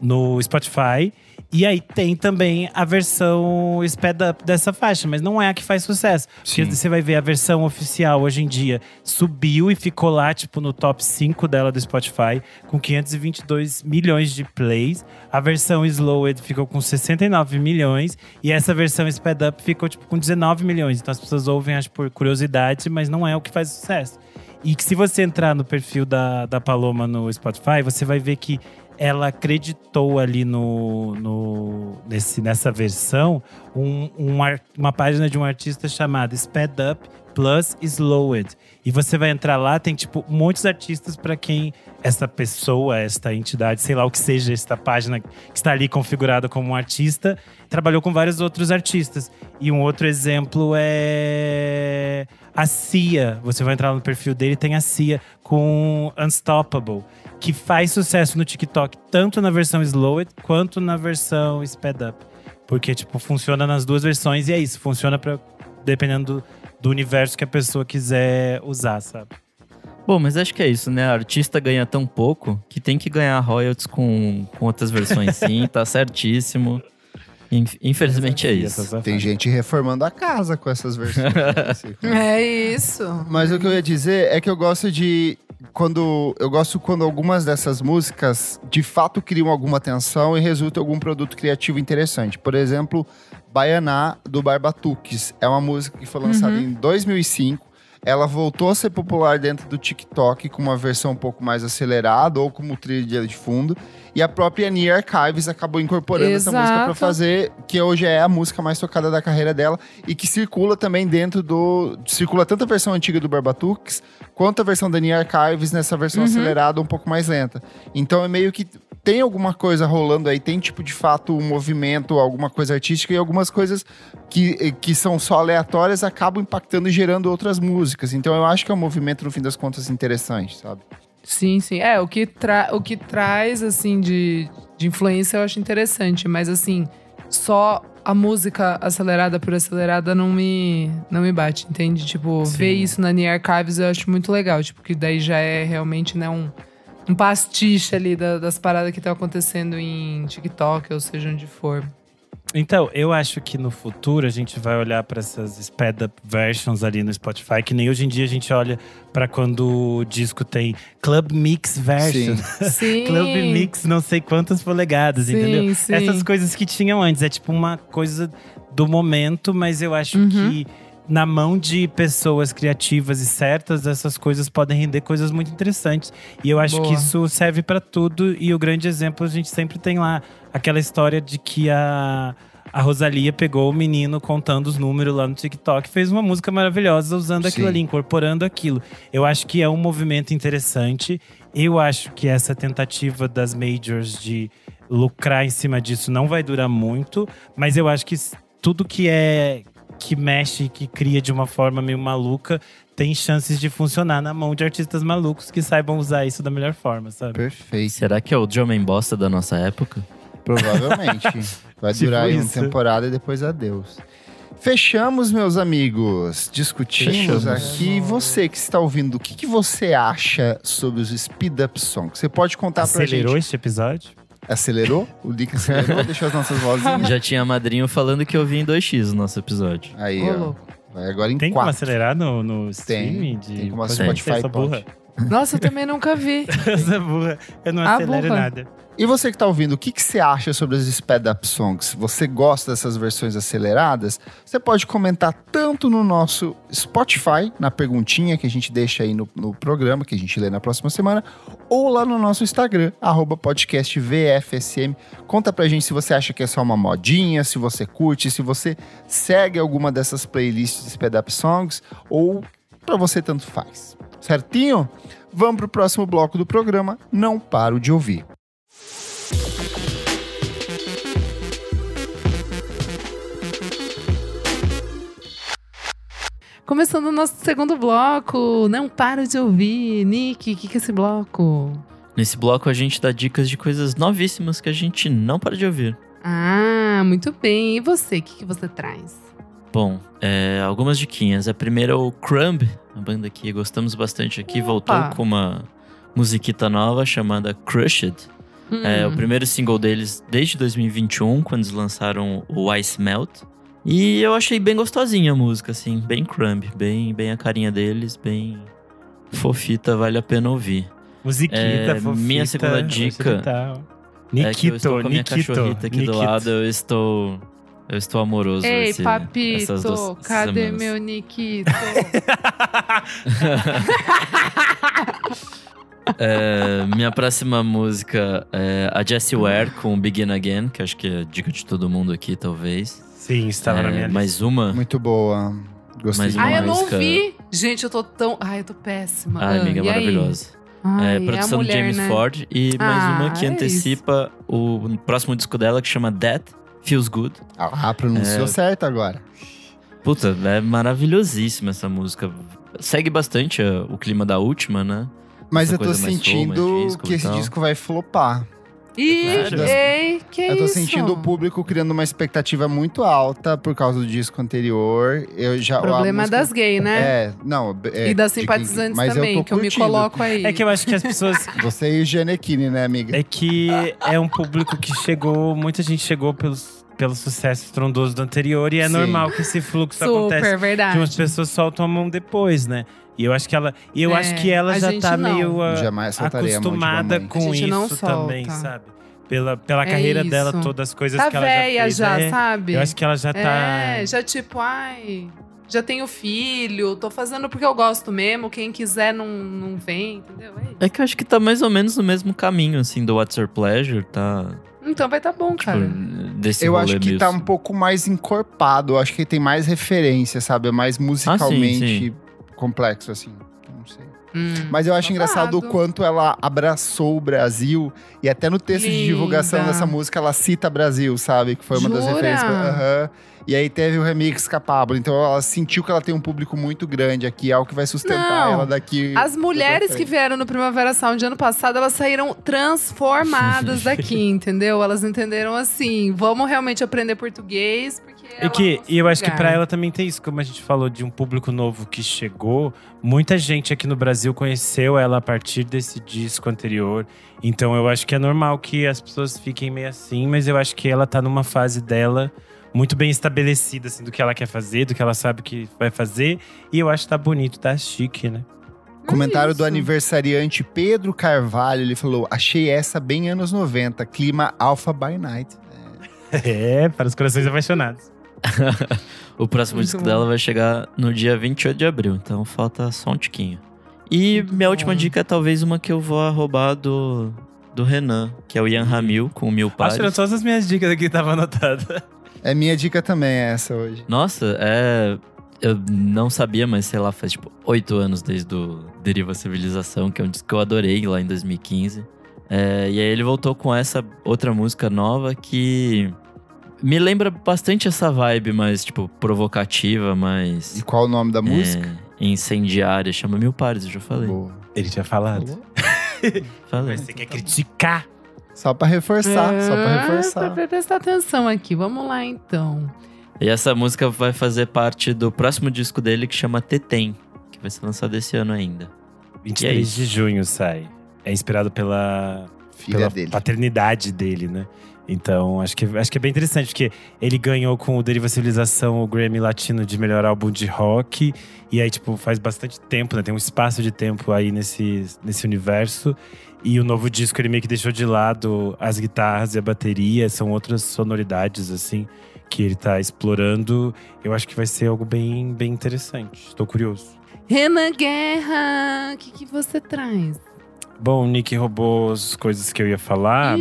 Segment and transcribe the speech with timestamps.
[0.00, 1.12] no Spotify.
[1.52, 5.62] E aí tem também a versão sped up dessa faixa, mas não é a que
[5.62, 6.26] faz sucesso.
[6.44, 6.70] Porque Sim.
[6.70, 10.72] você vai ver a versão oficial hoje em dia subiu e ficou lá, tipo, no
[10.72, 15.04] top 5 dela do Spotify, com 522 milhões de plays.
[15.30, 18.18] A versão Slowed ficou com 69 milhões.
[18.42, 21.00] E essa versão Sped Up ficou, tipo, com 19 milhões.
[21.00, 24.18] Então as pessoas ouvem, acho, por curiosidade, mas não é o que faz sucesso.
[24.64, 28.34] E que se você entrar no perfil da, da Paloma no Spotify, você vai ver
[28.36, 28.58] que
[28.98, 33.42] ela acreditou ali no, no nesse, nessa versão
[33.74, 34.38] um, um
[34.76, 38.56] uma página de um artista chamada Sped Up Plus Slowed.
[38.82, 41.70] E você vai entrar lá, tem tipo muitos artistas para quem
[42.02, 46.48] essa pessoa, esta entidade, sei lá o que seja, esta página que está ali configurada
[46.48, 47.36] como um artista,
[47.68, 49.30] trabalhou com vários outros artistas.
[49.60, 53.38] E um outro exemplo é a Cia.
[53.44, 57.04] Você vai entrar no perfil dele, tem a Cia com Unstoppable,
[57.40, 62.24] que faz sucesso no TikTok, tanto na versão Slowed quanto na versão Sped Up.
[62.66, 64.80] Porque, tipo, funciona nas duas versões e é isso.
[64.80, 65.38] Funciona pra,
[65.84, 66.44] dependendo do,
[66.80, 69.28] do universo que a pessoa quiser usar, sabe?
[70.06, 71.04] Bom, mas acho que é isso, né?
[71.06, 75.66] A artista ganha tão pouco que tem que ganhar royalties com, com outras versões, sim,
[75.66, 76.80] tá certíssimo.
[77.52, 79.00] Inf- Infelizmente é isso.
[79.02, 81.32] Tem gente reformando a casa com essas versões.
[82.02, 83.24] É isso.
[83.28, 85.38] Mas o que eu ia dizer é que eu gosto de.
[85.72, 86.34] Quando.
[86.38, 90.98] Eu gosto quando algumas dessas músicas de fato criam alguma tensão e resultam em algum
[90.98, 92.38] produto criativo interessante.
[92.38, 93.06] Por exemplo,
[93.52, 95.34] Baianá, do Barbatuques.
[95.40, 97.66] É uma música que foi lançada em 2005.
[98.06, 102.38] Ela voltou a ser popular dentro do TikTok com uma versão um pouco mais acelerada
[102.40, 103.76] ou como trilha de fundo.
[104.14, 106.94] E a própria Nia Archives acabou incorporando essa música para Exato.
[106.94, 111.06] fazer, que hoje é a música mais tocada da carreira dela e que circula também
[111.06, 111.98] dentro do.
[112.06, 114.02] Circula tanto a versão antiga do Barbatux
[114.34, 116.28] quanto a versão da Nia Archives nessa versão Uhum.
[116.30, 117.60] acelerada um pouco mais lenta.
[117.94, 118.66] Então é meio que
[119.06, 123.16] tem alguma coisa rolando aí, tem tipo de fato um movimento, alguma coisa artística e
[123.16, 123.86] algumas coisas
[124.28, 128.12] que, que são só aleatórias acabam impactando e gerando outras músicas.
[128.12, 130.80] Então eu acho que é um movimento, no fim das contas, interessante, sabe?
[131.22, 131.78] Sim, sim.
[131.78, 136.48] É, o que, tra o que traz, assim, de, de influência eu acho interessante, mas
[136.48, 136.84] assim,
[137.30, 142.04] só a música acelerada por acelerada não me, não me bate, entende?
[142.04, 142.56] Tipo, Sim.
[142.56, 146.18] ver isso na Near Archives eu acho muito legal, tipo, que daí já é realmente,
[146.18, 146.50] né, um,
[147.08, 151.84] um pastiche ali da- das paradas que estão acontecendo em TikTok, ou seja, onde for.
[152.54, 156.84] Então, eu acho que no futuro a gente vai olhar para essas sped up versions
[156.84, 158.78] ali no Spotify, que nem hoje em dia a gente olha
[159.12, 162.36] para quando o disco tem Club Mix version.
[162.70, 163.04] Sim.
[163.04, 165.74] Club Mix não sei quantas polegadas, Sim, entendeu?
[165.74, 165.92] sim.
[165.92, 167.20] Essas coisas que tinham antes.
[167.20, 168.30] É tipo uma coisa
[168.72, 170.28] do momento, mas eu acho Uhum.
[170.28, 170.66] que
[171.08, 176.12] na mão de pessoas criativas e certas, essas coisas podem render coisas muito interessantes.
[176.42, 176.88] E eu acho Boa.
[176.88, 178.36] que isso serve para tudo.
[178.38, 182.34] E o grande exemplo a gente sempre tem lá aquela história de que a.
[182.72, 187.16] A Rosalia pegou o menino contando os números lá no TikTok, fez uma música maravilhosa
[187.16, 187.70] usando aquilo Sim.
[187.70, 188.82] ali, incorporando aquilo.
[189.10, 191.18] Eu acho que é um movimento interessante.
[191.54, 194.50] Eu acho que essa tentativa das majors de
[194.90, 197.26] lucrar em cima disso não vai durar muito,
[197.56, 198.16] mas eu acho que
[198.60, 199.62] tudo que é
[199.98, 202.60] que mexe, que cria de uma forma meio maluca,
[202.94, 206.72] tem chances de funcionar na mão de artistas malucos que saibam usar isso da melhor
[206.74, 207.34] forma, sabe?
[207.34, 207.92] Perfeito.
[207.92, 210.02] Será que é o John Bosta da nossa época?
[210.44, 211.28] Provavelmente.
[211.80, 213.98] Vai Tipo durar aí uma temporada e depois adeus.
[214.60, 216.48] Fechamos, meus amigos.
[216.52, 217.46] Discutimos Fechamos.
[217.46, 218.00] aqui.
[218.00, 222.18] Você que está ouvindo, o que, que você acha sobre os speed up songs?
[222.18, 223.40] Você pode contar pra Acelerou gente.
[223.40, 224.10] este episódio?
[224.48, 225.08] Acelerou?
[225.24, 226.02] O Dick acelerou?
[226.04, 227.08] Deixou as nossas vozinhas.
[227.08, 229.92] Já tinha madrinho falando que eu vi em 2x o nosso episódio.
[229.96, 230.52] Aí, ó.
[230.94, 231.70] Vai agora em Tem como quatro.
[231.70, 233.38] acelerar no, no streaming?
[233.38, 234.20] de tem como a podcast?
[234.22, 234.84] Spotify Essa burra.
[235.28, 236.46] Nossa, eu também nunca vi.
[236.66, 237.38] Essa burra.
[237.64, 238.40] Eu não A acelero burra.
[238.40, 238.68] nada.
[238.98, 241.94] E você que está ouvindo, o que, que você acha sobre as sped up songs?
[241.98, 244.18] Você gosta dessas versões aceleradas?
[244.42, 249.28] Você pode comentar tanto no nosso Spotify, na perguntinha que a gente deixa aí no,
[249.36, 251.22] no programa, que a gente lê na próxima semana,
[251.68, 254.94] ou lá no nosso Instagram, arroba podcast VFSM.
[255.26, 258.40] Conta pra gente se você acha que é só uma modinha, se você curte, se
[258.40, 262.42] você segue alguma dessas playlists de sped up songs, ou
[262.86, 263.95] pra você tanto faz.
[264.20, 264.88] Certinho?
[265.32, 266.98] Vamos pro próximo bloco do programa.
[267.12, 268.24] Não paro de ouvir.
[276.64, 278.66] Começando o nosso segundo bloco.
[278.68, 280.04] Não para de ouvir.
[280.04, 281.72] Nick, o que, que é esse bloco?
[282.16, 285.64] Nesse bloco a gente dá dicas de coisas novíssimas que a gente não para de
[285.66, 285.96] ouvir.
[286.24, 287.76] Ah, muito bem.
[287.76, 289.25] E você, o que, que você traz?
[289.76, 291.48] Bom, é, algumas diquinhas.
[291.48, 292.62] A primeira é o Crumb,
[292.96, 294.66] a banda que gostamos bastante aqui, Opa.
[294.66, 295.64] voltou com uma
[296.14, 298.14] musiquita nova chamada Crushed.
[298.82, 299.10] É Hum.
[299.12, 303.42] o primeiro single deles desde 2021, quando eles lançaram o Ice Melt.
[303.84, 308.16] E eu achei bem gostosinha a música, assim, bem crumb, bem, bem a carinha deles,
[308.16, 308.58] bem
[309.30, 310.88] fofita, vale a pena ouvir.
[311.22, 312.14] Musiquita, É, fofita.
[312.26, 313.82] minha segunda dica ocidental.
[314.34, 315.52] é que eu estou Nikito, com a minha Nikito.
[315.52, 316.18] cachorrita aqui do Nikito.
[316.18, 317.38] lado, eu estou.
[317.88, 318.66] Eu estou amoroso.
[318.66, 320.80] Ei, esse- papito, essas duas cadê semanas.
[320.82, 321.70] meu Nikito?
[326.18, 331.24] É, minha próxima música é a Jessie Ware com Begin Again, que acho que é
[331.24, 333.02] dica de todo mundo aqui, talvez.
[333.16, 334.14] Sim, estava na É, minha lista.
[334.14, 334.72] mais uma.
[334.72, 335.52] Muito boa.
[336.02, 337.34] Gostei Mais uma Ai, eu não vi.
[337.50, 338.36] Gente, eu tô tão.
[338.40, 339.40] Ai, eu tô péssima.
[339.42, 339.86] Ai, Ah, amiga, e aí?
[339.86, 340.46] maravilhosa.
[340.84, 342.06] Ai, é, produção do mulher, James né?
[342.08, 346.50] Ford e mais Ah, uma que é antecipa o próximo disco dela que chama Death
[346.86, 347.34] Feels Good.
[347.58, 348.46] Ah, pronunciou É.
[348.46, 349.20] certo agora.
[350.04, 352.30] Puta, é maravilhosíssima essa música.
[352.78, 355.08] Segue bastante uh, o clima da última, né?
[355.50, 358.46] Mas Essa eu tô soul, sentindo disco que esse disco vai flopar.
[358.96, 359.62] Ih, Sério?
[359.64, 360.74] ei, que eu tô isso?
[360.74, 365.26] sentindo o público criando uma expectativa muito alta por causa do disco anterior.
[365.36, 366.98] Eu já, Problema música- das gays, né?
[367.00, 367.76] É, não.
[367.92, 370.44] é, e das simpatizantes mas também, eu tô que eu me coloco aí.
[370.44, 371.46] É que eu acho que as pessoas.
[371.62, 373.16] Você e o Gianecchini, né, amiga?
[373.16, 373.68] é que
[374.06, 375.54] é um público que chegou.
[375.54, 378.72] Muita gente chegou pelos, pelo sucesso estrondoso do anterior.
[378.72, 378.92] E é Sim.
[378.92, 380.04] normal que esse fluxo.
[380.04, 380.98] Super, Que verdade.
[380.98, 382.84] umas pessoas soltam a mão depois, né?
[383.18, 383.72] E eu acho que ela.
[383.94, 385.34] E eu É, acho que ela já tá não.
[385.34, 385.74] meio ah,
[386.18, 388.84] a acostumada com A gente não isso também, sabe?
[389.28, 390.30] Pela, pela É carreira isso.
[390.30, 391.96] dela, todas as coisas Tá que ela já velha fez.
[391.96, 392.74] já, é, sabe?
[392.74, 393.40] Eu acho que ela já tá.
[393.40, 395.28] É, já tipo, ai.
[395.68, 400.52] já tenho filho, tô fazendo porque eu gosto mesmo, quem quiser não, não vem, entendeu?
[400.58, 400.76] É isso.
[400.78, 403.36] É que eu acho que tá mais ou menos no mesmo caminho, assim, do What's
[403.36, 404.46] Your Pleasure, tá?
[404.86, 405.86] Então vai tá bom, Tipo, cara.
[406.36, 407.36] desse Eu acho que tá assim.
[407.36, 408.94] um pouco mais encorpado.
[408.94, 410.68] Eu acho que tem mais referência, sabe?
[410.68, 412.14] É mais musicalmente
[412.54, 413.32] complexo, assim.
[414.36, 417.92] Hum, Mas eu acho engraçado o quanto ela abraçou o Brasil.
[418.22, 419.06] E até no texto de Linda.
[419.06, 421.56] divulgação dessa música, ela cita Brasil, sabe?
[421.56, 422.14] Que foi uma das Jura?
[422.14, 422.50] referências.
[422.50, 423.10] Aham.
[423.48, 424.96] E aí teve o remix com a Pablo.
[424.96, 427.52] Então ela sentiu que ela tem um público muito grande aqui.
[427.52, 428.52] É o que vai sustentar Não.
[428.54, 429.14] ela daqui.
[429.16, 434.82] As mulheres que vieram no Primavera Sound ano passado, elas saíram transformadas daqui, entendeu?
[434.82, 439.30] Elas entenderam assim, vamos realmente aprender português, porque E, que, é e eu acho que
[439.30, 442.72] pra ela também tem isso, como a gente falou, de um público novo que chegou.
[443.02, 447.06] Muita gente aqui no Brasil conheceu ela a partir desse disco anterior.
[447.42, 450.76] Então eu acho que é normal que as pessoas fiquem meio assim, mas eu acho
[450.76, 452.30] que ela tá numa fase dela
[452.74, 455.90] muito bem estabelecida, assim, do que ela quer fazer, do que ela sabe que vai
[455.90, 456.38] fazer.
[456.70, 458.44] E eu acho que tá bonito, tá chique, né?
[459.06, 459.64] Comentário do Isso.
[459.64, 461.80] aniversariante Pedro Carvalho.
[461.80, 465.56] Ele falou: Achei essa bem anos 90, clima Alpha by Night.
[466.44, 468.12] É, para os corações apaixonados.
[469.38, 470.04] O próximo Muito disco bom.
[470.06, 473.58] dela vai chegar no dia 28 de abril, então falta só um tiquinho.
[474.10, 474.70] E Muito minha bom.
[474.70, 477.34] última dica é talvez uma que eu vou roubar do,
[477.74, 480.14] do Renan, que é o Ian Ramil, com Mil Acho que eram Pares.
[480.14, 481.86] todas as minhas dicas aqui que estavam anotadas.
[482.42, 484.04] É minha dica também, essa hoje.
[484.08, 485.18] Nossa, é.
[485.60, 490.22] Eu não sabia, mas sei lá, faz tipo oito anos desde o Deriva Civilização, que
[490.22, 492.04] é um disco que eu adorei lá em 2015.
[492.48, 496.12] É, e aí ele voltou com essa outra música nova que
[496.82, 501.98] me lembra bastante essa vibe mais, tipo, provocativa, mais E qual o nome da música?
[502.20, 503.12] é, incendiária.
[503.12, 504.28] Chama Mil Pares, eu já falei.
[504.28, 504.52] Boa.
[504.74, 505.58] Ele tinha falado.
[506.68, 506.96] falei.
[506.96, 508.06] Mas você quer criticar?
[508.54, 510.50] Só pra reforçar, só pra Ah, reforçar.
[510.54, 512.90] Pra prestar atenção aqui, vamos lá então.
[513.38, 517.14] E essa música vai fazer parte do próximo disco dele que chama Tetem,
[517.52, 518.90] que vai ser lançado esse ano ainda.
[519.44, 519.96] 23 isso.
[519.96, 520.88] de junho sai.
[521.22, 523.30] É inspirado pela, Filha pela dele.
[523.30, 524.66] paternidade dele, né?
[525.08, 526.90] Então, acho que, acho que é bem interessante, porque
[527.22, 531.32] ele ganhou com o Deriva Civilização o Grammy Latino de melhor álbum de rock.
[531.70, 533.22] E aí, tipo, faz bastante tempo, né?
[533.22, 536.16] Tem um espaço de tempo aí nesse, nesse universo.
[536.64, 540.28] E o novo disco, ele meio que deixou de lado as guitarras e a bateria.
[540.28, 542.08] São outras sonoridades, assim,
[542.50, 543.94] que ele tá explorando.
[544.24, 546.48] Eu acho que vai ser algo bem, bem interessante.
[546.48, 547.16] Estou curioso.
[547.46, 550.36] Renan Guerra, o que, que você traz?
[550.98, 553.56] Bom, o Nick roubou as coisas que eu ia falar.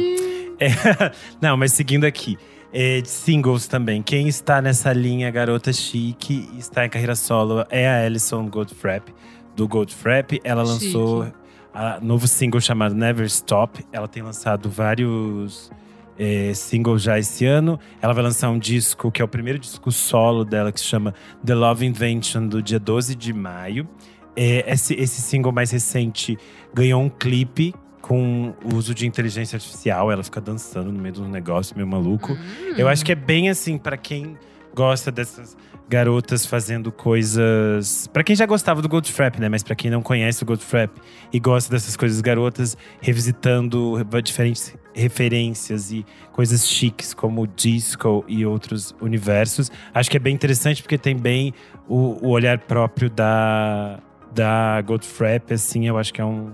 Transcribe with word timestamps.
É, 0.60 0.68
não, 1.42 1.58
mas 1.58 1.72
seguindo 1.72 2.06
aqui. 2.06 2.38
É, 2.74 3.00
de 3.00 3.08
singles 3.08 3.68
também. 3.68 4.04
Quem 4.04 4.28
está 4.28 4.62
nessa 4.62 4.92
linha 4.92 5.32
garota 5.32 5.72
chique 5.72 6.50
e 6.54 6.60
está 6.60 6.86
em 6.86 6.90
carreira 6.90 7.16
solo 7.16 7.66
é 7.70 7.88
a 7.88 8.06
Alison 8.06 8.50
Goldfrapp, 8.50 9.14
do 9.56 9.66
Goldfrapp. 9.66 10.42
Ela 10.44 10.62
lançou 10.62 11.26
a 11.74 12.02
novo 12.02 12.28
single 12.28 12.60
chamado 12.60 12.94
Never 12.94 13.26
Stop. 13.28 13.86
Ela 13.94 14.10
tem 14.10 14.22
lançado 14.22 14.70
vários 14.70 15.72
é, 16.18 16.54
singles 16.54 17.02
já 17.02 17.18
esse 17.18 17.46
ano. 17.46 17.80
Ela 18.02 18.14
vai 18.14 18.24
lançar 18.24 18.50
um 18.50 18.60
disco 18.60 19.10
que 19.10 19.22
é 19.22 19.26
o 19.26 19.28
primeiro 19.28 19.60
disco 19.60 19.90
solo 19.92 20.44
dela, 20.44 20.72
que 20.72 20.80
se 20.80 20.86
chama 20.86 21.14
The 21.46 21.56
Love 21.56 21.86
Invention, 21.86 22.48
do 22.48 22.62
dia 22.62 22.80
12 22.80 23.16
de 23.16 23.32
maio. 23.32 23.88
É, 24.36 24.70
esse, 24.70 24.94
esse 24.96 25.22
single 25.22 25.54
mais 25.54 25.72
recente 25.72 26.38
ganhou 26.74 27.02
um 27.02 27.10
clipe 27.10 27.74
com 28.06 28.54
o 28.64 28.76
uso 28.76 28.94
de 28.94 29.08
inteligência 29.08 29.56
artificial. 29.56 30.12
Ela 30.12 30.24
fica 30.24 30.40
dançando 30.40 30.92
no 30.92 31.00
meio 31.00 31.16
do 31.16 31.28
negócio, 31.28 31.76
meio 31.76 31.88
maluco. 31.88 32.34
Hum. 32.34 32.76
Eu 32.78 32.88
acho 32.88 33.04
que 33.04 33.12
é 33.12 33.16
bem 33.16 33.50
assim, 33.50 33.80
pra 33.80 33.98
quem 33.98 34.38
gosta 34.76 35.12
dessas 35.12 35.58
garotas 35.90 36.46
fazendo 36.46 36.92
coisas. 36.92 38.08
Pra 38.14 38.24
quem 38.24 38.36
já 38.36 38.46
gostava 38.46 38.80
do 38.80 38.88
Goldfrapp, 38.88 39.42
né? 39.42 39.50
Mas 39.50 39.64
pra 39.64 39.74
quem 39.74 39.90
não 39.90 40.04
conhece 40.04 40.44
o 40.44 40.46
Goldfrapp 40.46 41.02
e 41.34 41.40
gosta 41.40 41.72
dessas 41.72 41.98
coisas 41.98 42.22
garotas, 42.22 42.78
revisitando 43.02 43.98
diferentes 44.24 44.76
referências 44.94 45.92
e 45.92 46.06
coisas 46.32 46.68
chiques 46.68 47.12
como 47.12 47.48
disco 47.48 48.24
e 48.28 48.46
outros 48.46 48.94
universos. 49.02 49.72
Acho 49.92 50.12
que 50.12 50.18
é 50.18 50.20
bem 50.20 50.36
interessante 50.36 50.84
porque 50.84 51.00
tem 51.00 51.18
bem 51.18 51.56
o, 51.88 52.24
o 52.24 52.30
olhar 52.30 52.60
próprio 52.60 53.10
da, 53.10 54.00
da 54.32 54.80
Goldfrapp, 54.82 55.56
assim, 55.56 55.88
eu 55.88 55.98
acho 55.98 56.14
que 56.14 56.22
é 56.22 56.26
um, 56.26 56.52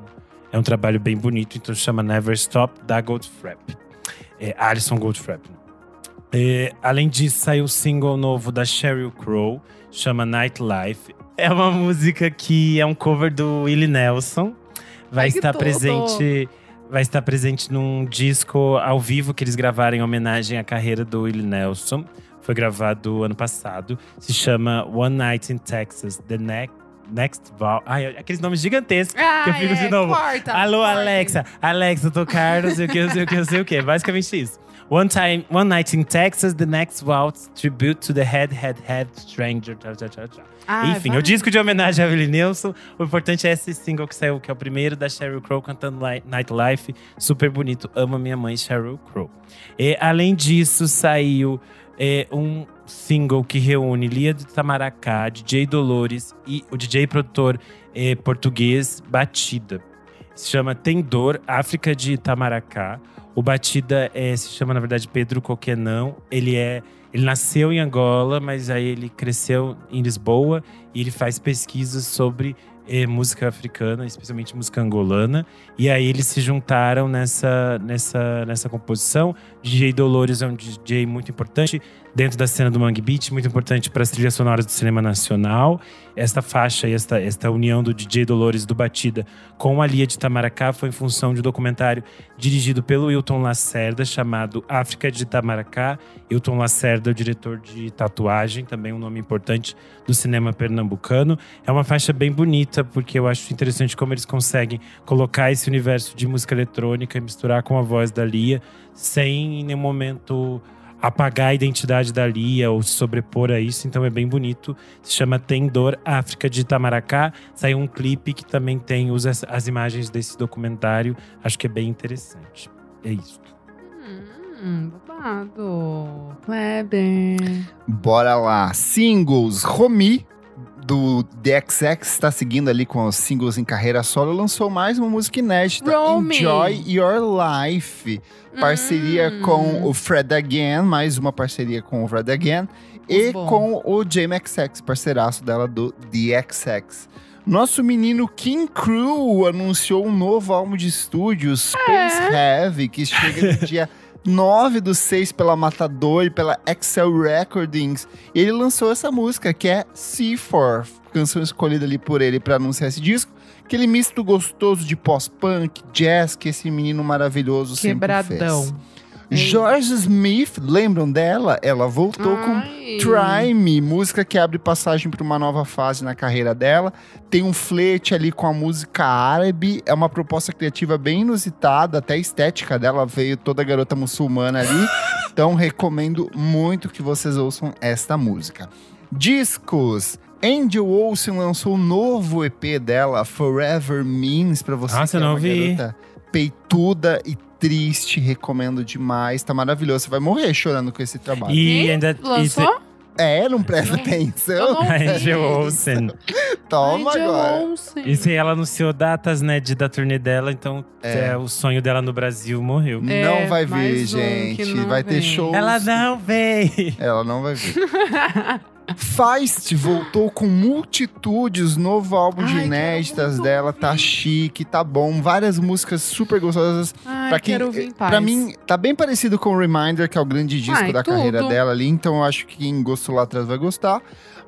é 0.52 0.58
um 0.58 0.64
trabalho 0.64 0.99
bem 0.99 1.16
bonito. 1.16 1.58
Então 1.58 1.74
chama 1.74 2.04
Never 2.04 2.34
Stop, 2.34 2.82
da 2.84 2.99
Goldfrapp. 3.02 3.78
É, 4.39 4.56
Alison 4.58 4.97
Goldfrapp. 4.97 5.41
É, 6.34 6.72
além 6.82 7.10
disso, 7.10 7.39
saiu 7.39 7.66
um 7.66 7.68
single 7.68 8.16
novo 8.16 8.52
da 8.52 8.64
Sheryl 8.64 9.12
Crow, 9.12 9.62
chama 9.91 10.26
Nightlife. 10.26 11.14
É 11.38 11.52
uma 11.52 11.72
música 11.72 12.30
que 12.30 12.80
é 12.80 12.86
um 12.86 12.93
cover 12.93 13.34
do 13.34 13.64
Willie 13.64 13.88
Nelson. 13.88 14.54
Vai 15.12 15.26
Ai, 15.26 15.30
estar 15.30 15.54
presente. 15.54 16.47
Vai 16.89 17.02
estar 17.02 17.22
presente 17.22 17.72
num 17.72 18.06
disco 18.06 18.78
ao 18.78 18.99
vivo 18.99 19.34
que 19.34 19.43
eles 19.43 19.56
gravaram 19.56 19.97
em 19.97 20.02
homenagem 20.02 20.58
à 20.58 20.64
carreira 20.64 21.06
do 21.06 21.22
Willie 21.22 21.45
Nelson. 21.45 22.04
Foi 22.41 22.54
gravado 22.54 23.24
ano 23.24 23.36
passado. 23.36 23.97
Se 24.20 24.34
chama 24.34 24.86
One 24.86 25.16
Night 25.16 25.54
in 25.54 25.58
Texas, 25.58 26.18
The 26.28 26.38
Next, 26.38 26.76
Next 27.12 27.51
Val. 27.57 27.82
Ai, 27.86 28.07
aqueles 28.18 28.39
nomes 28.39 28.62
gigantescos. 28.62 29.22
Ah, 29.22 29.41
que 29.43 29.49
eu 29.49 29.53
fico 29.55 29.74
é, 29.74 29.76
de 29.76 29.89
novo. 29.89 30.14
corta, 30.16 30.53
Alô, 30.53 30.78
corta. 30.80 30.99
Alexa. 30.99 31.45
Alexa, 31.62 32.07
eu 32.07 32.12
tô 32.12 32.26
caro, 32.26 32.68
não 32.70 32.76
sei 32.76 32.86
o 32.86 32.89
que, 32.89 33.03
não 33.03 33.09
sei 33.12 33.24
o 33.24 33.28
que, 33.28 33.36
não 33.36 33.45
sei 33.45 33.62
o 33.62 33.66
que. 33.66 33.82
Basicamente 33.82 34.41
isso. 34.41 34.59
One, 34.89 35.07
time, 35.07 35.45
one 35.49 35.70
Night 35.70 35.95
in 35.95 36.03
Texas, 36.03 36.53
The 36.53 36.66
Next 36.66 37.05
Waltz, 37.05 37.49
Tribute 37.55 38.05
to 38.07 38.14
the 38.14 38.24
Head, 38.26 38.53
Head, 38.53 38.78
Head 38.86 39.09
Stranger. 39.16 39.74
Tchau, 39.76 39.95
tchau, 39.95 40.09
tchau, 40.09 40.28
tchau. 40.28 40.43
Ah, 40.68 40.88
Enfim, 40.89 41.09
vai. 41.09 41.20
o 41.20 41.22
disco 41.24 41.49
de 41.49 41.57
homenagem 41.57 42.03
a 42.03 42.07
Willie 42.09 42.28
Nelson. 42.28 42.74
O 42.99 43.03
importante 43.05 43.47
é 43.47 43.51
esse 43.53 43.74
single 43.74 44.05
que 44.05 44.14
saiu, 44.14 44.38
que 44.41 44.51
é 44.51 44.53
o 44.53 44.55
primeiro 44.55 44.95
da 44.97 45.07
Sheryl 45.07 45.41
Crow 45.41 45.62
cantando 45.62 46.05
Li- 46.05 46.22
Nightlife. 46.26 46.93
Super 47.18 47.49
bonito. 47.49 47.89
Amo 47.95 48.20
minha 48.20 48.36
mãe, 48.36 48.55
Sheryl 48.57 48.99
Crow. 49.14 49.32
E, 49.80 49.97
além 49.99 50.36
disso, 50.36 50.88
saiu 50.89 51.59
é, 52.04 52.26
um 52.32 52.66
single 52.84 53.43
que 53.43 53.60
reúne 53.60 54.08
Lia 54.08 54.34
do 54.34 54.43
Tamaracá, 54.43 55.30
DJ 55.30 55.68
Dolores 55.68 56.36
e 56.47 56.66
o 56.72 56.76
DJ 56.76 57.06
produtor 57.06 57.60
é, 57.93 58.16
português 58.16 59.04
Batida. 59.08 59.80
Se 60.34 60.49
chama 60.49 60.74
Tem 60.74 60.99
Dor, 60.99 61.39
África 61.45 61.95
de 61.95 62.14
Itamaracá. 62.14 62.99
O 63.36 63.43
Batida 63.43 64.10
é, 64.16 64.36
se 64.36 64.49
chama, 64.49 64.74
na 64.74 64.80
verdade, 64.80 65.08
Pedro 65.08 65.39
Coquenão. 65.43 66.18
Ele 66.32 66.56
é. 66.56 66.82
Ele 67.14 67.26
nasceu 67.26 67.72
em 67.74 67.80
Angola, 67.80 68.39
mas 68.39 68.70
aí 68.70 68.86
ele 68.86 69.10
cresceu 69.10 69.76
em 69.91 70.02
Lisboa 70.02 70.64
e 70.95 71.02
ele 71.02 71.12
faz 71.12 71.38
pesquisas 71.38 72.06
sobre 72.08 72.56
eh, 72.88 73.06
música 73.08 73.48
africana, 73.48 74.06
especialmente 74.06 74.56
música 74.56 74.82
angolana. 74.82 75.46
E 75.78 75.90
aí 75.90 76.06
eles 76.06 76.28
se 76.28 76.42
juntaram 76.42 77.08
nessa, 77.08 77.80
nessa, 77.80 78.46
nessa 78.46 78.70
composição. 78.70 79.36
DJ 79.62 79.94
Dolores 79.94 80.42
é 80.42 80.48
um 80.48 80.56
DJ 80.56 81.06
muito 81.06 81.30
importante. 81.32 81.82
dentro 82.14 82.38
da 82.38 82.46
cena 82.46 82.70
do 82.70 82.78
Mangue 82.78 83.02
Beat, 83.02 83.32
muito 83.32 83.48
importante 83.48 83.90
para 83.90 84.04
as 84.04 84.12
trilhas 84.12 84.34
sonoras 84.34 84.66
do 84.66 84.72
cinema 84.72 85.02
nacional. 85.02 85.80
Esta 86.14 86.42
faixa 86.42 86.88
e 86.88 86.94
esta, 86.94 87.22
esta 87.22 87.50
união 87.50 87.82
do 87.82 87.94
DJ 87.94 88.26
Dolores 88.26 88.66
do 88.66 88.76
Batida 88.76 89.26
com 89.58 89.82
a 89.82 89.88
Lia 89.88 90.06
de 90.06 90.16
Itamaracá 90.16 90.74
foi 90.74 90.90
em 90.90 90.92
função 90.92 91.34
de 91.34 91.40
um 91.40 91.44
documentário 91.44 92.04
dirigido 92.38 92.84
pelo 92.84 93.06
Wilton 93.06 93.42
Lacerda, 93.42 94.04
chamado 94.04 94.64
África 94.68 95.12
de 95.12 95.24
Itamaracá. 95.24 95.98
Wilton 96.30 96.58
Lacerda 96.58 97.10
é 97.10 97.12
o 97.12 97.14
diretor 97.14 97.60
de 97.60 97.92
tatuagem, 97.92 98.66
também 98.66 98.92
um 98.92 99.00
nome 99.00 99.20
importante 99.20 99.76
do 100.06 100.14
cinema 100.14 100.52
pernambucano. 100.52 101.38
É 101.66 101.72
uma 101.72 101.84
faixa 101.84 102.12
bem 102.12 102.32
bonita, 102.32 102.81
porque 102.84 103.18
eu 103.18 103.28
acho 103.28 103.52
interessante 103.54 103.96
como 103.96 104.14
eles 104.14 104.26
conseguem 104.26 104.80
colocar 105.06 105.52
esse 105.52 105.68
universo 105.70 106.16
de 106.16 106.28
música 106.28 106.54
eletrônica 106.54 107.18
e 107.18 107.22
misturar 107.22 107.64
com 107.64 107.78
a 107.78 107.82
voz 107.82 108.12
da 108.12 108.26
Lia, 108.26 108.62
sem 108.94 109.62
em 109.62 109.64
nenhum 109.64 109.80
momento 109.80 110.62
apagar 111.02 111.48
a 111.48 111.54
identidade 111.54 112.14
da 112.14 112.28
Lia 112.28 112.70
ou 112.70 112.84
se 112.84 112.92
sobrepor 112.92 113.50
a 113.50 113.60
isso, 113.60 113.88
então 113.88 114.06
é 114.06 114.10
bem 114.10 114.28
bonito. 114.28 114.78
Se 115.02 115.14
chama 115.14 115.40
Tem 115.40 115.68
Dor 115.68 116.00
África 116.06 116.50
de 116.50 116.62
Itamaracá. 116.62 117.34
Saiu 117.56 117.80
um 117.80 117.88
clipe 117.88 118.34
que 118.34 118.46
também 118.46 118.78
tem 118.78 119.10
usa 119.10 119.32
as 119.48 119.68
imagens 119.68 120.10
desse 120.10 120.38
documentário. 120.38 121.18
Acho 121.44 121.58
que 121.58 121.66
é 121.66 121.70
bem 121.70 121.90
interessante. 121.90 122.70
É 123.04 123.12
isso. 123.12 123.42
Hum, 124.64 124.92
babado. 125.08 126.38
Kleber. 126.46 127.66
Bora 127.88 128.36
lá. 128.36 128.72
Singles. 128.76 129.64
Romi, 129.64 130.24
do 130.92 131.24
DXX, 131.42 132.02
está 132.02 132.30
seguindo 132.30 132.68
ali 132.68 132.86
com 132.86 133.06
os 133.06 133.16
singles 133.16 133.58
em 133.58 133.64
carreira 133.64 134.04
solo, 134.04 134.34
lançou 134.34 134.70
mais 134.70 135.00
uma 135.00 135.08
música 135.08 135.39
inédita. 135.39 135.98
Romy. 135.98 136.36
Enjoy 136.36 136.84
Your 136.86 137.22
Life. 137.22 138.20
Parceria 138.60 139.30
Hum. 139.30 139.42
com 139.42 139.88
o 139.88 139.94
Fred 139.94 140.36
Again, 140.36 140.82
mais 140.82 141.18
uma 141.18 141.32
parceria 141.32 141.82
com 141.82 142.04
o 142.04 142.08
Fred 142.10 142.30
Again. 142.30 142.68
E 143.08 143.32
bom. 143.32 143.46
com 143.48 143.82
o 143.86 144.04
JMXX, 144.04 144.82
parceiraço 144.86 145.46
dela 145.46 145.66
do 145.66 145.96
DXX. 146.12 147.08
Nosso 147.48 147.82
menino 147.82 148.28
King 148.28 148.68
Crew 148.70 149.48
anunciou 149.48 150.06
um 150.06 150.12
novo 150.12 150.52
álbum 150.54 150.76
de 150.76 150.88
estúdio, 150.88 151.56
Space 151.56 152.22
Heavy, 152.34 152.89
que 152.89 153.06
chega 153.06 153.54
no 153.54 153.66
dia 153.66 153.89
9 154.26 154.82
do 154.82 154.94
6 154.94 155.32
pela 155.32 155.56
Matador 155.56 156.26
e 156.26 156.30
pela 156.30 156.60
Excel 156.66 157.22
Recordings. 157.22 158.08
E 158.34 158.40
ele 158.40 158.52
lançou 158.52 158.92
essa 158.92 159.12
música, 159.12 159.54
que 159.54 159.68
é 159.68 159.86
C4, 159.96 160.88
canção 161.14 161.42
escolhida 161.42 161.86
ali 161.86 161.98
por 161.98 162.22
ele 162.22 162.40
para 162.40 162.56
anunciar 162.56 162.88
esse 162.88 163.02
disco. 163.02 163.32
Aquele 163.64 163.88
misto 163.88 164.24
gostoso 164.24 164.86
de 164.86 164.96
pós-punk, 164.96 165.82
jazz, 165.94 166.36
que 166.36 166.50
esse 166.50 166.70
menino 166.70 167.04
maravilhoso 167.04 167.76
sempre 167.76 168.08
fez. 168.14 168.28
Quebradão. 168.28 168.76
George 169.32 169.94
Smith, 169.94 170.58
lembram 170.62 171.10
dela? 171.10 171.58
Ela 171.62 171.88
voltou 171.88 172.36
com 172.38 172.52
Ai. 172.52 172.98
Try 173.00 173.54
Me, 173.54 173.80
música 173.80 174.26
que 174.26 174.38
abre 174.38 174.60
passagem 174.60 175.10
para 175.10 175.24
uma 175.24 175.40
nova 175.40 175.64
fase 175.64 176.04
na 176.04 176.14
carreira 176.14 176.54
dela. 176.54 176.92
Tem 177.30 177.42
um 177.42 177.54
flerte 177.54 178.14
ali 178.14 178.30
com 178.30 178.46
a 178.46 178.52
música 178.52 179.06
árabe, 179.06 179.82
é 179.86 179.94
uma 179.94 180.10
proposta 180.10 180.52
criativa 180.52 180.98
bem 180.98 181.22
inusitada, 181.22 182.00
até 182.00 182.16
a 182.16 182.18
estética 182.18 182.78
dela 182.78 183.06
veio 183.06 183.38
toda 183.38 183.64
garota 183.64 183.96
muçulmana 183.96 184.60
ali. 184.60 184.88
Então 185.32 185.56
recomendo 185.56 186.30
muito 186.36 186.90
que 186.90 187.02
vocês 187.02 187.38
ouçam 187.38 187.74
esta 187.80 188.18
música. 188.18 188.68
Discos. 189.10 190.20
Angel 190.44 190.86
Olsen 190.86 191.38
lançou 191.38 191.76
um 191.76 191.78
novo 191.78 192.44
EP 192.44 192.78
dela, 192.82 193.24
Forever 193.24 194.04
Means, 194.04 194.62
pra 194.62 194.76
você 194.76 194.94
Nossa, 194.94 195.18
que 195.18 195.24
é 195.24 195.26
não 195.26 195.34
uma 195.34 195.40
vi. 195.40 195.74
garota 195.76 195.96
peituda 196.34 197.22
e 197.26 197.38
triste, 197.62 198.20
recomendo 198.20 198.84
demais. 198.84 199.43
Tá 199.43 199.53
maravilhoso, 199.53 200.05
você 200.05 200.09
vai 200.09 200.20
morrer 200.20 200.51
chorando 200.53 200.91
com 200.91 201.01
esse 201.01 201.18
trabalho. 201.20 201.53
E 201.53 201.84
Quem 201.84 201.91
ainda. 201.91 202.18
Lançou? 202.22 202.82
É, 203.18 203.47
não 203.47 203.62
presta 203.62 203.95
atenção? 203.95 204.80
Angel 204.82 205.41
Olsen. 205.41 206.09
Toma 206.70 207.12
Angel 207.12 207.24
agora. 207.30 207.53
Olsen. 207.66 208.03
Isso 208.09 208.30
aí, 208.30 208.36
ela 208.36 208.51
anunciou 208.53 208.91
datas, 208.93 209.41
né, 209.41 209.59
de, 209.59 209.76
da 209.76 209.88
turnê 209.89 210.18
dela, 210.18 210.51
então 210.51 210.84
É. 211.03 211.28
é, 211.28 211.38
o 211.38 211.47
sonho 211.47 211.82
dela 211.82 212.01
no 212.01 212.14
Brasil 212.14 212.64
morreu. 212.64 213.01
É, 213.07 213.24
não 213.24 213.47
vai 213.47 213.66
um 213.66 213.68
que 214.05 214.05
gente. 214.05 214.74
não 214.74 214.88
Vai 214.88 215.03
ter 215.03 215.16
vem. 215.16 215.22
shows. 215.22 215.53
Ela 215.53 215.78
não 215.80 216.18
veio! 216.18 216.95
Ela 216.97 217.24
não 217.24 217.43
vai 217.43 217.53
ver. 217.53 217.76
Feist 218.98 219.74
voltou 219.76 220.30
com 220.30 220.48
multitudes, 220.48 221.78
novo 221.78 222.16
álbum 222.16 222.44
de 222.46 222.54
Ai, 222.54 222.66
inéditas 222.66 223.39
dela, 223.39 223.72
tá 223.72 223.96
chique, 223.98 224.66
tá 224.66 224.84
bom, 224.84 225.22
várias 225.22 225.58
músicas 225.58 226.02
super 226.02 226.39
gostosas. 226.39 226.94
Ai, 227.06 227.30
pra 227.30 227.39
quem, 227.39 227.54
quero 227.56 227.66
ouvir 227.68 227.86
em 227.88 227.92
paz. 227.92 228.10
pra 228.10 228.22
mim, 228.22 228.54
tá 228.66 228.78
bem 228.78 228.94
parecido 228.96 229.38
com 229.39 229.56
o 229.56 229.58
Reminder, 229.60 230.10
que 230.10 230.18
é 230.18 230.22
o 230.22 230.26
grande 230.26 230.62
disco 230.62 230.84
Ai, 230.84 230.92
da 230.94 231.04
tudo. 231.04 231.16
carreira 231.16 231.48
dela 231.48 231.72
ali, 231.72 231.88
então 231.88 232.18
eu 232.18 232.24
acho 232.24 232.46
que 232.46 232.58
quem 232.58 232.82
gostou 232.84 233.16
lá 233.16 233.24
atrás 233.24 233.46
vai 233.48 233.58
gostar. 233.58 234.02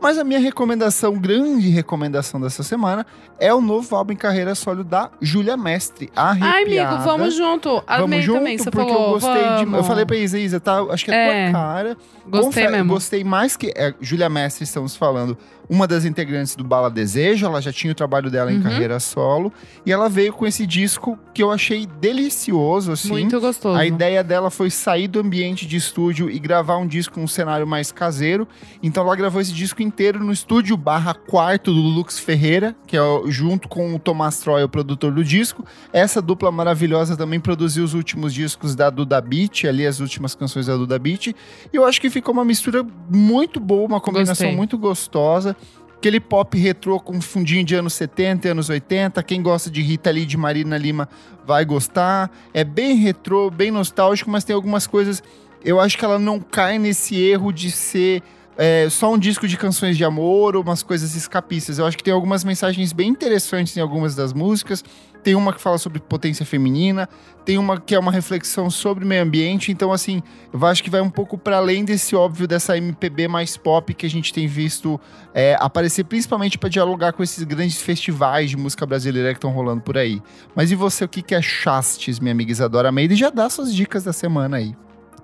Mas 0.03 0.17
a 0.19 0.23
minha 0.25 0.39
recomendação, 0.39 1.17
grande 1.17 1.69
recomendação 1.69 2.39
dessa 2.41 2.61
semana, 2.61 3.05
é 3.39 3.53
o 3.53 3.61
novo 3.61 3.95
álbum 3.95 4.11
em 4.11 4.17
carreira 4.17 4.53
solo 4.53 4.83
da 4.83 5.09
Júlia 5.21 5.55
Mestre, 5.55 6.11
Arrepiada. 6.13 6.55
Ai, 6.57 6.63
amigo, 6.79 7.03
vamos 7.03 7.33
junto. 7.35 7.69
Vamos 7.87 8.03
Amei 8.03 8.21
junto, 8.21 8.37
também, 8.39 8.57
você 8.57 8.69
porque 8.69 8.91
falou. 8.91 9.05
eu 9.07 9.11
gostei 9.13 9.33
de. 9.55 9.63
Eu 9.63 9.69
vamos. 9.71 9.87
falei 9.87 10.05
pra 10.05 10.17
Isa, 10.17 10.37
Isa, 10.37 10.59
tá? 10.59 10.81
Acho 10.89 11.05
que 11.05 11.11
é, 11.11 11.47
É. 11.47 11.51
tua 11.51 11.59
cara. 11.59 11.97
Gostei 12.27 12.63
Confe- 12.65 12.67
mesmo. 12.75 12.93
Gostei 12.93 13.23
mais 13.23 13.55
que. 13.55 13.71
É, 13.75 13.93
Júlia 14.01 14.29
Mestre, 14.29 14.63
estamos 14.65 14.95
falando, 14.95 15.37
uma 15.69 15.87
das 15.87 16.05
integrantes 16.05 16.55
do 16.55 16.63
Bala 16.63 16.89
Desejo. 16.89 17.45
Ela 17.45 17.61
já 17.61 17.71
tinha 17.71 17.91
o 17.91 17.95
trabalho 17.95 18.29
dela 18.29 18.51
em 18.51 18.57
Uhum. 18.57 18.63
carreira 18.63 18.99
solo. 18.99 19.51
E 19.85 19.91
ela 19.91 20.09
veio 20.09 20.31
com 20.33 20.45
esse 20.45 20.65
disco 20.67 21.17
que 21.33 21.41
eu 21.43 21.51
achei 21.51 21.85
delicioso, 21.99 22.91
assim. 22.93 23.09
Muito 23.09 23.39
gostoso. 23.41 23.77
A 23.77 23.85
ideia 23.85 24.23
dela 24.23 24.49
foi 24.49 24.69
sair 24.69 25.07
do 25.07 25.19
ambiente 25.19 25.65
de 25.65 25.75
estúdio 25.77 26.29
e 26.29 26.39
gravar 26.39 26.77
um 26.77 26.87
disco 26.87 27.19
num 27.19 27.27
cenário 27.27 27.65
mais 27.67 27.91
caseiro. 27.91 28.47
Então 28.81 29.03
ela 29.05 29.15
gravou 29.15 29.41
esse 29.41 29.51
disco 29.53 29.81
inteiro 29.93 30.23
no 30.23 30.33
estúdio 30.33 30.75
barra 30.75 31.13
quarto 31.13 31.71
do 31.71 31.79
Lux 31.79 32.17
Ferreira, 32.17 32.75
que 32.87 32.97
é 32.97 33.01
junto 33.27 33.69
com 33.69 33.93
o 33.93 33.99
Tomás 33.99 34.39
Troy, 34.39 34.63
o 34.63 34.69
produtor 34.69 35.11
do 35.11 35.23
disco. 35.23 35.63
Essa 35.91 36.19
dupla 36.19 36.51
maravilhosa 36.51 37.15
também 37.15 37.39
produziu 37.39 37.83
os 37.83 37.93
últimos 37.93 38.33
discos 38.33 38.75
da 38.75 38.89
Duda 38.89 39.21
Beat, 39.21 39.65
ali 39.65 39.85
as 39.85 39.99
últimas 39.99 40.33
canções 40.33 40.65
da 40.65 40.75
Duda 40.75 40.97
Beat. 40.97 41.27
E 41.27 41.35
eu 41.71 41.85
acho 41.85 42.01
que 42.01 42.09
ficou 42.09 42.33
uma 42.33 42.43
mistura 42.43 42.83
muito 43.07 43.59
boa, 43.59 43.85
uma 43.85 44.01
combinação 44.01 44.47
Gostei. 44.47 44.55
muito 44.55 44.79
gostosa. 44.79 45.55
Aquele 45.95 46.19
pop 46.19 46.57
retrô 46.57 46.99
com 46.99 47.21
fundinho 47.21 47.63
de 47.63 47.75
anos 47.75 47.93
70 47.93 48.47
e 48.47 48.51
anos 48.51 48.69
80. 48.69 49.21
Quem 49.21 49.43
gosta 49.43 49.69
de 49.69 49.83
Rita 49.83 50.09
Lee 50.09 50.25
de 50.25 50.35
Marina 50.35 50.75
Lima 50.75 51.07
vai 51.45 51.63
gostar. 51.63 52.31
É 52.51 52.63
bem 52.63 52.95
retrô, 52.95 53.51
bem 53.51 53.69
nostálgico, 53.69 54.31
mas 54.31 54.43
tem 54.43 54.55
algumas 54.55 54.87
coisas. 54.87 55.21
Eu 55.63 55.79
acho 55.79 55.99
que 55.99 56.03
ela 56.03 56.17
não 56.17 56.39
cai 56.39 56.79
nesse 56.79 57.15
erro 57.15 57.53
de 57.53 57.69
ser 57.69 58.23
é, 58.57 58.87
só 58.89 59.11
um 59.11 59.17
disco 59.17 59.47
de 59.47 59.57
canções 59.57 59.97
de 59.97 60.05
amor 60.05 60.55
umas 60.55 60.83
coisas 60.83 61.15
escapistas. 61.15 61.79
Eu 61.79 61.85
acho 61.85 61.97
que 61.97 62.03
tem 62.03 62.13
algumas 62.13 62.43
mensagens 62.43 62.93
bem 62.93 63.09
interessantes 63.09 63.75
em 63.75 63.81
algumas 63.81 64.15
das 64.15 64.33
músicas. 64.33 64.83
Tem 65.23 65.35
uma 65.35 65.53
que 65.53 65.61
fala 65.61 65.77
sobre 65.77 66.01
potência 66.01 66.45
feminina, 66.45 67.07
tem 67.45 67.57
uma 67.57 67.79
que 67.79 67.95
é 67.95 67.99
uma 67.99 68.11
reflexão 68.11 68.69
sobre 68.69 69.05
meio 69.05 69.23
ambiente. 69.23 69.71
Então, 69.71 69.93
assim, 69.93 70.21
eu 70.51 70.63
acho 70.65 70.83
que 70.83 70.89
vai 70.89 70.99
um 70.99 71.09
pouco 71.09 71.37
para 71.37 71.57
além 71.57 71.85
desse 71.85 72.13
óbvio 72.13 72.45
dessa 72.45 72.77
MPB 72.77 73.29
mais 73.29 73.55
pop 73.55 73.93
que 73.93 74.05
a 74.05 74.09
gente 74.09 74.33
tem 74.33 74.47
visto 74.47 74.99
é, 75.33 75.55
aparecer, 75.59 76.03
principalmente 76.03 76.57
para 76.57 76.67
dialogar 76.67 77.13
com 77.13 77.23
esses 77.23 77.41
grandes 77.45 77.81
festivais 77.81 78.49
de 78.49 78.57
música 78.57 78.85
brasileira 78.85 79.29
que 79.29 79.37
estão 79.37 79.51
rolando 79.51 79.81
por 79.81 79.97
aí. 79.97 80.21
Mas 80.53 80.71
e 80.71 80.75
você, 80.75 81.05
o 81.05 81.07
que 81.09 81.21
que 81.21 81.33
é 81.33 81.41
Chastes, 81.41 82.19
minha 82.19 82.33
amiga 82.33 82.51
Isadora 82.51 82.91
Meire? 82.91 83.15
Já 83.15 83.29
dá 83.29 83.49
suas 83.49 83.73
dicas 83.73 84.03
da 84.03 84.11
semana 84.11 84.57
aí. 84.57 84.75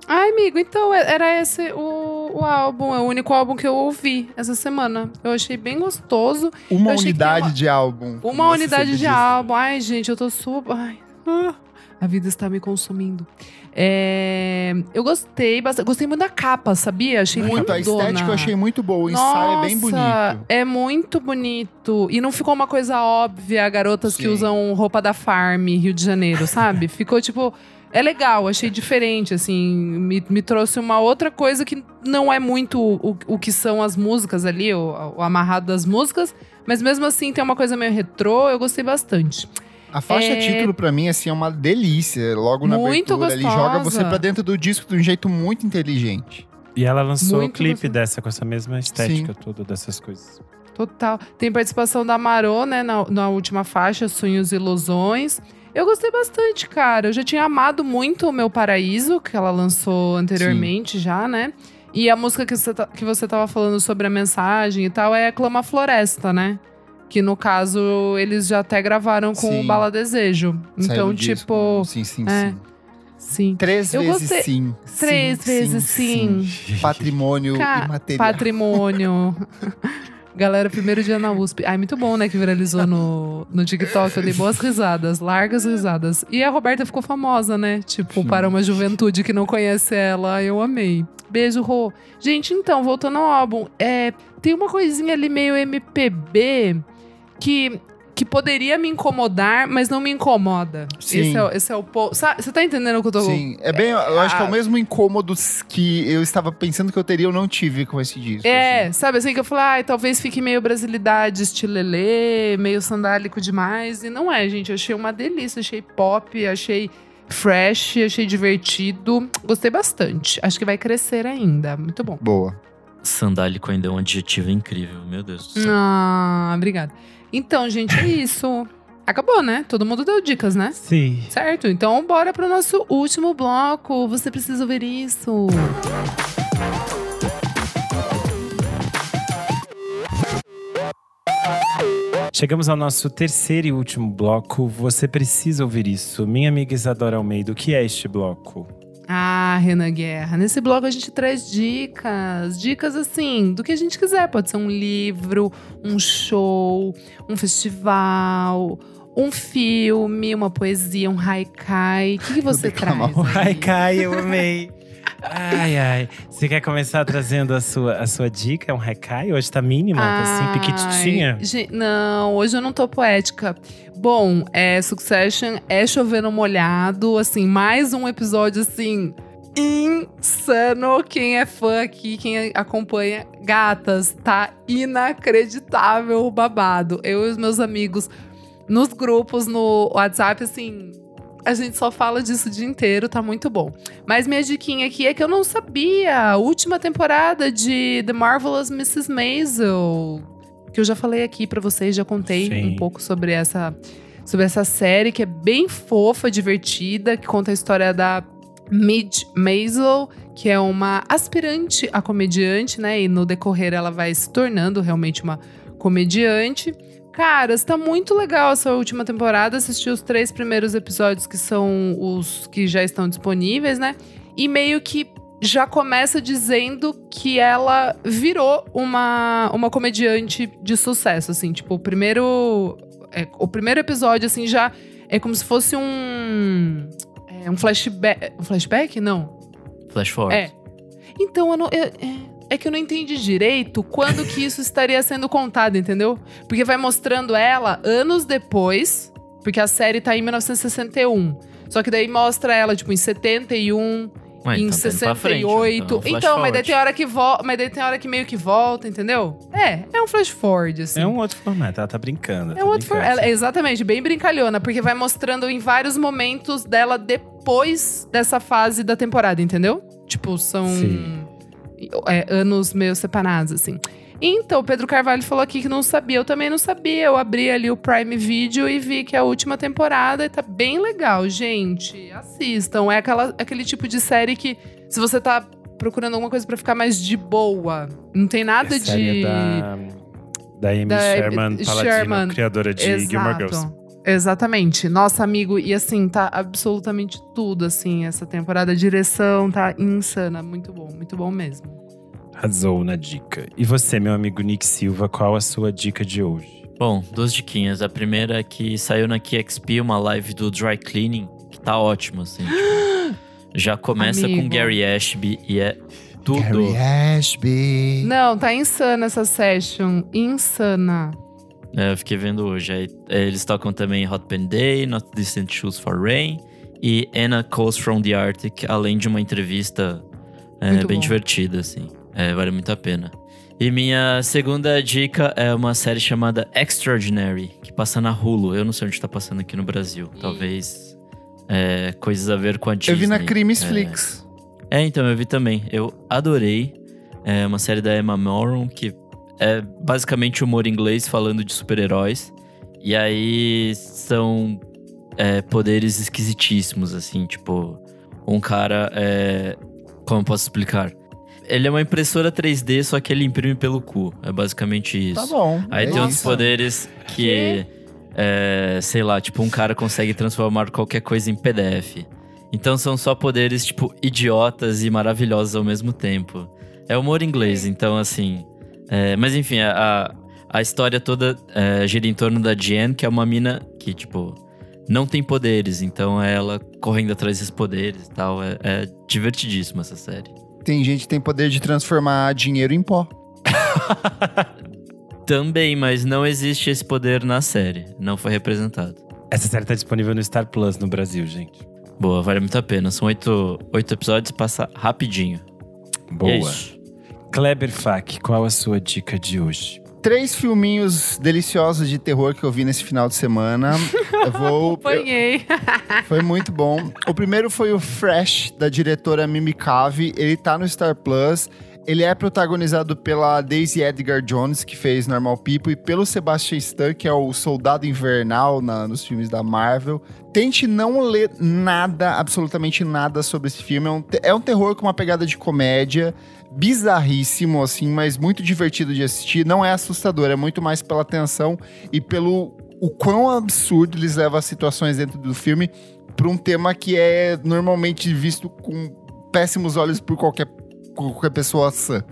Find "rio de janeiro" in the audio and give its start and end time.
25.68-26.48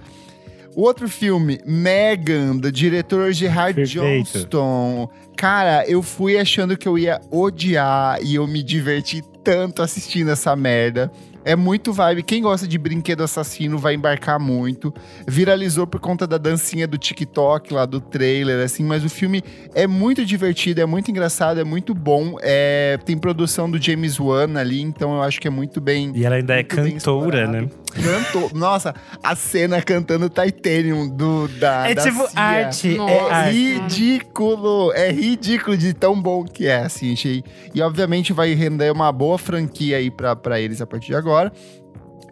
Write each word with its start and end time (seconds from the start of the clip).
O 0.77 0.83
outro 0.83 1.09
filme, 1.09 1.59
Megan, 1.65 2.55
do 2.55 2.71
diretor 2.71 3.33
Gerard 3.33 3.73
Perfeito. 3.73 4.29
Johnston. 4.29 5.09
Cara, 5.35 5.83
eu 5.89 6.03
fui 6.03 6.37
achando 6.37 6.77
que 6.77 6.87
eu 6.87 6.99
ia 6.99 7.19
odiar 7.31 8.19
e 8.21 8.35
eu 8.35 8.45
me 8.45 8.61
diverti 8.61 9.23
tanto 9.43 9.81
assistindo 9.81 10.29
essa 10.29 10.55
merda. 10.55 11.11
É 11.47 11.55
muito 11.55 11.93
vibe. 11.93 12.23
Quem 12.23 12.41
gosta 12.41 12.67
de 12.67 12.77
brinquedo 12.77 13.23
assassino 13.23 13.77
vai 13.77 13.93
embarcar 13.93 14.37
muito. 14.37 14.93
Viralizou 15.25 15.87
por 15.87 16.01
conta 16.01 16.27
da 16.27 16.37
dancinha 16.37 16.85
do 16.85 16.97
TikTok 16.97 17.73
lá 17.73 17.85
do 17.85 18.01
trailer, 18.01 18.61
assim. 18.65 18.83
Mas 18.83 19.05
o 19.05 19.09
filme 19.09 19.41
é 19.73 19.87
muito 19.87 20.25
divertido, 20.25 20.81
é 20.81 20.85
muito 20.85 21.09
engraçado, 21.09 21.57
é 21.57 21.63
muito 21.63 21.93
bom. 21.93 22.35
É, 22.41 22.99
tem 23.05 23.17
produção 23.17 23.71
do 23.71 23.81
James 23.81 24.19
Wan 24.19 24.59
ali, 24.59 24.81
então 24.81 25.15
eu 25.15 25.21
acho 25.21 25.39
que 25.39 25.47
é 25.47 25.49
muito 25.49 25.79
bem. 25.79 26.11
E 26.13 26.25
ela 26.25 26.35
ainda 26.35 26.53
é 26.53 26.63
cantora, 26.63 27.47
né? 27.47 27.69
Cantou. 28.03 28.51
Nossa, 28.53 28.93
a 29.23 29.35
cena 29.35 29.81
cantando 29.81 30.29
Titanium 30.29 31.07
do, 31.09 31.47
da. 31.47 31.89
É 31.89 31.95
da 31.95 32.03
tipo 32.03 32.27
Cia. 32.27 32.39
arte, 32.39 32.89
Nossa. 32.95 33.13
é 33.13 33.47
É 33.47 33.51
ridículo, 33.51 34.91
é 34.93 35.11
ridículo 35.11 35.77
de 35.77 35.93
tão 35.93 36.19
bom 36.21 36.43
que 36.43 36.67
é, 36.67 36.77
assim, 36.83 37.13
achei. 37.13 37.43
E 37.73 37.81
obviamente 37.81 38.33
vai 38.33 38.53
render 38.53 38.91
uma 38.91 39.11
boa 39.11 39.37
franquia 39.37 39.97
aí 39.97 40.09
pra, 40.11 40.35
pra 40.35 40.59
eles 40.59 40.81
a 40.81 40.87
partir 40.87 41.07
de 41.07 41.15
agora. 41.15 41.51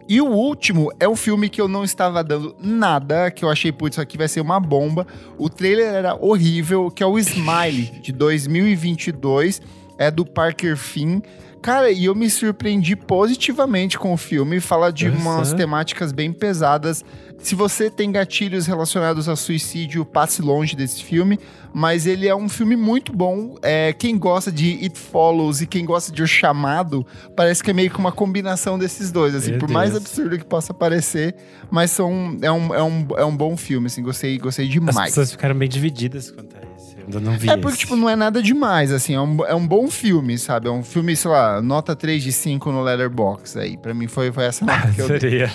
E 0.08 0.20
o 0.20 0.26
último 0.26 0.92
é 1.00 1.08
um 1.08 1.16
filme 1.16 1.48
que 1.48 1.60
eu 1.60 1.66
não 1.66 1.82
estava 1.82 2.22
dando 2.22 2.54
nada, 2.60 3.28
que 3.28 3.44
eu 3.44 3.50
achei, 3.50 3.72
putz, 3.72 3.94
isso 3.94 4.00
aqui 4.00 4.16
vai 4.16 4.28
ser 4.28 4.40
uma 4.40 4.60
bomba. 4.60 5.04
O 5.36 5.50
trailer 5.50 5.92
era 5.92 6.14
horrível, 6.14 6.88
que 6.92 7.02
é 7.02 7.06
o 7.06 7.18
Smile, 7.18 7.90
de 8.00 8.12
2022, 8.12 9.60
é 9.98 10.08
do 10.08 10.24
Parker 10.24 10.76
Finn. 10.76 11.20
Cara, 11.62 11.90
e 11.90 12.04
eu 12.04 12.14
me 12.14 12.30
surpreendi 12.30 12.94
positivamente 12.94 13.98
com 13.98 14.12
o 14.12 14.16
filme, 14.16 14.60
fala 14.60 14.92
de 14.92 15.08
Nossa. 15.08 15.20
umas 15.20 15.52
temáticas 15.52 16.12
bem 16.12 16.32
pesadas. 16.32 17.04
Se 17.38 17.54
você 17.54 17.90
tem 17.90 18.10
gatilhos 18.10 18.66
relacionados 18.66 19.28
a 19.28 19.36
suicídio, 19.36 20.04
passe 20.04 20.40
longe 20.40 20.74
desse 20.74 21.02
filme. 21.02 21.38
Mas 21.74 22.06
ele 22.06 22.26
é 22.26 22.34
um 22.34 22.48
filme 22.48 22.74
muito 22.74 23.12
bom. 23.12 23.56
É, 23.60 23.92
quem 23.92 24.16
gosta 24.16 24.50
de 24.50 24.78
It 24.82 24.98
Follows 24.98 25.60
e 25.60 25.66
quem 25.66 25.84
gosta 25.84 26.10
de 26.10 26.22
O 26.22 26.26
Chamado, 26.26 27.06
parece 27.36 27.62
que 27.62 27.70
é 27.70 27.74
meio 27.74 27.90
que 27.90 27.98
uma 27.98 28.10
combinação 28.10 28.78
desses 28.78 29.12
dois. 29.12 29.34
Assim, 29.34 29.50
Meu 29.50 29.58
por 29.60 29.68
mais 29.68 29.90
Deus. 29.90 30.02
absurdo 30.02 30.38
que 30.38 30.44
possa 30.44 30.72
parecer, 30.72 31.34
mas 31.70 31.90
são, 31.90 32.38
é, 32.40 32.50
um, 32.50 32.74
é, 32.74 32.82
um, 32.82 33.06
é 33.18 33.24
um 33.26 33.36
bom 33.36 33.56
filme. 33.58 33.88
Assim, 33.88 34.02
gostei, 34.02 34.38
gostei 34.38 34.64
As 34.64 34.70
demais. 34.72 35.10
pessoas 35.10 35.32
ficaram 35.32 35.54
bem 35.54 35.68
divididas 35.68 36.30
quanto 36.30 36.55
esse. 36.76 36.96
Eu 36.98 37.04
ainda 37.04 37.20
não 37.20 37.38
vi 37.38 37.48
É 37.48 37.56
porque, 37.56 37.68
esse. 37.70 37.78
tipo, 37.78 37.96
não 37.96 38.08
é 38.08 38.16
nada 38.16 38.42
demais, 38.42 38.92
assim, 38.92 39.14
é 39.14 39.20
um, 39.20 39.44
é 39.46 39.54
um 39.54 39.66
bom 39.66 39.90
filme, 39.90 40.38
sabe? 40.38 40.68
É 40.68 40.70
um 40.70 40.82
filme, 40.82 41.14
sei 41.16 41.30
lá, 41.30 41.60
nota 41.62 41.96
3 41.96 42.22
de 42.22 42.32
5 42.32 42.70
no 42.72 42.82
Letterboxd 42.82 43.58
aí. 43.58 43.76
Pra 43.76 43.92
mim 43.94 44.06
foi, 44.06 44.30
foi 44.32 44.44
essa 44.44 44.64
nota 44.64 44.88
que 44.92 45.00
eu 45.00 45.08
dei. 45.08 45.18
Seria 45.20 45.52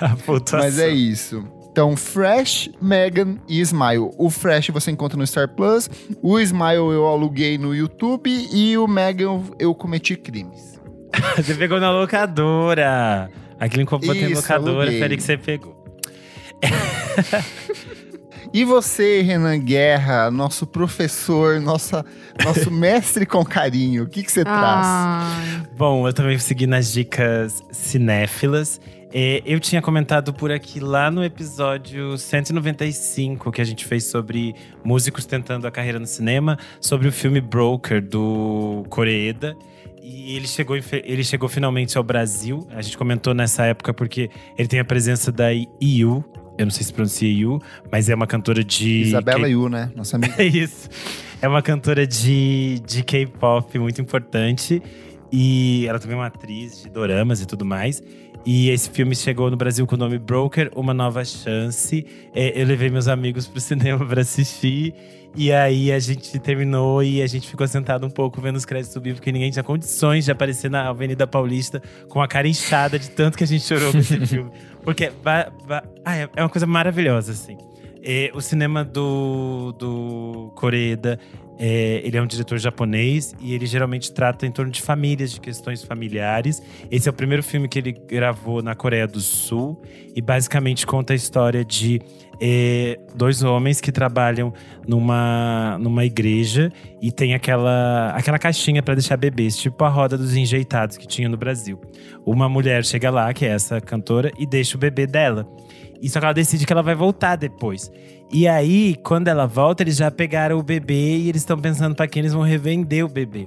a 0.00 0.16
pontuação. 0.16 0.60
Mas 0.60 0.78
é 0.78 0.88
isso. 0.88 1.44
Então, 1.70 1.96
Fresh, 1.96 2.68
Megan 2.82 3.36
e 3.48 3.60
Smile. 3.60 4.10
O 4.18 4.28
Fresh 4.28 4.70
você 4.70 4.90
encontra 4.90 5.16
no 5.16 5.24
Star 5.26 5.48
Plus, 5.48 5.88
o 6.20 6.38
Smile 6.40 6.74
eu 6.92 7.06
aluguei 7.06 7.56
no 7.56 7.72
YouTube 7.74 8.28
e 8.52 8.76
o 8.76 8.88
Megan 8.88 9.40
eu 9.58 9.72
cometi 9.74 10.16
crimes. 10.16 10.70
Você 11.36 11.54
pegou 11.54 11.80
na 11.80 11.90
locadora. 11.90 13.28
Aquele 13.58 13.82
enquanto 13.82 14.06
tem 14.06 14.26
Isso, 14.30 14.42
locadora, 14.42 14.82
aluguei. 14.82 15.00
Félix, 15.00 15.24
você 15.24 15.36
pegou. 15.36 15.84
E 18.52 18.64
você, 18.64 19.22
Renan 19.22 19.58
Guerra, 19.60 20.28
nosso 20.28 20.66
professor, 20.66 21.60
nossa, 21.60 22.04
nosso 22.44 22.68
mestre 22.72 23.24
com 23.24 23.44
carinho, 23.44 24.02
o 24.02 24.08
que, 24.08 24.24
que 24.24 24.32
você 24.32 24.42
traz? 24.42 24.86
Ah, 24.86 25.62
Bom, 25.76 26.06
eu 26.08 26.12
também 26.12 26.36
segui 26.36 26.66
nas 26.66 26.92
dicas 26.92 27.62
cinéfilas. 27.70 28.80
É, 29.12 29.40
eu 29.44 29.60
tinha 29.60 29.80
comentado 29.80 30.32
por 30.32 30.50
aqui 30.50 30.80
lá 30.80 31.10
no 31.10 31.24
episódio 31.24 32.18
195 32.18 33.52
que 33.52 33.60
a 33.60 33.64
gente 33.64 33.84
fez 33.84 34.04
sobre 34.04 34.54
músicos 34.84 35.26
tentando 35.26 35.66
a 35.66 35.70
carreira 35.70 36.00
no 36.00 36.06
cinema, 36.06 36.58
sobre 36.80 37.06
o 37.06 37.12
filme 37.12 37.40
Broker 37.40 38.02
do 38.02 38.84
Koreeda. 38.88 39.56
E 40.02 40.34
ele 40.34 40.48
chegou, 40.48 40.76
ele 40.76 41.22
chegou 41.22 41.48
finalmente 41.48 41.96
ao 41.96 42.02
Brasil. 42.02 42.66
A 42.70 42.82
gente 42.82 42.98
comentou 42.98 43.32
nessa 43.32 43.64
época 43.64 43.94
porque 43.94 44.28
ele 44.58 44.66
tem 44.66 44.80
a 44.80 44.84
presença 44.84 45.30
da 45.30 45.52
IU. 45.52 46.24
Eu 46.60 46.66
não 46.66 46.70
sei 46.70 46.84
se 46.84 46.92
pronuncia 46.92 47.26
IU, 47.28 47.58
mas 47.90 48.08
é 48.10 48.14
uma 48.14 48.26
cantora 48.26 48.62
de. 48.62 49.00
Isabela 49.00 49.40
K- 49.40 49.46
Yu, 49.48 49.68
né? 49.70 49.90
Nossa 49.96 50.16
amiga. 50.16 50.34
é 50.38 50.44
isso. 50.46 50.90
É 51.40 51.48
uma 51.48 51.62
cantora 51.62 52.06
de, 52.06 52.80
de 52.86 53.02
K-pop 53.02 53.78
muito 53.78 53.98
importante. 54.00 54.82
E 55.32 55.86
ela 55.88 55.98
também 55.98 56.16
é 56.16 56.20
uma 56.20 56.26
atriz 56.26 56.82
de 56.82 56.90
doramas 56.90 57.40
e 57.40 57.46
tudo 57.46 57.64
mais. 57.64 58.02
E 58.44 58.68
esse 58.70 58.90
filme 58.90 59.14
chegou 59.14 59.50
no 59.50 59.56
Brasil 59.56 59.86
com 59.86 59.94
o 59.94 59.98
nome 59.98 60.18
Broker, 60.18 60.70
Uma 60.74 60.92
Nova 60.92 61.24
Chance. 61.24 62.06
É, 62.34 62.60
eu 62.60 62.66
levei 62.66 62.90
meus 62.90 63.08
amigos 63.08 63.46
pro 63.46 63.60
cinema 63.60 64.04
pra 64.04 64.20
assistir. 64.22 64.94
E 65.36 65.52
aí 65.52 65.92
a 65.92 65.98
gente 65.98 66.38
terminou 66.40 67.02
e 67.02 67.22
a 67.22 67.26
gente 67.26 67.48
ficou 67.48 67.66
sentado 67.68 68.06
um 68.06 68.10
pouco 68.10 68.40
vendo 68.40 68.56
os 68.56 68.64
créditos 68.64 68.92
subir, 68.92 69.14
porque 69.14 69.30
ninguém 69.30 69.50
tinha 69.50 69.62
condições 69.62 70.24
de 70.24 70.32
aparecer 70.32 70.70
na 70.70 70.88
Avenida 70.88 71.26
Paulista 71.26 71.80
com 72.08 72.20
a 72.20 72.26
cara 72.26 72.48
inchada 72.48 72.98
de 72.98 73.10
tanto 73.10 73.38
que 73.38 73.44
a 73.44 73.46
gente 73.46 73.64
chorou 73.64 73.92
com 73.92 73.98
esse 73.98 74.18
filme. 74.26 74.50
Porque 74.82 75.12
ah, 75.24 76.16
é 76.16 76.28
é 76.34 76.42
uma 76.42 76.48
coisa 76.48 76.66
maravilhosa, 76.66 77.32
assim. 77.32 77.56
É, 78.02 78.30
o 78.34 78.40
cinema 78.40 78.82
do, 78.82 79.72
do 79.72 80.52
Koreeda, 80.56 81.18
é, 81.58 82.00
ele 82.02 82.16
é 82.16 82.22
um 82.22 82.26
diretor 82.26 82.58
japonês 82.58 83.34
e 83.38 83.52
ele 83.52 83.66
geralmente 83.66 84.10
trata 84.10 84.46
em 84.46 84.50
torno 84.50 84.72
de 84.72 84.80
famílias, 84.80 85.32
de 85.32 85.40
questões 85.40 85.84
familiares. 85.84 86.62
Esse 86.90 87.08
é 87.08 87.10
o 87.10 87.12
primeiro 87.12 87.42
filme 87.42 87.68
que 87.68 87.78
ele 87.78 87.92
gravou 87.92 88.62
na 88.62 88.74
Coreia 88.74 89.06
do 89.06 89.20
Sul 89.20 89.80
e 90.16 90.22
basicamente 90.22 90.86
conta 90.86 91.12
a 91.12 91.16
história 91.16 91.62
de 91.62 92.00
é, 92.40 92.98
dois 93.14 93.42
homens 93.42 93.80
que 93.80 93.92
trabalham 93.92 94.52
numa, 94.88 95.76
numa 95.78 96.04
igreja 96.04 96.72
e 97.00 97.12
tem 97.12 97.34
aquela, 97.34 98.10
aquela 98.10 98.38
caixinha 98.38 98.82
para 98.82 98.94
deixar 98.94 99.16
bebês, 99.16 99.56
tipo 99.56 99.84
a 99.84 99.88
roda 99.88 100.16
dos 100.16 100.34
enjeitados 100.34 100.96
que 100.96 101.06
tinha 101.06 101.28
no 101.28 101.36
Brasil. 101.36 101.78
Uma 102.24 102.48
mulher 102.48 102.84
chega 102.84 103.10
lá, 103.10 103.32
que 103.34 103.44
é 103.44 103.48
essa 103.48 103.80
cantora, 103.80 104.32
e 104.38 104.46
deixa 104.46 104.76
o 104.76 104.80
bebê 104.80 105.06
dela. 105.06 105.46
E 106.00 106.08
só 106.08 106.18
que 106.18 106.24
ela 106.24 106.32
decide 106.32 106.64
que 106.64 106.72
ela 106.72 106.82
vai 106.82 106.94
voltar 106.94 107.36
depois. 107.36 107.92
E 108.32 108.48
aí, 108.48 108.96
quando 109.02 109.28
ela 109.28 109.46
volta, 109.46 109.82
eles 109.82 109.96
já 109.96 110.10
pegaram 110.10 110.58
o 110.58 110.62
bebê 110.62 111.18
e 111.18 111.28
eles 111.28 111.42
estão 111.42 111.58
pensando 111.58 111.94
para 111.94 112.08
quem 112.08 112.20
eles 112.20 112.32
vão 112.32 112.42
revender 112.42 113.04
o 113.04 113.08
bebê. 113.08 113.46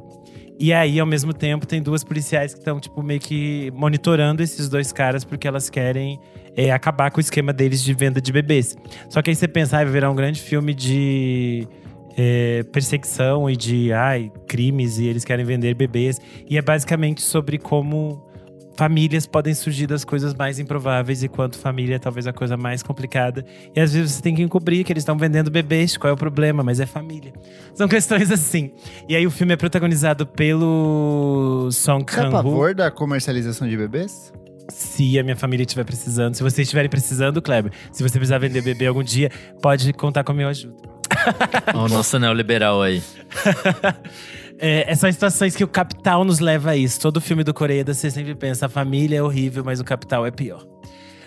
E 0.64 0.72
aí, 0.72 0.98
ao 0.98 1.06
mesmo 1.06 1.34
tempo, 1.34 1.68
tem 1.68 1.82
duas 1.82 2.06
policiais 2.06 2.54
que 2.54 2.60
estão, 2.60 2.80
tipo, 2.80 3.04
meio 3.04 3.20
que 3.20 3.70
monitorando 3.76 4.42
esses 4.42 4.70
dois 4.70 4.94
caras 4.94 5.26
porque 5.26 5.46
elas 5.46 5.70
querem 5.70 6.18
é, 6.56 6.72
acabar 6.72 7.12
com 7.12 7.18
o 7.18 7.20
esquema 7.20 7.52
deles 7.52 7.84
de 7.84 7.94
venda 7.94 8.22
de 8.22 8.32
bebês. 8.32 8.78
Só 9.10 9.22
que 9.22 9.30
aí 9.30 9.36
você 9.36 9.46
pensa, 9.46 9.76
ah, 9.76 9.84
vai 9.84 9.92
virar 9.92 10.10
um 10.10 10.16
grande 10.16 10.40
filme 10.40 10.74
de 10.74 11.68
é, 12.16 12.64
perseguição 12.72 13.50
e 13.50 13.58
de 13.58 13.92
ai, 13.92 14.32
crimes 14.48 15.00
e 15.00 15.06
eles 15.06 15.26
querem 15.26 15.44
vender 15.44 15.74
bebês. 15.74 16.22
E 16.50 16.58
é 16.58 16.62
basicamente 16.62 17.22
sobre 17.22 17.58
como 17.58 18.26
famílias 18.76 19.26
podem 19.26 19.54
surgir 19.54 19.88
das 19.88 20.04
coisas 20.04 20.34
mais 20.34 20.60
improváveis 20.60 21.24
e 21.24 21.28
quanto 21.28 21.58
família 21.58 21.96
é 21.96 22.00
talvez 22.00 22.28
a 22.28 22.34
coisa 22.34 22.58
mais 22.58 22.82
complicada. 22.84 23.46
E 23.76 23.80
às 23.80 23.94
vezes 23.94 24.14
você 24.14 24.22
tem 24.22 24.36
que 24.36 24.42
encobrir 24.42 24.84
que 24.84 24.92
eles 24.92 25.02
estão 25.02 25.18
vendendo 25.18 25.52
bebês, 25.52 25.98
qual 25.98 26.10
é 26.10 26.14
o 26.14 26.18
problema, 26.18 26.64
mas 26.64 26.80
é 26.80 26.86
família. 26.86 27.34
São 27.74 27.88
questões 27.88 28.32
assim. 28.32 28.72
E 29.08 29.16
aí 29.16 29.26
o 29.26 29.32
filme 29.32 29.54
é 29.54 29.58
protagonizado 29.58 30.26
pelo 30.26 31.70
Song 31.72 32.04
Você 32.08 32.18
é 32.18 32.20
a 32.20 32.24
Kang-ho. 32.24 32.44
favor 32.44 32.74
da 32.74 32.90
comercialização 32.92 33.68
de 33.68 33.78
bebês? 33.78 34.34
Se 34.70 35.20
a 35.20 35.24
minha 35.24 35.36
família 35.36 35.64
estiver 35.64 35.84
precisando, 35.84 36.36
se 36.36 36.42
vocês 36.42 36.66
estiverem 36.66 36.90
precisando, 36.90 37.42
Kleber, 37.42 37.72
se 37.92 38.02
você 38.02 38.18
precisar 38.18 38.38
vender 38.38 38.62
bebê 38.62 38.88
algum 38.88 39.04
dia, 39.04 39.30
pode 39.62 39.92
contar 39.94 40.24
com 40.24 40.32
a 40.32 40.36
minha 40.36 40.48
ajuda. 40.48 40.94
O 41.76 41.88
nosso 41.90 42.18
neoliberal 42.18 42.82
aí. 42.82 43.04
É, 44.66 44.90
é, 44.90 44.96
são 44.96 45.12
situações 45.12 45.58
que 45.58 45.64
o 45.66 45.68
capital 45.68 46.24
nos 46.24 46.40
leva 46.40 46.72
a 46.72 46.78
isso. 46.78 46.98
Todo 47.02 47.20
filme 47.20 47.44
do 47.44 47.54
Coreia 47.54 47.84
você 47.84 48.10
sempre 48.10 48.34
pensa, 48.34 48.68
a 48.68 48.70
família 48.70 49.18
é 49.18 49.22
horrível, 49.22 49.62
mas 49.62 49.82
o 49.82 49.84
capital 49.84 50.26
é 50.26 50.32
pior. 50.32 50.66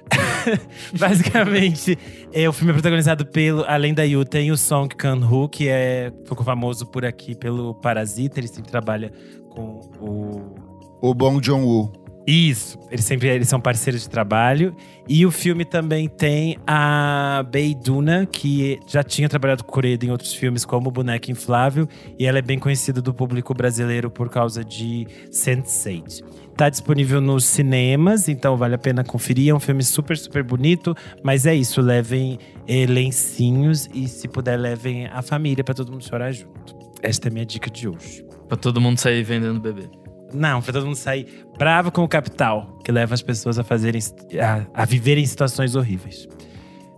Basicamente, 0.99 1.99
é, 2.33 2.49
o 2.49 2.53
filme 2.55 2.71
é 2.71 2.73
protagonizado 2.73 3.27
pelo, 3.27 3.63
além 3.69 3.93
da 3.93 4.05
Yu, 4.05 4.25
tem 4.25 4.51
o 4.51 4.57
Song 4.57 4.89
Kang-ho, 4.89 5.51
que 5.51 5.69
é, 5.69 6.11
ficou 6.25 6.47
famoso 6.47 6.87
por 6.87 7.05
aqui 7.05 7.35
pelo 7.35 7.75
Parasita. 7.75 8.41
Ele 8.41 8.49
sempre 8.49 8.71
trabalha 8.71 9.13
com 9.51 9.81
o 10.01 10.55
O 11.03 11.13
Bong 11.13 11.45
Joon-woo. 11.45 12.06
Isso, 12.27 12.77
eles 12.91 13.05
sempre 13.05 13.29
eles 13.29 13.49
são 13.49 13.61
parceiros 13.61 14.03
de 14.03 14.11
trabalho. 14.11 14.75
E 15.09 15.25
o 15.25 15.31
filme 15.31 15.65
também 15.65 16.09
tem 16.09 16.59
a 16.67 17.45
Bei 17.49 17.73
Duna, 17.73 18.27
que 18.27 18.81
já 18.89 19.05
tinha 19.05 19.29
trabalhado 19.29 19.63
com 19.63 19.71
Coreia 19.71 19.97
em 20.03 20.11
outros 20.11 20.35
filmes, 20.35 20.65
como 20.65 20.91
Boneca 20.91 21.31
Inflável. 21.31 21.89
E 22.19 22.27
ela 22.27 22.39
é 22.39 22.43
bem 22.43 22.59
conhecida 22.59 23.01
do 23.01 23.15
público 23.15 23.55
brasileiro 23.55 24.11
por 24.11 24.29
causa 24.29 24.65
de 24.65 25.07
Sense8. 25.31 26.25
Tá 26.57 26.69
disponível 26.69 27.21
nos 27.21 27.45
cinemas, 27.45 28.29
então 28.29 28.57
vale 28.57 28.75
a 28.75 28.79
pena 28.79 29.05
conferir. 29.05 29.51
É 29.51 29.55
um 29.55 29.61
filme 29.61 29.85
super, 29.85 30.19
super 30.19 30.43
bonito. 30.43 30.97
Mas 31.23 31.47
é 31.47 31.55
isso, 31.55 31.81
levem 31.81 32.41
eh, 32.67 32.87
lencinhos 32.87 33.89
e, 33.95 34.09
se 34.09 34.27
puder, 34.27 34.59
levem 34.59 35.07
a 35.07 35.23
família 35.23 35.63
pra 35.63 35.75
todo 35.75 35.93
mundo 35.93 36.03
chorar 36.03 36.33
junto. 36.33 36.75
Esta 37.01 37.29
é 37.29 37.31
a 37.31 37.33
minha 37.33 37.47
dica 37.47 37.71
de 37.71 37.87
hoje. 37.87 38.25
Pra 38.49 38.57
todo 38.57 38.81
mundo 38.81 38.99
sair 38.99 39.23
vendendo 39.23 39.61
bebê. 39.61 40.06
Não, 40.37 40.63
pra 40.63 40.73
todo 40.73 40.87
mundo 40.87 40.97
sair 40.97 41.47
bravo 41.59 41.91
com 41.91 42.03
o 42.03 42.09
capital, 42.09 42.79
que 42.85 42.93
leva 42.93 43.15
as 43.15 43.23
pessoas 43.23 43.59
a 43.59 43.65
fazerem 43.65 44.01
a, 44.41 44.83
a 44.83 44.85
viverem 44.85 45.25
situações 45.25 45.75
horríveis. 45.75 46.29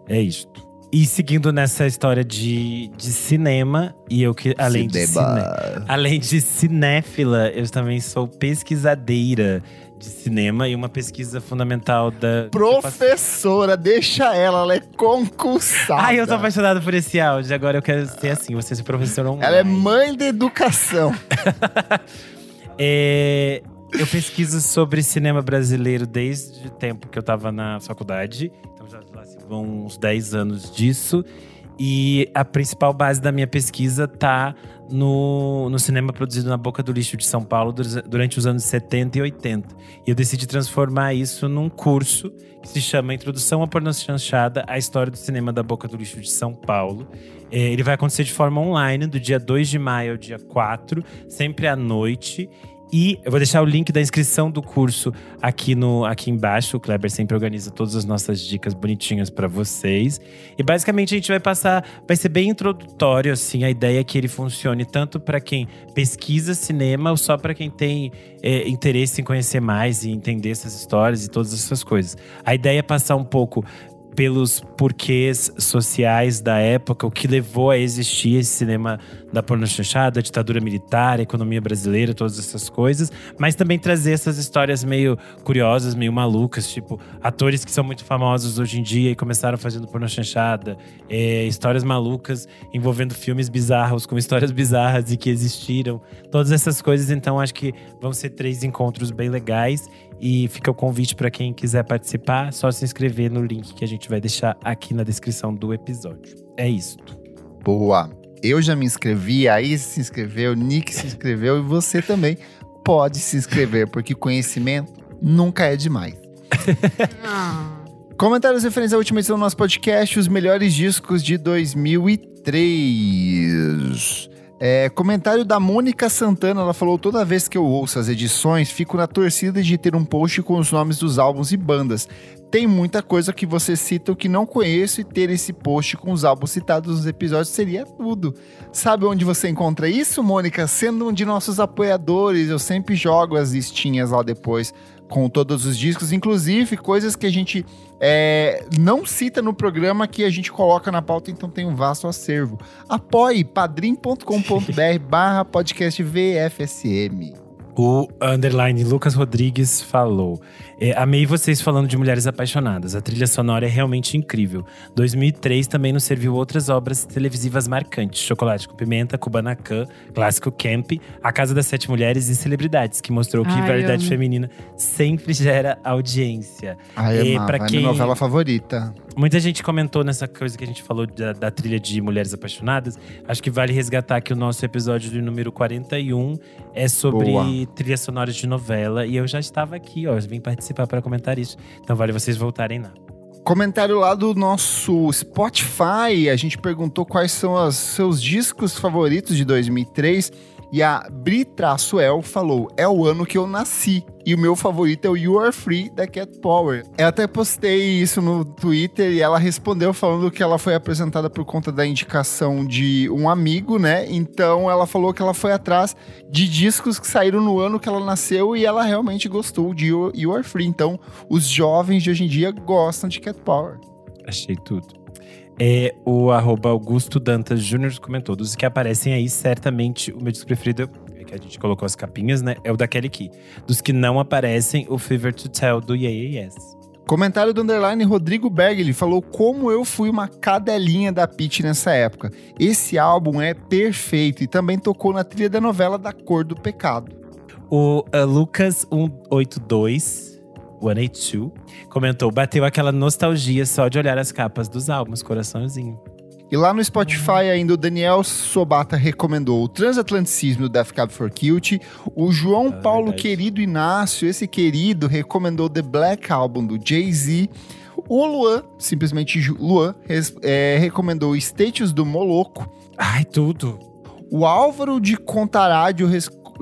É 0.09 0.21
isto. 0.21 0.69
E 0.91 1.05
seguindo 1.05 1.53
nessa 1.53 1.87
história 1.87 2.25
de, 2.25 2.89
de 2.97 3.13
cinema, 3.13 3.95
e 4.09 4.23
eu 4.23 4.35
que 4.35 4.55
além 4.57 4.89
de, 4.89 5.07
Cinema. 5.07 5.41
cine, 5.41 5.85
além 5.87 6.19
de 6.19 6.41
cinéfila, 6.41 7.51
eu 7.51 7.69
também 7.69 8.01
sou 8.01 8.27
pesquisadeira 8.27 9.63
de 9.99 10.07
cinema 10.07 10.67
e 10.67 10.75
uma 10.75 10.89
pesquisa 10.89 11.43
fundamental 11.43 12.11
da. 12.11 12.49
Professora, 12.51 13.77
deixa 13.77 14.35
ela, 14.35 14.61
ela 14.61 14.75
é 14.77 14.81
concursada. 14.97 16.01
Ai, 16.01 16.21
eu 16.21 16.27
tô 16.27 16.35
apaixonado 16.35 16.81
por 16.81 16.95
esse 16.95 17.21
áudio. 17.21 17.55
Agora 17.55 17.77
eu 17.77 17.83
quero 17.83 18.07
ser 18.19 18.31
assim, 18.31 18.55
você 18.55 18.75
ser 18.75 18.83
professora 18.83 19.29
online. 19.31 19.45
Ela 19.45 19.57
é 19.59 19.65
mãe 19.65 20.17
da 20.17 20.25
educação. 20.25 21.15
É, 22.79 23.63
eu 23.93 24.07
pesquiso 24.07 24.61
sobre 24.61 25.03
cinema 25.03 25.43
brasileiro 25.43 26.07
desde 26.07 26.67
o 26.67 26.71
tempo 26.71 27.09
que 27.09 27.19
eu 27.19 27.23
tava 27.23 27.51
na 27.51 27.81
faculdade. 27.81 28.53
Então 28.75 28.89
já 28.89 29.01
lá 29.15 29.25
se 29.25 29.39
vão 29.49 29.85
uns 29.87 29.97
10 29.99 30.35
anos 30.35 30.71
disso. 30.71 31.25
E 31.81 32.29
a 32.35 32.45
principal 32.45 32.93
base 32.93 33.21
da 33.21 33.31
minha 33.31 33.47
pesquisa 33.47 34.09
tá 34.09 34.53
no, 34.91 35.71
no 35.71 35.79
cinema 35.79 36.13
produzido 36.13 36.49
na 36.49 36.57
Boca 36.57 36.83
do 36.83 36.91
Lixo 36.91 37.17
de 37.17 37.25
São 37.25 37.43
Paulo 37.45 37.73
dur- 37.73 38.03
durante 38.03 38.37
os 38.37 38.47
anos 38.47 38.65
70 38.65 39.19
e 39.19 39.23
80. 39.23 39.69
E 40.05 40.11
eu 40.11 40.15
decidi 40.15 40.45
transformar 40.47 41.15
isso 41.15 41.49
num 41.49 41.69
curso 41.69 42.31
que 42.61 42.69
se 42.69 42.81
chama 42.81 43.15
Introdução 43.15 43.63
à 43.63 43.69
Pornochanchada, 43.69 44.65
a 44.67 44.77
história 44.77 45.13
do 45.13 45.17
cinema 45.17 45.53
da 45.53 45.63
Boca 45.63 45.87
do 45.87 45.97
Lixo 45.97 46.21
de 46.21 46.29
São 46.29 46.53
Paulo. 46.53 47.07
É, 47.51 47.59
ele 47.61 47.85
vai 47.85 47.95
acontecer 47.95 48.25
de 48.25 48.33
forma 48.33 48.61
online, 48.61 49.07
do 49.07 49.21
dia 49.21 49.39
2 49.39 49.69
de 49.69 49.79
maio 49.79 50.13
ao 50.13 50.17
dia 50.19 50.39
4, 50.39 51.03
sempre 51.29 51.69
à 51.69 51.77
noite. 51.77 52.51
E 52.93 53.19
eu 53.25 53.31
vou 53.31 53.39
deixar 53.39 53.63
o 53.63 53.65
link 53.65 53.93
da 53.93 54.01
inscrição 54.01 54.51
do 54.51 54.63
curso 54.63 55.13
aqui, 55.43 55.75
no, 55.75 56.05
aqui 56.05 56.31
embaixo. 56.31 56.77
O 56.77 56.81
Kleber 56.81 57.11
sempre 57.11 57.35
organiza 57.35 57.71
todas 57.71 57.95
as 57.95 58.05
nossas 58.05 58.41
dicas 58.41 58.73
bonitinhas 58.73 59.29
para 59.29 59.47
vocês. 59.47 60.21
E 60.57 60.63
basicamente 60.63 61.15
a 61.15 61.19
gente 61.19 61.29
vai 61.29 61.41
passar, 61.41 61.85
vai 62.07 62.17
ser 62.17 62.31
bem 62.31 62.49
introdutório 62.49 63.33
assim, 63.33 63.65
a 63.65 63.71
ideia 63.71 64.01
é 64.01 64.05
que 64.05 64.17
ele 64.17 64.29
funcione 64.29 64.85
tanto 64.85 65.21
para 65.21 65.41
quem 65.41 65.69
pesquisa 65.95 66.55
cinema 66.55 67.11
ou 67.11 67.17
só 67.17 67.37
para 67.37 67.55
quem 67.55 67.71
tem 67.71 68.11
é, 68.43 68.67
interesse 68.69 69.21
em 69.21 69.25
conhecer 69.25 69.61
mais 69.61 70.05
e 70.05 70.11
entender 70.11 70.51
essas 70.51 70.75
histórias 70.75 71.25
e 71.25 71.31
todas 71.31 71.53
essas 71.53 71.85
coisas. 71.85 72.17
A 72.45 72.55
ideia 72.55 72.79
é 72.79 72.83
passar 72.83 73.17
um 73.17 73.25
pouco 73.25 73.65
pelos 74.19 74.61
porquês 74.77 75.53
sociais 75.59 76.41
da 76.41 76.59
época, 76.59 77.07
o 77.07 77.11
que 77.11 77.29
levou 77.29 77.71
a 77.71 77.79
existir 77.79 78.35
esse 78.35 78.51
cinema 78.51 78.99
da 79.33 79.45
pornochanchada, 79.45 80.19
a 80.19 80.23
ditadura 80.23 80.61
militar, 80.61 81.21
economia 81.21 81.61
brasileira, 81.61 82.13
todas 82.13 82.37
essas 82.37 82.69
coisas, 82.69 83.13
mas 83.39 83.55
também 83.55 83.79
trazer 83.79 84.11
essas 84.11 84.37
histórias 84.37 84.83
meio 84.83 85.17
curiosas, 85.45 85.95
meio 85.95 86.13
malucas, 86.13 86.69
tipo 86.69 86.99
atores 87.23 87.65
que 87.65 87.71
são 87.71 87.85
muito 87.85 88.05
famosos 88.05 88.59
hoje 88.59 88.81
em 88.81 88.83
dia 88.83 89.13
e 89.13 89.15
começaram 89.15 89.57
fazendo 89.57 89.87
pornochanchada, 89.87 90.77
é, 91.09 91.45
histórias 91.45 91.85
malucas 91.85 92.49
envolvendo 92.75 93.15
filmes 93.15 93.49
bizarros 93.49 94.05
com 94.05 94.19
histórias 94.19 94.51
bizarras 94.51 95.13
e 95.13 95.17
que 95.17 95.31
existiram, 95.31 96.01
todas 96.29 96.51
essas 96.51 96.83
coisas. 96.83 97.09
Então 97.11 97.39
acho 97.39 97.55
que 97.55 97.73
vão 98.01 98.13
ser 98.13 98.31
três 98.31 98.65
encontros 98.65 99.13
bem 99.13 99.29
legais 99.29 99.89
e 100.21 100.49
fica 100.49 100.71
o 100.71 100.75
convite 100.75 101.15
para 101.15 101.31
quem 101.31 101.53
quiser 101.53 101.85
participar, 101.85 102.53
só 102.53 102.71
se 102.71 102.85
inscrever 102.85 103.31
no 103.31 103.45
link 103.45 103.75
que 103.75 103.85
a 103.85 103.89
gente 103.89 104.09
vai 104.09 104.21
deixar 104.21 104.57
aqui 104.63 104.95
na 104.95 105.03
descrição 105.03 105.55
do 105.55 105.73
episódio. 105.73 106.37
É 106.57 106.69
isso. 106.69 106.97
Boa. 107.65 108.11
Eu 108.43 108.61
já 108.63 108.77
me 108.77 108.87
inscrevi, 108.87 109.49
a 109.49 109.61
Isis 109.61 109.87
se 109.87 110.01
inscreveu, 110.01 110.53
o 110.53 110.55
Nick 110.55 110.95
se 110.95 111.07
inscreveu 111.07 111.59
e 111.59 111.63
você 111.63 112.01
também 112.01 112.39
pode 112.85 113.19
se 113.19 113.37
inscrever, 113.37 113.89
porque 113.89 114.15
conhecimento 114.15 114.93
nunca 115.21 115.65
é 115.65 115.75
demais. 115.77 116.15
Comentários 118.17 118.63
referentes 118.65 118.95
à 118.95 118.97
última 118.97 119.21
edição 119.21 119.37
do 119.37 119.41
nosso 119.41 119.57
podcast, 119.57 120.19
os 120.19 120.27
melhores 120.27 120.75
discos 120.75 121.23
de 121.23 121.39
2003. 121.39 124.29
É, 124.61 124.89
comentário 124.89 125.45
da 125.45 125.61
Mônica 125.61 126.09
Santana, 126.09 126.63
ela 126.63 126.75
falou: 126.75 126.99
toda 126.99 127.25
vez 127.25 127.47
que 127.47 127.57
eu 127.57 127.65
ouço 127.65 127.99
as 127.99 128.09
edições, 128.09 128.71
fico 128.71 128.97
na 128.97 129.07
torcida 129.07 129.63
de 129.63 129.79
ter 129.79 129.95
um 129.95 130.05
post 130.05 130.43
com 130.43 130.59
os 130.59 130.73
nomes 130.73 130.99
dos 130.99 131.19
álbuns 131.19 131.53
e 131.53 131.57
bandas. 131.57 132.09
Tem 132.51 132.67
muita 132.67 133.03
coisa 133.03 133.31
que 133.33 133.45
vocês 133.45 133.79
citam 133.79 134.15
que 134.15 134.27
não 134.27 134.47
conheço 134.47 135.03
e 135.03 135.05
ter 135.05 135.29
esse 135.29 135.53
post 135.53 135.99
com 135.99 136.13
os 136.13 136.25
álbuns 136.25 136.51
citados 136.51 136.97
nos 136.97 137.07
episódios 137.07 137.51
seria 137.51 137.85
tudo. 137.85 138.35
Sabe 138.73 139.05
onde 139.05 139.23
você 139.23 139.49
encontra 139.49 139.87
isso, 139.87 140.23
Mônica? 140.23 140.67
Sendo 140.67 141.07
um 141.07 141.13
de 141.13 141.27
nossos 141.27 141.61
apoiadores, 141.61 142.49
eu 142.49 142.59
sempre 142.59 142.97
jogo 142.97 143.37
as 143.37 143.53
listinhas 143.53 144.11
lá 144.11 144.23
depois 144.23 144.73
com 145.09 145.29
todos 145.29 145.65
os 145.65 145.77
discos, 145.77 146.13
inclusive 146.13 146.77
coisas 146.77 147.17
que 147.17 147.27
a 147.27 147.31
gente 147.31 147.65
é, 148.01 148.65
não 148.79 149.05
cita 149.05 149.43
no 149.43 149.53
programa 149.53 150.07
que 150.07 150.25
a 150.25 150.31
gente 150.31 150.53
coloca 150.53 150.93
na 150.93 151.03
pauta, 151.03 151.31
então 151.31 151.49
tem 151.49 151.67
um 151.67 151.75
vasto 151.75 152.07
acervo. 152.07 152.59
Apoie 152.89 153.45
padrim.com.br 153.45 154.23
barra 155.09 155.45
podcast 155.45 156.03
VFSM. 156.03 157.35
O 157.77 158.09
underline 158.21 158.83
Lucas 158.83 159.15
Rodrigues 159.15 159.81
falou: 159.81 160.41
é, 160.81 160.93
Amei 160.97 161.27
vocês 161.27 161.61
falando 161.61 161.89
de 161.89 161.97
mulheres 161.97 162.27
apaixonadas. 162.27 162.95
A 162.95 163.01
trilha 163.01 163.27
sonora 163.27 163.67
é 163.67 163.69
realmente 163.69 164.17
incrível. 164.17 164.65
2003 164.95 165.67
também 165.67 165.93
nos 165.93 166.05
serviu 166.05 166.35
outras 166.35 166.69
obras 166.69 167.05
televisivas 167.05 167.67
marcantes: 167.67 168.21
Chocolate 168.23 168.69
com 168.69 168.77
Pimenta, 168.77 169.19
Kubanacan, 169.19 169.87
Clássico 170.15 170.53
Camp, 170.53 170.93
A 171.23 171.33
Casa 171.33 171.53
das 171.55 171.67
Sete 171.67 171.91
Mulheres 171.91 172.29
e 172.29 172.37
Celebridades, 172.37 173.01
que 173.01 173.11
mostrou 173.11 173.45
que 173.45 173.51
Ai, 173.51 173.67
variedade 173.67 174.03
amo. 174.03 174.09
feminina 174.09 174.51
sempre 174.77 175.33
gera 175.33 175.79
audiência. 175.83 176.79
Ai, 176.95 177.23
E 177.27 177.33
amava, 177.37 177.47
pra 177.47 177.57
é 177.65 177.69
quem- 177.69 177.79
minha 177.81 177.89
novela 177.91 178.15
favorita. 178.15 178.95
Muita 179.17 179.41
gente 179.41 179.65
comentou 179.65 180.05
nessa 180.05 180.29
coisa 180.29 180.57
que 180.57 180.63
a 180.63 180.67
gente 180.67 180.81
falou 180.81 181.05
da, 181.05 181.33
da 181.33 181.51
trilha 181.51 181.81
de 181.81 182.01
Mulheres 182.01 182.33
Apaixonadas. 182.33 182.97
Acho 183.27 183.43
que 183.43 183.51
vale 183.51 183.73
resgatar 183.73 184.21
que 184.21 184.33
o 184.33 184.37
nosso 184.37 184.65
episódio 184.65 185.11
do 185.11 185.21
número 185.21 185.51
41 185.51 186.39
é 186.73 186.87
sobre 186.87 187.25
Boa. 187.33 187.45
trilhas 187.75 188.01
sonoras 188.01 188.37
de 188.37 188.47
novela. 188.47 189.05
E 189.05 189.17
eu 189.17 189.27
já 189.27 189.41
estava 189.41 189.75
aqui, 189.75 190.07
ó. 190.07 190.17
Vim 190.21 190.39
participar 190.41 190.68
para 190.75 191.03
comentar 191.03 191.39
isso. 191.39 191.57
Então 191.83 191.97
vale 191.97 192.13
vocês 192.13 192.37
voltarem 192.37 192.81
lá. 192.81 192.93
Comentário 193.45 193.99
lá 193.99 194.15
do 194.15 194.35
nosso 194.35 195.11
Spotify, 195.13 196.29
a 196.31 196.37
gente 196.37 196.59
perguntou 196.59 197.07
quais 197.07 197.33
são 197.33 197.55
os 197.55 197.77
seus 197.77 198.23
discos 198.23 198.79
favoritos 198.79 199.37
de 199.37 199.45
2003 199.45 200.31
E 200.71 200.83
a 200.83 201.09
Bri 201.11 201.45
Traçoel 201.45 202.21
falou: 202.21 202.69
é 202.77 202.87
o 202.87 203.07
ano 203.07 203.25
que 203.25 203.39
eu 203.39 203.47
nasci. 203.47 204.05
E 204.29 204.35
o 204.35 204.39
meu 204.39 204.55
favorito 204.55 205.07
é 205.07 205.09
o 205.09 205.17
You 205.17 205.41
Are 205.41 205.51
Free 205.51 205.89
da 205.89 206.07
Cat 206.07 206.39
Power. 206.41 206.85
Eu 206.99 207.07
até 207.07 207.27
postei 207.27 207.99
isso 207.99 208.21
no 208.21 208.45
Twitter 208.45 209.11
e 209.11 209.23
ela 209.23 209.39
respondeu 209.39 209.95
falando 209.95 210.31
que 210.31 210.43
ela 210.43 210.59
foi 210.59 210.75
apresentada 210.75 211.31
por 211.31 211.47
conta 211.47 211.73
da 211.73 211.87
indicação 211.87 212.63
de 212.67 213.09
um 213.09 213.27
amigo, 213.27 213.79
né? 213.79 214.05
Então 214.07 214.71
ela 214.71 214.87
falou 214.87 215.15
que 215.15 215.23
ela 215.23 215.33
foi 215.33 215.53
atrás 215.53 215.97
de 216.31 216.47
discos 216.47 217.01
que 217.01 217.07
saíram 217.07 217.41
no 217.41 217.59
ano 217.59 217.81
que 217.81 217.89
ela 217.89 218.05
nasceu 218.05 218.55
e 218.55 218.67
ela 218.67 218.83
realmente 218.83 219.31
gostou 219.31 219.73
de 219.73 219.87
You, 219.87 220.35
Are 220.35 220.45
Free. 220.45 220.67
Então 220.67 221.01
os 221.31 221.49
jovens 221.49 222.03
de 222.03 222.11
hoje 222.11 222.25
em 222.25 222.29
dia 222.29 222.51
gostam 222.53 223.09
de 223.09 223.21
Cat 223.21 223.41
Power. 223.41 223.79
Achei 224.27 224.57
tudo. 224.57 224.89
É, 225.59 225.95
o 226.05 226.31
arroba 226.31 226.69
Augusto 226.69 227.19
Dantas 227.19 227.63
Júnior 227.63 227.99
comentou: 227.99 228.37
dos 228.37 228.55
que 228.55 228.67
aparecem 228.67 229.15
aí, 229.15 229.27
certamente 229.29 230.13
o 230.13 230.23
meu 230.23 230.31
disco 230.31 230.47
preferido, 230.47 230.83
é 230.83 230.89
que 231.29 231.35
a 231.35 231.39
gente 231.39 231.59
colocou 231.59 231.87
as 231.87 231.95
capinhas, 231.95 232.43
né? 232.43 232.57
É 232.65 232.73
o 232.73 232.77
da 232.77 232.89
Kelly 232.89 233.11
Key. 233.11 233.31
Dos 233.67 233.81
que 233.81 233.93
não 233.93 234.19
aparecem, 234.19 234.87
o 234.89 234.99
Fever 234.99 235.35
to 235.35 235.49
Tell 235.49 235.81
do 235.81 235.95
Yeah, 235.95 236.45
Yes. 236.47 236.79
Comentário 237.07 237.55
do 237.55 237.63
underline 237.63 238.05
Rodrigo 238.05 238.51
Berg, 238.51 238.81
ele 238.81 238.93
falou 238.93 239.23
como 239.23 239.71
eu 239.71 239.83
fui 239.83 240.11
uma 240.11 240.29
cadelinha 240.29 241.11
da 241.11 241.27
Pitty 241.27 241.63
nessa 241.63 241.91
época. 241.93 242.31
Esse 242.59 242.99
álbum 242.99 243.41
é 243.41 243.55
perfeito 243.55 244.43
e 244.43 244.47
também 244.47 244.79
tocou 244.79 245.15
na 245.15 245.25
trilha 245.25 245.49
da 245.49 245.61
novela 245.61 245.97
Da 245.97 246.13
Cor 246.13 246.45
do 246.45 246.55
Pecado. 246.55 247.17
O 247.71 248.05
uh, 248.15 248.27
Lucas 248.27 248.87
182 248.91 250.39
182, 250.81 251.51
comentou: 251.89 252.31
bateu 252.31 252.65
aquela 252.65 252.93
nostalgia 252.93 253.67
só 253.67 253.89
de 253.89 253.99
olhar 253.99 254.19
as 254.19 254.31
capas 254.31 254.69
dos 254.69 254.89
álbuns, 254.89 255.23
coraçãozinho. 255.23 255.99
E 256.51 256.57
lá 256.57 256.73
no 256.73 256.83
Spotify 256.83 257.51
ainda 257.53 257.75
o 257.75 257.77
Daniel 257.77 258.25
Sobata 258.25 258.97
recomendou 258.97 259.63
o 259.63 259.69
Transatlanticismo 259.69 260.63
do 260.63 260.69
Death 260.71 260.93
Cab 260.93 261.13
for 261.13 261.31
Cutie. 261.31 261.79
O 262.17 262.33
João 262.33 262.69
ah, 262.69 262.73
Paulo 262.73 263.09
verdade. 263.09 263.23
Querido 263.23 263.61
Inácio, 263.61 264.27
esse 264.27 264.47
querido, 264.47 265.07
recomendou 265.07 265.69
The 265.69 265.83
Black 265.83 266.33
Album 266.33 266.65
do 266.65 266.79
Jay-Z. 266.83 267.51
O 268.09 268.25
Luan, 268.25 268.63
simplesmente 268.79 269.39
Luan, 269.51 269.95
é, 270.43 270.79
recomendou 270.81 271.37
Status 271.37 271.93
do 271.93 272.07
Moloco. 272.07 272.67
Ai, 272.97 273.27
tudo. 273.27 273.79
O 274.31 274.47
Álvaro 274.47 274.99
de 274.99 275.19
Contarádio 275.19 276.09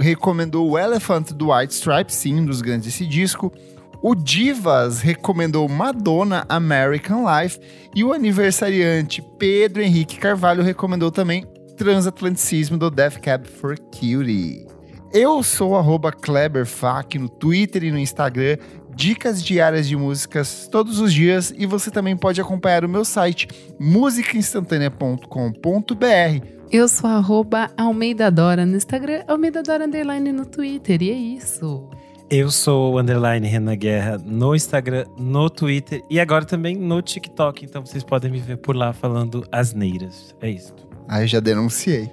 recomendou 0.01 0.69
o 0.69 0.77
Elephant 0.77 1.31
do 1.31 1.53
White 1.53 1.75
Stripes, 1.75 2.17
sim, 2.17 2.41
um 2.41 2.45
dos 2.45 2.61
grandes 2.61 2.87
desse 2.87 3.07
disco. 3.07 3.53
O 4.09 4.15
Divas 4.15 5.01
recomendou 5.01 5.69
Madonna 5.69 6.47
American 6.49 7.25
Life 7.27 7.59
e 7.93 8.05
o 8.05 8.13
aniversariante 8.13 9.21
Pedro 9.37 9.83
Henrique 9.83 10.21
Carvalho 10.21 10.63
recomendou 10.63 11.11
também 11.11 11.45
Transatlanticismo 11.77 12.79
do 12.79 12.89
Death 12.89 13.19
Cab 13.19 13.49
for 13.49 13.77
Cutie. 13.77 14.65
Eu 15.13 15.43
sou 15.43 15.77
arroba 15.77 16.13
KleberFac 16.13 17.19
no 17.19 17.29
Twitter 17.29 17.83
e 17.83 17.91
no 17.91 17.99
Instagram, 17.99 18.59
dicas 18.95 19.43
diárias 19.43 19.89
de 19.89 19.97
músicas 19.97 20.69
todos 20.71 21.01
os 21.01 21.13
dias 21.13 21.53
e 21.59 21.67
você 21.67 21.91
também 21.91 22.17
pode 22.17 22.41
acompanhar 22.41 22.85
o 22.85 22.89
meu 22.89 23.05
site 23.05 23.49
musicainstantanea.com.br. 23.81 26.47
Eu 26.71 26.87
sou 26.87 27.11
arroba 27.11 27.73
Almeida 27.77 28.31
Dora 28.31 28.65
no 28.65 28.77
Instagram, 28.77 29.25
Almeida 29.27 29.65
Dora 29.65 29.85
Underline 29.85 30.31
no 30.31 30.47
Twitter 30.47 31.03
e 31.03 31.11
é 31.11 31.15
isso. 31.15 31.91
Eu 32.29 32.51
sou 32.51 32.95
o 32.95 32.99
underline 32.99 33.47
Renan 33.47 33.77
Guerra 33.77 34.19
no 34.25 34.55
Instagram, 34.55 35.05
no 35.17 35.49
Twitter 35.49 36.03
e 36.11 36.19
agora 36.19 36.45
também 36.45 36.75
no 36.75 37.01
TikTok. 37.01 37.65
Então 37.65 37.87
vocês 37.87 38.03
podem 38.03 38.33
me 38.33 38.41
ver 38.41 38.57
por 38.57 38.75
lá 38.75 38.93
falando 38.93 39.47
asneiras. 39.53 40.35
É 40.41 40.51
isso. 40.51 40.75
Aí 41.09 41.23
ah, 41.23 41.27
já 41.27 41.39
denunciei. 41.39 42.11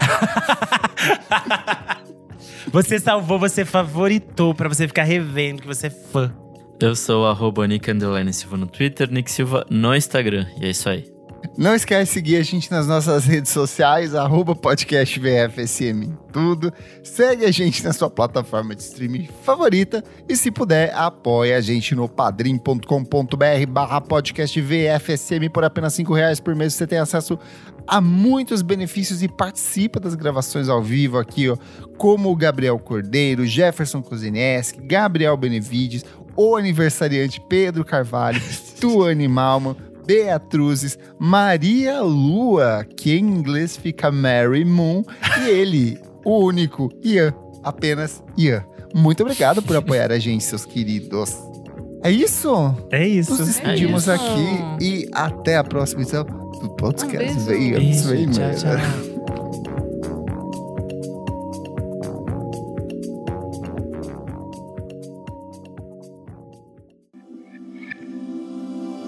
você 2.70 2.98
salvou, 2.98 3.38
você 3.38 3.64
favoritou 3.64 4.54
para 4.54 4.68
você 4.68 4.86
ficar 4.86 5.04
revendo 5.04 5.62
que 5.62 5.66
você 5.66 5.86
é 5.86 5.90
fã. 5.90 6.30
Eu 6.78 6.94
sou 6.94 7.26
arroba 7.26 7.66
Nick 7.66 7.90
Silva 8.32 8.58
no 8.58 8.66
Twitter, 8.66 9.10
Nick 9.10 9.30
Silva 9.30 9.64
no 9.70 9.94
Instagram. 9.94 10.46
E 10.60 10.66
é 10.66 10.70
isso 10.70 10.90
aí. 10.90 11.13
Não 11.56 11.74
esquece 11.74 12.04
de 12.04 12.14
seguir 12.14 12.36
a 12.36 12.42
gente 12.42 12.70
nas 12.70 12.86
nossas 12.86 13.24
redes 13.24 13.52
sociais, 13.52 14.14
arroba 14.14 14.54
podcast 14.54 15.18
VFSM 15.18 16.24
tudo. 16.34 16.72
Segue 17.04 17.44
a 17.44 17.50
gente 17.52 17.84
na 17.84 17.92
sua 17.92 18.10
plataforma 18.10 18.74
de 18.74 18.82
streaming 18.82 19.28
favorita 19.44 20.02
e 20.28 20.36
se 20.36 20.50
puder, 20.50 20.92
apoie 20.92 21.54
a 21.54 21.60
gente 21.60 21.94
no 21.94 22.08
padrim.com.br 22.08 23.66
barra 23.68 24.00
podcast 24.00 24.60
VFSM 24.60 25.48
por 25.52 25.62
apenas 25.62 25.94
cinco 25.94 26.12
reais 26.12 26.40
por 26.40 26.56
mês. 26.56 26.74
Você 26.74 26.88
tem 26.88 26.98
acesso 26.98 27.38
a 27.86 28.00
muitos 28.00 28.62
benefícios 28.62 29.22
e 29.22 29.28
participa 29.28 30.00
das 30.00 30.16
gravações 30.16 30.68
ao 30.68 30.82
vivo 30.82 31.18
aqui, 31.18 31.48
ó, 31.48 31.56
como 31.96 32.32
o 32.32 32.36
Gabriel 32.36 32.80
Cordeiro, 32.80 33.46
Jefferson 33.46 34.02
Kozineski, 34.02 34.84
Gabriel 34.84 35.36
Benevides, 35.36 36.04
o 36.34 36.56
aniversariante 36.56 37.40
Pedro 37.48 37.84
Carvalho, 37.84 38.40
Tuane 38.80 39.28
Malman, 39.28 39.76
Beatruzes, 40.06 40.98
Maria 41.18 42.00
Lua, 42.00 42.86
que 42.96 43.16
em 43.16 43.20
inglês 43.20 43.76
fica 43.76 44.10
Mary 44.10 44.64
Moon, 44.64 45.02
e 45.40 45.48
ele, 45.48 45.98
o 46.24 46.44
único 46.44 46.90
Ian, 47.02 47.34
apenas 47.62 48.22
Ian. 48.36 48.64
Muito 48.94 49.22
obrigado 49.22 49.62
por 49.62 49.76
apoiar 49.76 50.12
a 50.12 50.18
gente, 50.18 50.44
seus 50.44 50.64
queridos. 50.64 51.36
É 52.02 52.10
isso? 52.10 52.76
É 52.90 53.06
isso. 53.06 53.30
Nos 53.36 53.46
despedimos 53.46 54.08
é 54.08 54.14
isso. 54.14 54.24
aqui 54.24 54.84
e 54.84 55.08
até 55.12 55.56
a 55.56 55.64
próxima 55.64 56.02
edição 56.02 56.24
do 56.24 56.68
podcast. 56.76 57.38
Um 57.40 57.44
beijo. 57.46 57.74
Beijo, 57.74 58.08
vem, 58.08 58.30
tchau, 58.30 58.50
tchau. 58.54 59.04